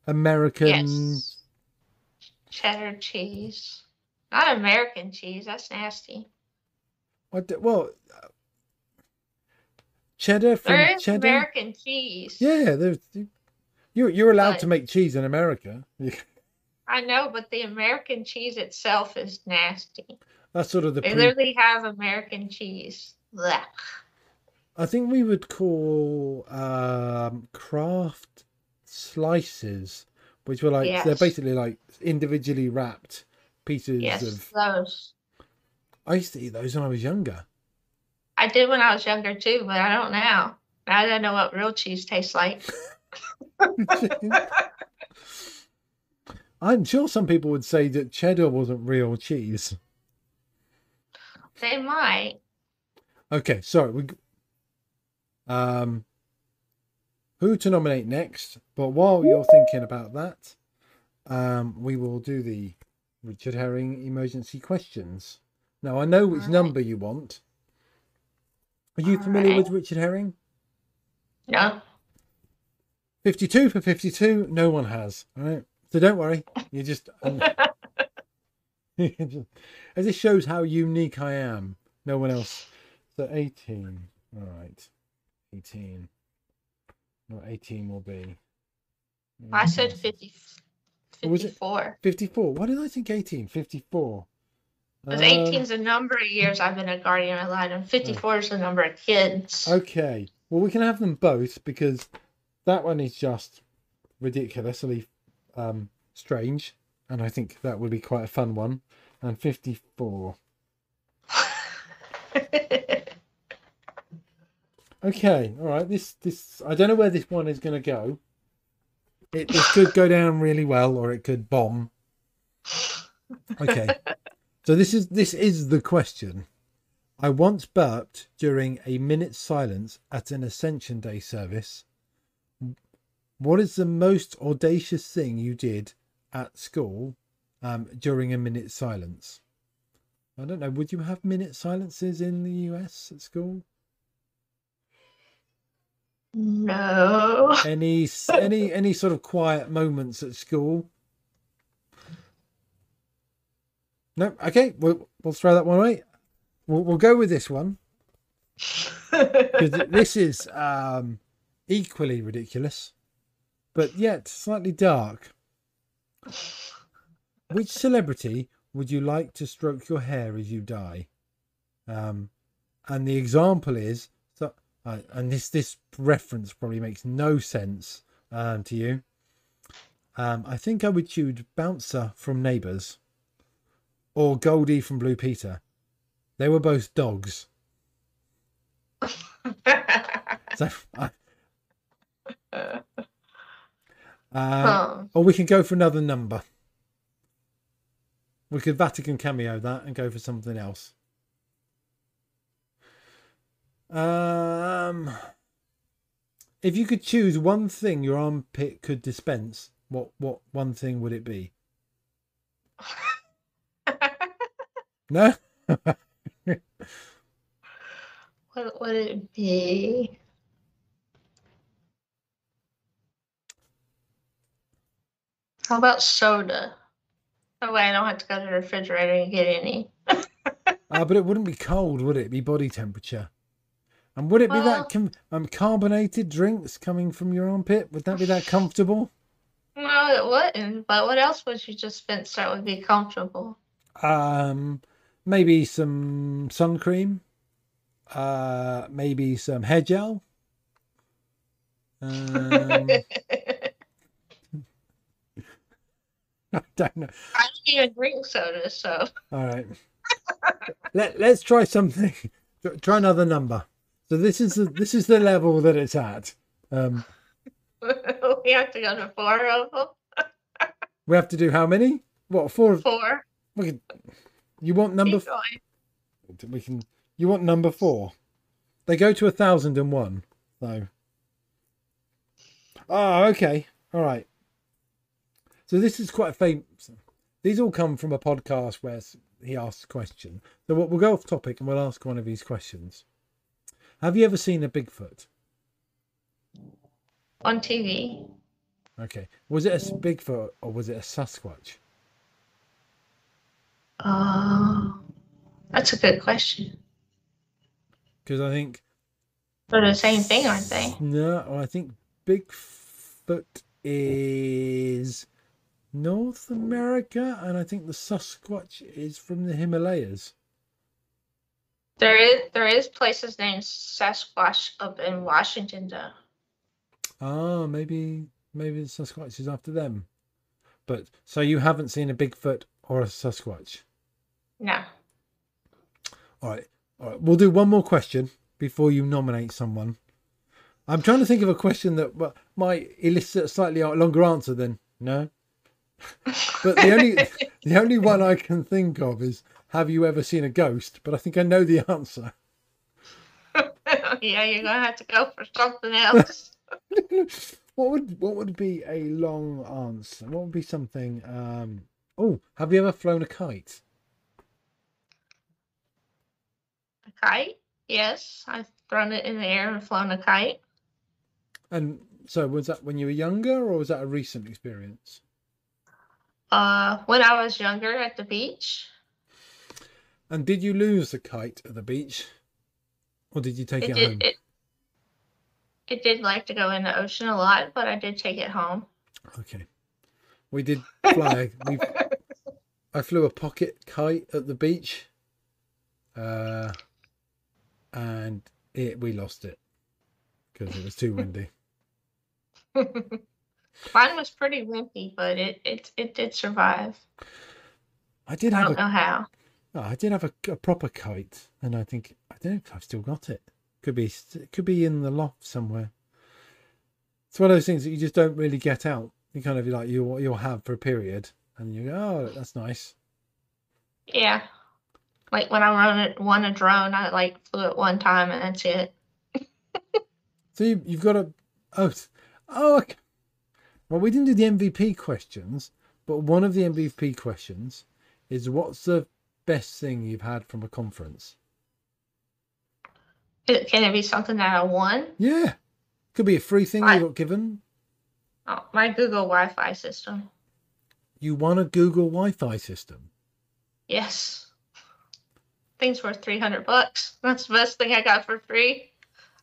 American? 0.07 0.67
Yes. 0.67 1.37
Cheddar 2.49 2.97
cheese. 2.97 3.83
Not 4.31 4.55
American 4.55 5.11
cheese. 5.11 5.45
That's 5.45 5.69
nasty. 5.69 6.29
What 7.31 7.49
the- 7.49 7.59
well, 7.59 7.89
uh, 8.15 8.27
cheddar 10.17 10.55
from 10.55 10.71
There 10.71 10.95
is 10.95 11.03
cheddar. 11.03 11.27
American 11.27 11.73
cheese. 11.73 12.39
Yeah, 12.39 12.75
there's 12.77 12.99
you're 13.93 14.09
you're 14.09 14.31
allowed 14.31 14.59
to 14.59 14.67
make 14.67 14.87
cheese 14.87 15.17
in 15.17 15.25
America. 15.25 15.83
I 16.87 17.01
know, 17.01 17.29
but 17.33 17.51
the 17.51 17.63
American 17.63 18.23
cheese 18.23 18.55
itself 18.55 19.17
is 19.17 19.41
nasty. 19.45 20.05
That's 20.53 20.69
sort 20.69 20.85
of 20.85 20.95
the. 20.95 21.01
They 21.01 21.13
Pre- 21.13 21.17
literally 21.17 21.53
have 21.57 21.85
American 21.85 22.49
cheese. 22.49 23.13
Blech. 23.35 23.61
I 24.75 24.85
think 24.85 25.11
we 25.11 25.23
would 25.23 25.49
call 25.49 26.45
um, 26.49 27.47
Kraft 27.53 28.45
slices, 28.85 30.05
which 30.45 30.63
were 30.63 30.71
like 30.71 31.03
they're 31.03 31.15
basically 31.15 31.53
like 31.53 31.77
individually 32.01 32.69
wrapped 32.69 33.25
pieces 33.65 34.01
Yes, 34.01 34.23
of. 34.23 34.49
those. 34.51 35.13
I 36.07 36.15
used 36.15 36.33
to 36.33 36.39
eat 36.39 36.53
those 36.53 36.75
when 36.75 36.83
I 36.83 36.87
was 36.87 37.03
younger. 37.03 37.45
I 38.37 38.47
did 38.47 38.69
when 38.69 38.81
I 38.81 38.93
was 38.93 39.05
younger 39.05 39.35
too, 39.35 39.63
but 39.65 39.75
I 39.75 39.93
don't 39.93 40.11
now. 40.11 40.55
Now 40.87 41.05
don't 41.05 41.21
know 41.21 41.33
what 41.33 41.53
real 41.53 41.73
cheese 41.73 42.05
tastes 42.05 42.33
like. 42.33 42.63
I'm 46.61 46.83
sure 46.83 47.07
some 47.07 47.27
people 47.27 47.51
would 47.51 47.63
say 47.63 47.87
that 47.89 48.11
cheddar 48.11 48.49
wasn't 48.49 48.87
real 48.87 49.15
cheese. 49.17 49.75
They 51.59 51.77
might. 51.77 52.39
Okay, 53.31 53.61
sorry. 53.61 53.91
We, 53.91 54.03
um, 55.47 56.05
who 57.39 57.57
to 57.57 57.69
nominate 57.69 58.07
next? 58.07 58.57
But 58.75 58.89
while 58.89 59.23
you're 59.23 59.45
thinking 59.45 59.83
about 59.83 60.13
that, 60.13 60.55
um, 61.27 61.81
we 61.81 61.95
will 61.95 62.19
do 62.19 62.41
the 62.41 62.73
Richard 63.23 63.53
Herring 63.53 64.05
emergency 64.05 64.59
questions. 64.59 65.39
Now 65.81 65.99
I 65.99 66.05
know 66.05 66.27
which 66.27 66.41
Alright. 66.41 66.51
number 66.53 66.79
you 66.79 66.97
want. 66.97 67.41
Are 68.97 69.01
you 69.01 69.17
familiar 69.17 69.55
with 69.55 69.69
Richard 69.69 69.97
Herring? 69.97 70.33
No. 71.47 71.81
52 73.23 73.69
for 73.69 73.81
52, 73.81 74.47
no 74.49 74.69
one 74.69 74.85
has. 74.85 75.25
All 75.37 75.43
right. 75.43 75.63
So 75.91 75.99
don't 75.99 76.17
worry. 76.17 76.43
You 76.71 76.83
just. 76.83 77.09
um, 77.23 77.41
as 79.95 80.05
this 80.05 80.15
shows 80.15 80.45
how 80.45 80.63
unique 80.63 81.19
I 81.19 81.33
am. 81.33 81.75
No 82.05 82.17
one 82.17 82.31
else. 82.31 82.67
So 83.17 83.27
18. 83.31 83.99
All 84.35 84.47
right. 84.59 84.89
18. 85.55 86.07
What 87.29 87.43
18 87.47 87.87
will 87.89 87.99
be. 88.01 88.35
I 89.53 89.65
said 89.65 89.93
50, 89.93 90.33
What 91.21 91.31
was 91.31 91.43
it? 91.43 91.47
54. 91.49 91.97
54. 92.01 92.53
Why 92.53 92.65
did 92.65 92.79
I 92.79 92.87
think 92.87 93.09
18? 93.09 93.47
54. 93.47 94.25
Because 95.05 95.21
Uh, 95.21 95.23
18 95.23 95.61
is 95.61 95.69
the 95.69 95.77
number 95.77 96.15
of 96.15 96.27
years 96.29 96.59
I've 96.59 96.75
been 96.75 96.89
a 96.89 96.97
guardian 96.97 97.37
of 97.37 97.45
ad 97.45 97.49
litem. 97.49 97.83
54 97.83 98.37
is 98.39 98.49
the 98.49 98.57
number 98.57 98.81
of 98.81 98.97
kids. 98.97 99.67
Okay. 99.67 100.27
Well, 100.49 100.61
we 100.61 100.71
can 100.71 100.81
have 100.81 100.99
them 100.99 101.15
both 101.15 101.63
because 101.63 102.09
that 102.65 102.83
one 102.83 102.99
is 102.99 103.15
just 103.15 103.61
ridiculously 104.19 105.07
um, 105.55 105.89
strange. 106.13 106.75
And 107.09 107.21
I 107.21 107.29
think 107.29 107.57
that 107.61 107.79
would 107.79 107.91
be 107.91 107.99
quite 107.99 108.23
a 108.23 108.27
fun 108.27 108.55
one. 108.55 108.81
And 109.21 109.39
54. 109.39 110.35
Okay, 115.03 115.55
all 115.59 115.67
right. 115.67 115.87
This 115.87 116.13
this 116.13 116.61
I 116.65 116.75
don't 116.75 116.89
know 116.89 116.95
where 116.95 117.09
this 117.09 117.29
one 117.29 117.47
is 117.47 117.59
going 117.59 117.81
to 117.81 117.91
go. 117.91 118.19
It 119.31 119.47
this 119.47 119.71
could 119.71 119.93
go 119.93 120.07
down 120.07 120.41
really 120.41 120.65
well, 120.65 120.97
or 120.97 121.11
it 121.11 121.23
could 121.23 121.49
bomb. 121.49 121.91
Okay, 123.61 123.87
so 124.65 124.75
this 124.75 124.93
is 124.93 125.07
this 125.07 125.33
is 125.33 125.69
the 125.69 125.81
question. 125.81 126.47
I 127.21 127.29
once 127.29 127.65
burped 127.65 128.27
during 128.37 128.79
a 128.85 128.97
minute's 128.97 129.37
silence 129.37 129.99
at 130.11 130.31
an 130.31 130.43
Ascension 130.43 130.99
Day 130.99 131.19
service. 131.19 131.85
What 133.37 133.59
is 133.61 133.75
the 133.75 133.85
most 133.85 134.35
audacious 134.41 135.07
thing 135.07 135.37
you 135.37 135.53
did 135.55 135.93
at 136.33 136.57
school 136.57 137.15
um, 137.61 137.87
during 137.97 138.33
a 138.33 138.37
minute 138.37 138.71
silence? 138.71 139.41
I 140.41 140.45
don't 140.45 140.59
know. 140.59 140.69
Would 140.69 140.91
you 140.91 140.99
have 140.99 141.23
minute 141.25 141.55
silences 141.55 142.21
in 142.21 142.43
the 142.43 142.51
US 142.51 143.11
at 143.13 143.21
school? 143.21 143.63
no. 146.33 147.55
any 147.65 148.07
any 148.33 148.71
any 148.71 148.93
sort 148.93 149.13
of 149.13 149.21
quiet 149.21 149.69
moments 149.69 150.21
at 150.21 150.35
school 150.35 150.89
no 154.15 154.35
okay 154.43 154.73
we'll, 154.79 155.07
we'll 155.23 155.33
throw 155.33 155.55
that 155.55 155.65
one 155.65 155.79
away 155.79 156.03
we'll, 156.67 156.83
we'll 156.83 156.97
go 156.97 157.15
with 157.15 157.29
this 157.29 157.49
one 157.49 157.77
because 159.11 159.71
this 159.89 160.15
is 160.15 160.47
um 160.53 161.19
equally 161.67 162.21
ridiculous 162.21 162.93
but 163.73 163.95
yet 163.95 164.27
slightly 164.27 164.71
dark 164.71 165.33
which 167.51 167.69
celebrity 167.69 168.49
would 168.73 168.91
you 168.91 169.01
like 169.01 169.33
to 169.33 169.47
stroke 169.47 169.89
your 169.89 170.01
hair 170.01 170.37
as 170.37 170.51
you 170.51 170.61
die 170.61 171.07
um 171.87 172.29
and 172.87 173.07
the 173.07 173.15
example 173.15 173.75
is 173.75 174.09
so 174.33 174.53
uh, 174.85 174.99
and 175.13 175.31
this 175.31 175.49
this 175.49 175.77
reference 175.97 176.53
probably 176.53 176.79
makes 176.79 177.03
no 177.03 177.37
sense 177.39 178.03
um, 178.31 178.63
to 178.63 178.75
you. 178.75 179.03
Um, 180.17 180.43
I 180.47 180.57
think 180.57 180.83
I 180.83 180.89
would 180.89 181.07
choose 181.07 181.43
Bouncer 181.55 182.11
from 182.15 182.41
Neighbours 182.41 182.97
or 184.15 184.37
Goldie 184.37 184.81
from 184.81 184.99
Blue 184.99 185.15
Peter. 185.15 185.61
They 186.37 186.49
were 186.49 186.59
both 186.59 186.93
dogs. 186.93 187.47
So, 190.55 190.67
I, 190.97 191.11
uh, 194.33 194.61
Huh. 194.63 195.03
or 195.13 195.23
we 195.23 195.33
can 195.33 195.45
go 195.45 195.63
for 195.63 195.75
another 195.75 196.01
number. 196.01 196.43
We 198.49 198.59
could 198.61 198.77
Vatican 198.77 199.17
cameo 199.17 199.59
that 199.59 199.83
and 199.83 199.95
go 199.95 200.09
for 200.09 200.19
something 200.19 200.57
else. 200.57 200.93
Um, 203.89 205.09
if 206.61 206.75
you 206.77 206.85
could 206.85 207.01
choose 207.03 207.37
one 207.37 207.69
thing 207.69 208.03
your 208.03 208.17
armpit 208.17 208.81
could 208.81 209.01
dispense, 209.01 209.71
what 209.89 210.09
what 210.19 210.39
one 210.51 210.73
thing 210.73 211.01
would 211.01 211.13
it 211.13 211.23
be? 211.23 211.51
No. 215.11 215.33
what 218.53 218.79
would 218.79 218.95
it 218.95 219.33
be? 219.33 220.19
How 225.69 225.77
about 225.77 226.01
soda? 226.01 226.73
That 227.61 227.71
way 227.71 227.83
I 227.83 227.91
don't 227.91 228.07
have 228.07 228.17
to 228.17 228.25
go 228.25 228.39
to 228.39 228.45
the 228.45 228.51
refrigerator 228.51 229.13
and 229.13 229.31
get 229.31 229.45
any. 229.45 229.91
Uh, 230.07 230.23
but 231.05 231.15
it 231.15 231.23
wouldn't 231.23 231.45
be 231.45 231.53
cold, 231.53 232.01
would 232.01 232.17
it? 232.17 232.21
It'd 232.21 232.31
be 232.31 232.41
body 232.41 232.69
temperature. 232.69 233.29
And 234.15 234.31
would 234.31 234.41
it 234.41 234.49
be 234.49 234.57
Well- 234.57 234.63
that 234.63 234.89
com- 234.89 235.11
um, 235.31 235.45
carbonated 235.45 236.27
drinks 236.27 236.79
coming 236.79 237.11
from 237.11 237.33
your 237.33 237.47
armpit? 237.47 237.93
Would 237.93 238.05
that 238.05 238.17
be 238.17 238.25
that 238.25 238.47
comfortable? 238.47 239.11
No, 239.75 240.07
it 240.11 240.25
wouldn't. 240.25 240.87
But 240.87 241.05
what 241.05 241.19
else 241.19 241.45
would 241.45 241.65
you 241.67 241.75
just 241.75 242.07
dispense 242.07 242.33
that 242.33 242.49
would 242.49 242.65
be 242.65 242.81
comfortable? 242.81 243.59
Um, 244.01 244.81
maybe 245.23 245.65
some 245.65 246.49
sun 246.51 246.79
cream. 246.79 247.21
Uh, 248.11 248.87
maybe 248.89 249.35
some 249.35 249.61
hair 249.61 249.81
gel. 249.81 250.23
Um, 252.01 252.89
I 256.53 256.61
don't 256.75 256.97
know. 256.97 257.07
I 257.35 257.41
don't 257.41 257.75
even 257.75 257.93
drink 257.93 258.25
soda, 258.25 258.69
so 258.69 259.07
All 259.31 259.45
right. 259.45 259.65
Let 260.93 261.19
Let's 261.19 261.41
try 261.41 261.63
something. 261.63 262.13
Try 262.81 262.97
another 262.97 263.25
number. 263.25 263.63
So 264.09 264.17
this 264.17 264.41
is 264.41 264.55
the 264.55 264.65
this 264.65 264.93
is 264.93 265.07
the 265.07 265.19
level 265.19 265.61
that 265.61 265.77
it's 265.77 265.95
at. 265.95 266.33
Um, 266.71 267.05
we 267.81 268.51
have 268.51 268.71
to 268.71 268.81
go 268.81 268.95
to 268.95 269.11
four 269.15 269.47
of 269.47 269.71
them. 269.71 269.87
we 271.07 271.15
have 271.15 271.29
to 271.29 271.37
do 271.37 271.51
how 271.51 271.65
many? 271.65 272.03
What 272.27 272.51
four? 272.51 272.77
Four. 272.77 273.25
We 273.55 273.67
can, 273.67 273.81
you 274.61 274.73
want 274.73 274.93
number? 274.93 275.19
Keep. 275.19 276.49
We 276.49 276.59
can. 276.59 276.81
You 277.15 277.27
want 277.29 277.43
number 277.43 277.71
four? 277.71 278.11
They 278.87 278.97
go 278.97 279.13
to 279.13 279.27
a 279.27 279.31
thousand 279.31 279.77
and 279.77 279.91
one. 279.91 280.23
So. 280.59 280.87
Oh, 282.89 283.23
okay. 283.25 283.67
All 283.93 284.01
right. 284.01 284.27
So 285.69 285.79
this 285.79 285.99
is 285.99 286.09
quite 286.09 286.35
famous. 286.35 286.89
These 287.43 287.59
all 287.59 287.69
come 287.69 287.95
from 287.95 288.11
a 288.11 288.17
podcast 288.17 288.77
where 288.77 288.99
he 289.43 289.55
asks 289.55 289.83
a 289.83 289.87
question. 289.87 290.41
So 290.65 290.73
we'll, 290.73 290.87
we'll 290.87 290.99
go 290.99 291.13
off 291.13 291.27
topic 291.27 291.59
and 291.59 291.69
we'll 291.69 291.77
ask 291.77 292.03
one 292.03 292.17
of 292.17 292.25
these 292.25 292.41
questions. 292.41 293.05
Have 294.01 294.17
you 294.17 294.25
ever 294.25 294.35
seen 294.35 294.63
a 294.63 294.69
Bigfoot? 294.69 295.27
On 297.45 297.59
TV. 297.59 298.27
Okay. 298.99 299.27
Was 299.47 299.67
it 299.67 299.73
a 299.73 299.93
Bigfoot 299.93 300.49
or 300.63 300.73
was 300.73 300.89
it 300.89 300.97
a 300.97 301.01
Sasquatch? 301.01 301.75
Oh, 304.03 304.99
that's 305.69 305.93
a 305.93 305.99
good 305.99 306.19
question. 306.19 306.79
Because 308.23 308.41
I 308.41 308.49
think 308.49 308.81
They're 309.67 309.85
the 309.85 309.93
same 309.93 310.21
thing, 310.21 310.47
aren't 310.47 310.67
they? 310.67 310.95
No, 310.99 311.45
I 311.47 311.67
think 311.67 311.91
Bigfoot 312.25 313.45
is 313.83 315.27
North 315.91 316.49
America, 316.51 317.39
and 317.41 317.57
I 317.57 317.63
think 317.63 317.85
the 317.85 317.93
Sasquatch 317.93 318.81
is 318.81 319.17
from 319.17 319.45
the 319.45 319.55
Himalayas. 319.55 320.33
There 321.97 322.15
is 322.15 322.51
there 322.53 322.67
is 322.67 322.87
places 322.87 323.37
named 323.39 323.63
Sasquatch 323.63 324.71
up 324.79 324.99
in 324.99 325.23
Washington 325.23 325.89
though. 325.89 326.11
Ah, 327.19 327.67
maybe 327.67 328.27
maybe 328.53 328.81
the 328.81 328.87
Sasquatch 328.87 329.39
is 329.39 329.47
after 329.47 329.71
them. 329.71 330.05
But 330.85 331.05
so 331.25 331.41
you 331.41 331.59
haven't 331.59 331.89
seen 331.89 332.09
a 332.09 332.15
Bigfoot 332.15 332.63
or 332.83 333.01
a 333.01 333.05
Sasquatch. 333.05 333.81
No. 334.59 334.83
All 336.41 336.51
right, 336.51 336.65
all 336.99 337.09
right. 337.09 337.21
We'll 337.21 337.35
do 337.35 337.49
one 337.49 337.69
more 337.69 337.83
question 337.83 338.29
before 338.57 338.91
you 338.91 339.05
nominate 339.05 339.51
someone. 339.51 339.97
I'm 340.87 341.01
trying 341.01 341.19
to 341.19 341.25
think 341.25 341.41
of 341.41 341.49
a 341.49 341.55
question 341.55 341.97
that 341.97 342.33
might 342.55 342.91
elicit 342.99 343.45
a 343.45 343.47
slightly 343.47 343.83
longer 343.83 344.23
answer 344.23 344.53
than 344.53 344.79
no. 344.99 345.29
But 346.63 346.75
the 346.75 346.91
only 346.93 347.15
the 347.63 347.79
only 347.79 347.97
one 347.97 348.21
I 348.21 348.35
can 348.35 348.63
think 348.63 348.99
of 348.99 349.21
is 349.21 349.43
have 349.69 349.89
you 349.89 350.05
ever 350.05 350.23
seen 350.23 350.43
a 350.43 350.49
ghost? 350.49 351.01
But 351.03 351.13
I 351.13 351.17
think 351.17 351.37
I 351.37 351.43
know 351.43 351.63
the 351.63 351.89
answer. 351.89 352.33
yeah, 354.21 354.43
you're 354.43 354.63
gonna 354.63 354.85
have 354.85 354.95
to 354.97 355.05
go 355.05 355.31
for 355.35 355.45
something 355.55 355.93
else. 355.93 356.51
what 357.75 357.91
would 357.91 358.19
what 358.21 358.35
would 358.35 358.55
be 358.55 358.83
a 358.85 359.03
long 359.09 359.65
answer? 359.65 360.25
What 360.25 360.43
would 360.43 360.51
be 360.51 360.61
something 360.61 361.21
um 361.25 361.83
oh, 362.17 362.39
have 362.55 362.73
you 362.73 362.79
ever 362.79 362.91
flown 362.91 363.21
a 363.21 363.25
kite? 363.25 363.81
a 367.07 367.25
kite? 367.25 367.57
Yes, 367.87 368.43
I've 368.47 368.67
thrown 368.89 369.11
it 369.11 369.25
in 369.25 369.39
the 369.39 369.47
air 369.47 369.73
and 369.73 369.83
flown 369.83 370.11
a 370.11 370.17
kite. 370.17 370.59
And 371.71 371.99
so 372.27 372.47
was 372.47 372.67
that 372.67 372.83
when 372.83 372.97
you 372.97 373.07
were 373.07 373.11
younger 373.11 373.63
or 373.63 373.77
was 373.77 373.87
that 373.87 374.03
a 374.03 374.07
recent 374.07 374.47
experience? 374.47 375.21
Uh, 376.51 376.99
when 377.05 377.21
I 377.21 377.43
was 377.43 377.59
younger 377.59 377.95
at 377.95 378.17
the 378.17 378.23
beach. 378.23 378.87
And 380.29 380.45
did 380.45 380.63
you 380.63 380.73
lose 380.73 381.11
the 381.11 381.19
kite 381.19 381.61
at 381.65 381.75
the 381.75 381.81
beach? 381.81 382.27
Or 383.31 383.41
did 383.41 383.57
you 383.57 383.65
take 383.65 383.83
it, 383.83 383.97
It 383.97 384.07
home? 384.07 384.17
It, 384.21 384.35
it 385.87 386.03
did 386.03 386.21
like 386.21 386.45
to 386.47 386.53
go 386.53 386.71
in 386.71 386.83
the 386.83 386.97
ocean 386.97 387.27
a 387.27 387.35
lot, 387.35 387.73
but 387.73 387.87
I 387.87 387.97
did 387.97 388.17
take 388.17 388.37
it 388.37 388.49
home. 388.49 388.85
Okay. 389.39 389.65
We 390.51 390.63
did 390.63 390.81
fly. 391.13 391.51
we 391.65 391.79
I 392.93 393.01
flew 393.01 393.25
a 393.25 393.29
pocket 393.29 393.85
kite 393.85 394.25
at 394.33 394.47
the 394.47 394.55
beach. 394.55 395.07
Uh 396.15 396.71
and 397.93 398.41
it 398.73 398.99
we 398.99 399.13
lost 399.13 399.45
it 399.45 399.59
because 400.51 400.75
it 400.75 400.83
was 400.83 400.95
too 400.95 401.13
windy. 401.13 401.49
Mine 403.93 404.15
was 404.15 404.29
pretty 404.29 404.65
wimpy, 404.65 405.15
but 405.15 405.37
it 405.37 405.61
it 405.63 405.91
it 405.97 406.13
did 406.15 406.33
survive. 406.33 406.97
I 408.27 408.35
did 408.35 408.53
have. 408.53 408.65
I 408.65 408.67
have 408.69 408.77
don't 408.77 408.79
a 408.79 408.87
know 408.87 408.91
how. 408.91 409.25
oh, 409.75 409.81
I 409.81 409.95
did 409.95 410.11
have 410.11 410.23
a, 410.23 410.31
a 410.49 410.55
proper 410.55 410.89
kite 410.89 411.47
and 411.61 411.75
I 411.75 411.83
think 411.83 412.15
I 412.31 412.35
don't 412.41 412.53
know 412.53 412.61
if 412.65 412.75
I've 412.75 412.83
still 412.83 413.01
got 413.01 413.29
it. 413.29 413.41
Could 413.81 413.95
be 413.95 414.05
it 414.05 414.49
could 414.51 414.65
be 414.65 414.85
in 414.85 415.01
the 415.01 415.11
loft 415.11 415.45
somewhere. 415.45 415.91
It's 417.29 417.39
one 417.39 417.51
of 417.51 417.55
those 417.55 417.65
things 417.65 417.83
that 417.83 417.91
you 417.91 417.97
just 417.97 418.15
don't 418.15 418.35
really 418.35 418.57
get 418.57 418.85
out. 418.85 419.11
You 419.33 419.41
kind 419.41 419.57
of 419.59 419.67
like 419.67 419.87
you'll 419.89 420.19
you'll 420.19 420.35
have 420.37 420.63
for 420.63 420.73
a 420.73 420.77
period 420.77 421.29
and 421.57 421.73
you 421.73 421.85
go, 421.85 421.95
Oh, 421.95 422.29
that's 422.33 422.55
nice. 422.55 422.95
Yeah. 424.07 424.41
Like 425.31 425.51
when 425.51 425.61
I 425.63 425.69
run 425.69 425.99
it, 425.99 426.19
won 426.19 426.43
a 426.45 426.51
drone, 426.51 426.93
I 426.93 427.09
like 427.11 427.37
flew 427.45 427.67
it 427.67 427.77
one 427.77 427.99
time 427.99 428.31
and 428.31 428.41
that's 428.41 428.65
it. 428.65 428.93
So 430.53 430.63
you, 430.65 430.81
you've 430.85 431.01
got 431.01 431.15
a 431.15 431.31
oh 431.77 431.91
oh 432.49 432.77
okay. 432.79 432.95
Well 433.89 433.99
we 433.99 434.11
didn't 434.11 434.25
do 434.27 434.33
the 434.35 434.43
MVP 434.43 434.97
questions, 434.97 435.71
but 436.05 436.17
one 436.19 436.43
of 436.43 436.53
the 436.53 436.63
MVP 436.63 437.17
questions 437.17 437.85
is 438.29 438.49
what's 438.49 438.85
the 438.85 439.07
best 439.45 439.79
thing 439.79 440.03
you've 440.03 440.21
had 440.21 440.45
from 440.45 440.63
a 440.63 440.67
conference? 440.69 441.35
Can 443.47 443.83
it 443.83 443.91
be 443.93 444.03
something 444.03 444.37
that 444.37 444.53
I 444.55 444.63
won? 444.63 445.07
Yeah, 445.17 445.53
could 446.13 446.25
be 446.27 446.35
a 446.35 446.39
free 446.39 446.65
thing 446.65 446.83
I- 446.83 446.95
you 446.95 447.01
got 447.01 447.15
given. 447.15 447.61
Oh, 448.47 448.65
my 448.73 448.89
Google 448.89 449.23
Wi-Fi 449.27 449.73
system. 449.73 450.29
You 451.19 451.35
won 451.35 451.59
a 451.59 451.65
Google 451.65 452.07
Wi-Fi 452.09 452.57
system. 452.57 453.09
Yes. 453.87 454.51
Things 455.79 456.03
worth 456.03 456.21
three 456.21 456.39
hundred 456.39 456.65
bucks. 456.65 457.17
That's 457.23 457.45
the 457.47 457.53
best 457.55 457.77
thing 457.77 457.93
I 457.93 458.01
got 458.01 458.25
for 458.25 458.39
free. 458.39 458.91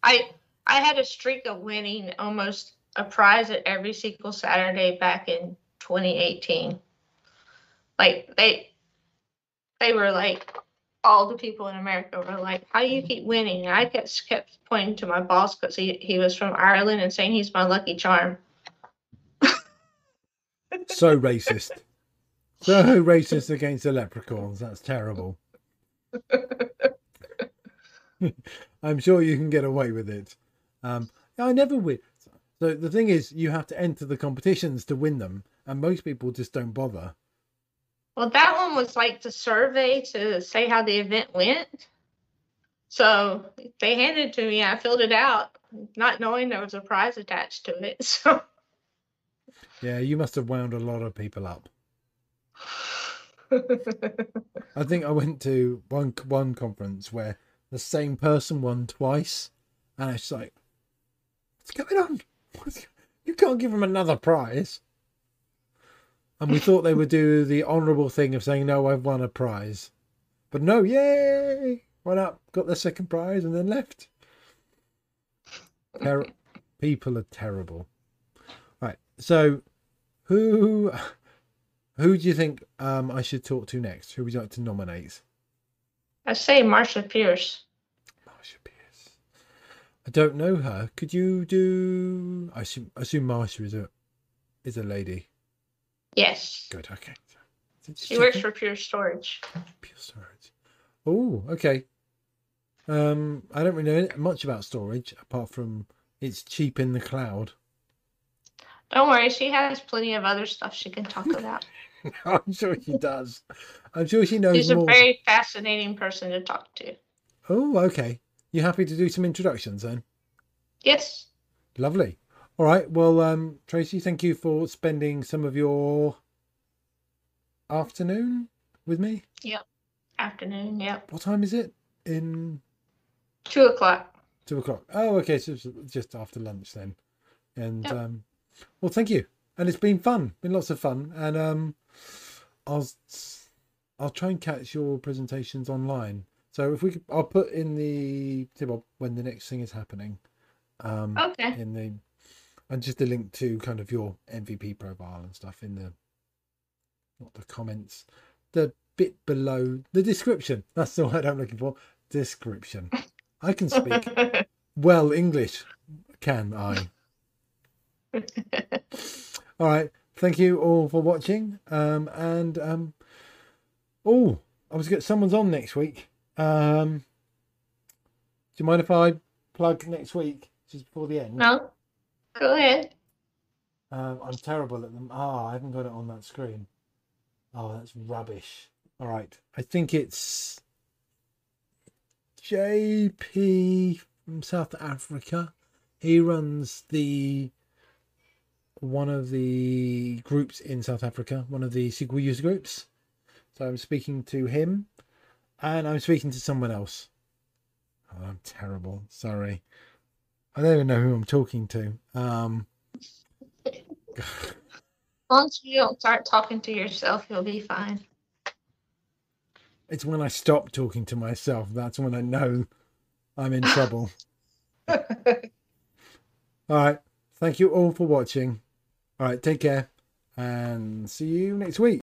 I 0.03 0.31
I 0.67 0.81
had 0.81 0.99
a 0.99 1.05
streak 1.05 1.47
of 1.47 1.61
winning 1.61 2.13
almost 2.19 2.73
a 2.97 3.05
prize 3.05 3.51
at 3.51 3.63
every 3.67 3.91
SQL 3.91 4.35
Saturday 4.35 4.99
back 4.99 5.29
in 5.29 5.57
2018. 5.81 6.79
Like 7.99 8.35
they 8.37 8.71
they 9.81 9.93
were 9.93 10.11
like 10.11 10.57
all 11.05 11.29
the 11.29 11.37
people 11.37 11.69
in 11.69 11.77
America 11.77 12.19
were 12.19 12.41
like, 12.41 12.67
"How 12.71 12.81
do 12.81 12.89
you 12.89 13.03
keep 13.03 13.25
winning?" 13.25 13.67
And 13.67 13.75
I 13.75 13.87
kept 13.87 14.29
kept 14.29 14.59
pointing 14.69 14.97
to 14.97 15.07
my 15.07 15.21
boss 15.21 15.55
because 15.55 15.77
he 15.77 15.99
he 16.01 16.19
was 16.19 16.37
from 16.37 16.55
Ireland 16.57 17.01
and 17.01 17.13
saying 17.13 17.33
he's 17.33 17.53
my 17.55 17.65
lucky 17.65 17.97
charm. 17.97 18.39
So 20.89 21.19
racist. 21.19 21.71
So 22.61 23.03
racist 23.03 23.49
against 23.49 23.85
the 23.85 23.93
leprechauns. 23.93 24.59
That's 24.59 24.81
terrible. 24.81 25.39
I'm 28.83 28.99
sure 28.99 29.23
you 29.23 29.37
can 29.37 29.51
get 29.51 29.65
away 29.65 29.93
with 29.93 30.09
it. 30.09 30.35
Um, 30.83 31.11
I 31.39 31.53
never 31.53 31.77
win. 31.77 31.99
So 32.59 32.75
the 32.75 32.91
thing 32.91 33.09
is, 33.09 33.33
you 33.33 33.51
have 33.51 33.67
to 33.69 33.81
enter 33.81 34.07
the 34.07 34.17
competitions 34.17 34.85
to 34.87 34.97
win 34.97 35.19
them, 35.19 35.45
and 35.67 35.81
most 35.81 36.05
people 36.05 36.31
just 36.31 36.53
don't 36.53 36.73
bother. 36.73 37.15
Well, 38.17 38.31
that 38.31 38.57
one 38.57 38.75
was 38.75 38.97
like 38.97 39.21
the 39.21 39.31
survey 39.31 40.01
to 40.13 40.41
say 40.41 40.67
how 40.67 40.83
the 40.83 40.99
event 40.99 41.35
went. 41.35 41.89
So 42.89 43.45
they 43.81 43.95
handed 43.97 44.29
it 44.29 44.33
to 44.35 44.49
me. 44.49 44.63
I 44.63 44.79
filled 44.79 45.01
it 45.01 45.13
out, 45.13 45.51
not 45.97 46.19
knowing 46.19 46.49
there 46.49 46.63
was 46.63 46.73
a 46.73 46.81
prize 46.81 47.19
attached 47.19 47.67
to 47.67 47.85
it. 47.85 47.97
So 48.03 48.41
Yeah, 49.83 49.99
you 49.99 50.17
must 50.17 50.35
have 50.37 50.49
wound 50.49 50.73
a 50.73 50.79
lot 50.79 51.03
of 51.03 51.15
people 51.15 51.47
up. 51.47 51.69
I 54.77 54.83
think 54.85 55.05
I 55.05 55.11
went 55.11 55.41
to 55.43 55.83
one 55.91 56.15
one 56.27 56.55
conference 56.55 57.13
where 57.13 57.39
the 57.71 57.79
same 57.79 58.17
person 58.17 58.63
won 58.63 58.87
twice, 58.87 59.51
and 59.99 60.15
it's 60.15 60.31
like, 60.31 60.55
what's 61.59 61.71
going 61.71 62.03
on? 62.03 62.21
You 63.25 63.35
can't 63.35 63.59
give 63.59 63.73
them 63.73 63.83
another 63.83 64.17
prize. 64.17 64.81
And 66.39 66.51
we 66.51 66.59
thought 66.59 66.83
they 66.83 66.95
would 66.95 67.09
do 67.09 67.45
the 67.45 67.65
honourable 67.65 68.09
thing 68.09 68.35
of 68.35 68.45
saying, 68.45 68.67
"No, 68.67 68.87
I've 68.89 69.05
won 69.05 69.23
a 69.23 69.29
prize," 69.29 69.91
but 70.51 70.63
no, 70.63 70.83
yay! 70.83 71.85
Went 72.05 72.21
up, 72.21 72.41
got 72.53 72.67
the 72.67 72.77
second 72.77 73.09
prize, 73.09 73.45
and 73.45 73.55
then 73.55 73.67
left. 73.67 74.09
Ter- 76.03 76.27
people 76.79 77.19
are 77.19 77.27
terrible. 77.31 77.87
Right, 78.81 78.99
so 79.19 79.63
who 80.25 80.93
who 81.97 82.19
do 82.19 82.29
you 82.29 82.35
think 82.35 82.63
um, 82.79 83.11
I 83.11 83.23
should 83.23 83.45
talk 83.45 83.67
to 83.69 83.81
next? 83.81 84.13
Who 84.13 84.25
would 84.25 84.35
you 84.35 84.41
like 84.41 84.51
to 84.51 84.61
nominate? 84.61 85.23
I 86.27 86.35
say 86.35 86.63
Marsha 86.63 87.09
Pierce. 87.09 87.66
I 90.07 90.11
don't 90.11 90.37
know 90.37 90.57
her. 90.57 90.91
Could 90.97 91.13
you 91.13 91.45
do? 91.45 92.51
I 92.55 92.61
assume, 92.63 92.91
I 92.97 93.01
assume 93.01 93.27
Marsha 93.27 93.63
is 93.63 93.75
a 93.75 93.89
is 94.65 94.77
a 94.77 94.83
lady. 94.83 95.29
Yes. 96.15 96.67
Good. 96.71 96.89
Okay. 96.91 97.15
She 97.95 98.19
works 98.19 98.41
for 98.41 98.51
Pure 98.51 98.77
Storage. 98.77 99.41
Pure 99.81 99.97
storage. 99.97 100.53
Oh, 101.07 101.45
okay. 101.51 101.85
Um, 102.89 103.45
I 103.53 103.63
don't 103.63 103.75
really 103.75 104.03
know 104.03 104.09
much 104.17 104.45
about 104.45 104.65
storage 104.65 105.15
apart 105.21 105.51
from 105.51 105.87
it's 106.21 106.43
cheap 106.43 106.81
in 106.81 106.93
the 106.93 107.01
cloud. 107.01 107.53
Don't 108.93 109.09
worry, 109.09 109.29
she 109.29 109.51
has 109.51 109.81
plenty 109.81 110.15
of 110.15 110.25
other 110.25 110.47
stuff 110.47 110.75
she 110.75 110.91
can 110.91 111.05
talk 111.05 111.27
about. 111.39 111.65
I'm 112.25 112.53
sure 112.53 112.77
she 112.81 112.97
does. 112.97 113.43
I'm 113.95 114.07
sure 114.07 114.25
she 114.25 114.39
knows 114.39 114.57
She's 114.57 114.71
a 114.71 114.77
more. 114.77 114.87
very 114.87 115.21
fascinating 115.25 115.97
person 115.97 116.31
to 116.31 116.41
talk 116.41 116.73
to. 116.77 116.95
Oh, 117.49 117.79
okay. 117.79 118.21
You 118.57 118.63
happy 118.63 118.87
to 118.87 118.97
do 118.97 119.11
some 119.11 119.27
introductions 119.27 119.83
then? 119.83 120.03
Yes. 120.83 121.27
Lovely. 121.77 122.17
All 122.57 122.65
right. 122.65 122.91
Well, 122.91 123.21
um, 123.21 123.59
Tracy, 123.67 124.01
thank 124.01 124.23
you 124.23 124.35
for 124.35 124.67
spending 124.67 125.23
some 125.23 125.45
of 125.45 125.55
your 125.55 126.17
afternoon 127.69 128.49
with 128.87 128.99
me. 128.99 129.25
Yep. 129.43 129.67
Afternoon. 130.19 130.81
Yep. 130.81 131.13
What 131.13 131.21
time 131.21 131.43
is 131.43 131.53
it? 131.53 131.75
In 132.07 132.63
Two 133.45 133.67
o'clock. 133.67 134.17
two 134.47 134.57
o'clock. 134.57 134.85
Oh, 134.95 135.17
okay. 135.19 135.37
So 135.37 135.53
it's 135.53 135.67
just 135.93 136.15
after 136.15 136.41
lunch 136.41 136.73
then. 136.73 136.95
And 137.57 137.85
Yep. 137.85 137.93
um, 137.93 138.25
well, 138.81 138.91
thank 138.91 139.11
you. 139.11 139.27
And 139.59 139.69
it's 139.69 139.77
been 139.79 139.99
fun. 139.99 140.33
Been 140.41 140.53
lots 140.53 140.71
of 140.71 140.81
fun. 140.81 141.13
And 141.15 141.37
um, 141.37 141.75
I'll 142.67 142.89
I'll 143.99 144.09
try 144.09 144.31
and 144.31 144.41
catch 144.41 144.73
your 144.73 144.97
presentations 144.99 145.69
online. 145.69 146.25
So 146.57 146.73
if 146.73 146.83
we, 146.83 146.91
could, 146.91 147.05
I'll 147.13 147.23
put 147.23 147.51
in 147.51 147.75
the 147.75 148.49
well, 148.65 148.87
when 148.97 149.15
the 149.15 149.23
next 149.23 149.47
thing 149.47 149.61
is 149.61 149.73
happening. 149.73 150.19
Um, 150.81 151.19
Okay. 151.19 151.53
in 151.53 151.75
the 151.75 151.93
and 152.71 152.83
just 152.83 153.03
a 153.03 153.05
link 153.05 153.33
to 153.33 153.59
kind 153.59 153.79
of 153.79 153.93
your 153.93 154.17
MVP 154.33 154.79
profile 154.79 155.21
and 155.23 155.37
stuff 155.37 155.63
in 155.63 155.75
the 155.75 155.93
not 157.21 157.35
the 157.35 157.45
comments, 157.45 158.07
the 158.53 158.73
bit 158.97 159.17
below 159.27 159.83
the 159.93 160.03
description. 160.03 160.65
That's 160.75 160.97
the 160.97 161.07
word 161.07 161.27
I'm 161.27 161.37
looking 161.37 161.59
for. 161.59 161.75
Description. 162.09 162.91
I 163.43 163.53
can 163.53 163.69
speak 163.69 164.09
well 164.77 165.13
English, 165.13 165.63
can 166.23 166.55
I? 166.55 166.89
All 169.61 169.67
right. 169.69 169.91
Thank 170.15 170.39
you 170.39 170.59
all 170.63 170.89
for 170.89 171.03
watching. 171.03 171.59
Um, 171.71 172.09
and 172.15 172.59
um, 172.59 172.95
oh, 174.07 174.39
I 174.71 174.77
was 174.77 174.89
going 174.89 175.01
to 175.01 175.01
get 175.01 175.03
someone's 175.05 175.35
on 175.35 175.51
next 175.51 175.77
week. 175.77 176.09
Um, 176.37 176.99
do 176.99 177.05
you 178.63 178.65
mind 178.65 178.81
if 178.81 178.91
I 178.91 179.15
plug 179.55 179.87
next 179.87 180.15
week 180.15 180.51
just 180.71 180.85
before 180.85 181.07
the 181.07 181.21
end? 181.21 181.37
no. 181.37 181.71
Go 182.39 182.55
ahead. 182.55 182.95
Um, 183.91 184.21
I'm 184.23 184.35
terrible 184.35 184.85
at 184.85 184.93
them. 184.93 185.09
Ah, 185.11 185.47
I 185.47 185.53
haven't 185.55 185.71
got 185.71 185.87
it 185.87 185.93
on 185.93 186.09
that 186.09 186.25
screen. 186.25 186.67
Oh, 187.55 187.73
that's 187.73 187.97
rubbish. 187.97 188.69
All 189.01 189.09
right. 189.09 189.39
I 189.57 189.63
think 189.63 189.95
it's 189.95 190.61
JP 192.43 194.01
from 194.25 194.43
South 194.43 194.75
Africa. 194.81 195.55
He 195.99 196.21
runs 196.21 196.85
the 196.91 197.51
one 198.81 199.09
of 199.09 199.31
the 199.31 200.21
groups 200.25 200.61
in 200.61 200.83
South 200.83 201.03
Africa, 201.03 201.47
one 201.49 201.63
of 201.63 201.73
the 201.73 201.89
SQL 201.89 202.23
user 202.23 202.43
groups. 202.43 202.87
So 203.57 203.67
I'm 203.67 203.79
speaking 203.79 204.23
to 204.25 204.47
him 204.47 204.87
and 205.63 205.89
I'm 205.89 206.01
speaking 206.01 206.31
to 206.31 206.41
someone 206.41 206.71
else. 206.71 207.09
Oh, 208.13 208.25
I'm 208.27 208.41
terrible. 208.45 209.03
Sorry. 209.09 209.63
I 210.55 210.63
don't 210.63 210.75
even 210.75 210.87
know 210.87 211.01
who 211.01 211.15
I'm 211.15 211.25
talking 211.25 211.67
to. 211.69 211.95
Um, 212.15 212.67
Once 215.31 215.61
you 215.65 215.79
don't 215.79 215.99
start 215.99 216.25
talking 216.25 216.61
to 216.63 216.73
yourself, 216.73 217.27
you'll 217.29 217.43
be 217.43 217.61
fine. 217.61 218.01
it's 219.89 220.05
when 220.05 220.23
I 220.23 220.29
stop 220.29 220.71
talking 220.71 221.05
to 221.07 221.17
myself. 221.17 221.69
That's 221.73 221.99
when 221.99 222.15
I 222.15 222.21
know 222.21 222.67
I'm 223.37 223.53
in 223.53 223.63
trouble. 223.63 224.11
All 224.89 224.97
right. 226.69 226.99
Thank 227.39 227.61
you 227.61 227.69
all 227.69 227.93
for 227.93 228.07
watching. 228.07 228.61
All 229.21 229.27
right. 229.27 229.43
Take 229.43 229.61
care 229.61 229.91
and 230.37 231.09
see 231.09 231.27
you 231.27 231.57
next 231.57 231.79
week. 231.79 232.01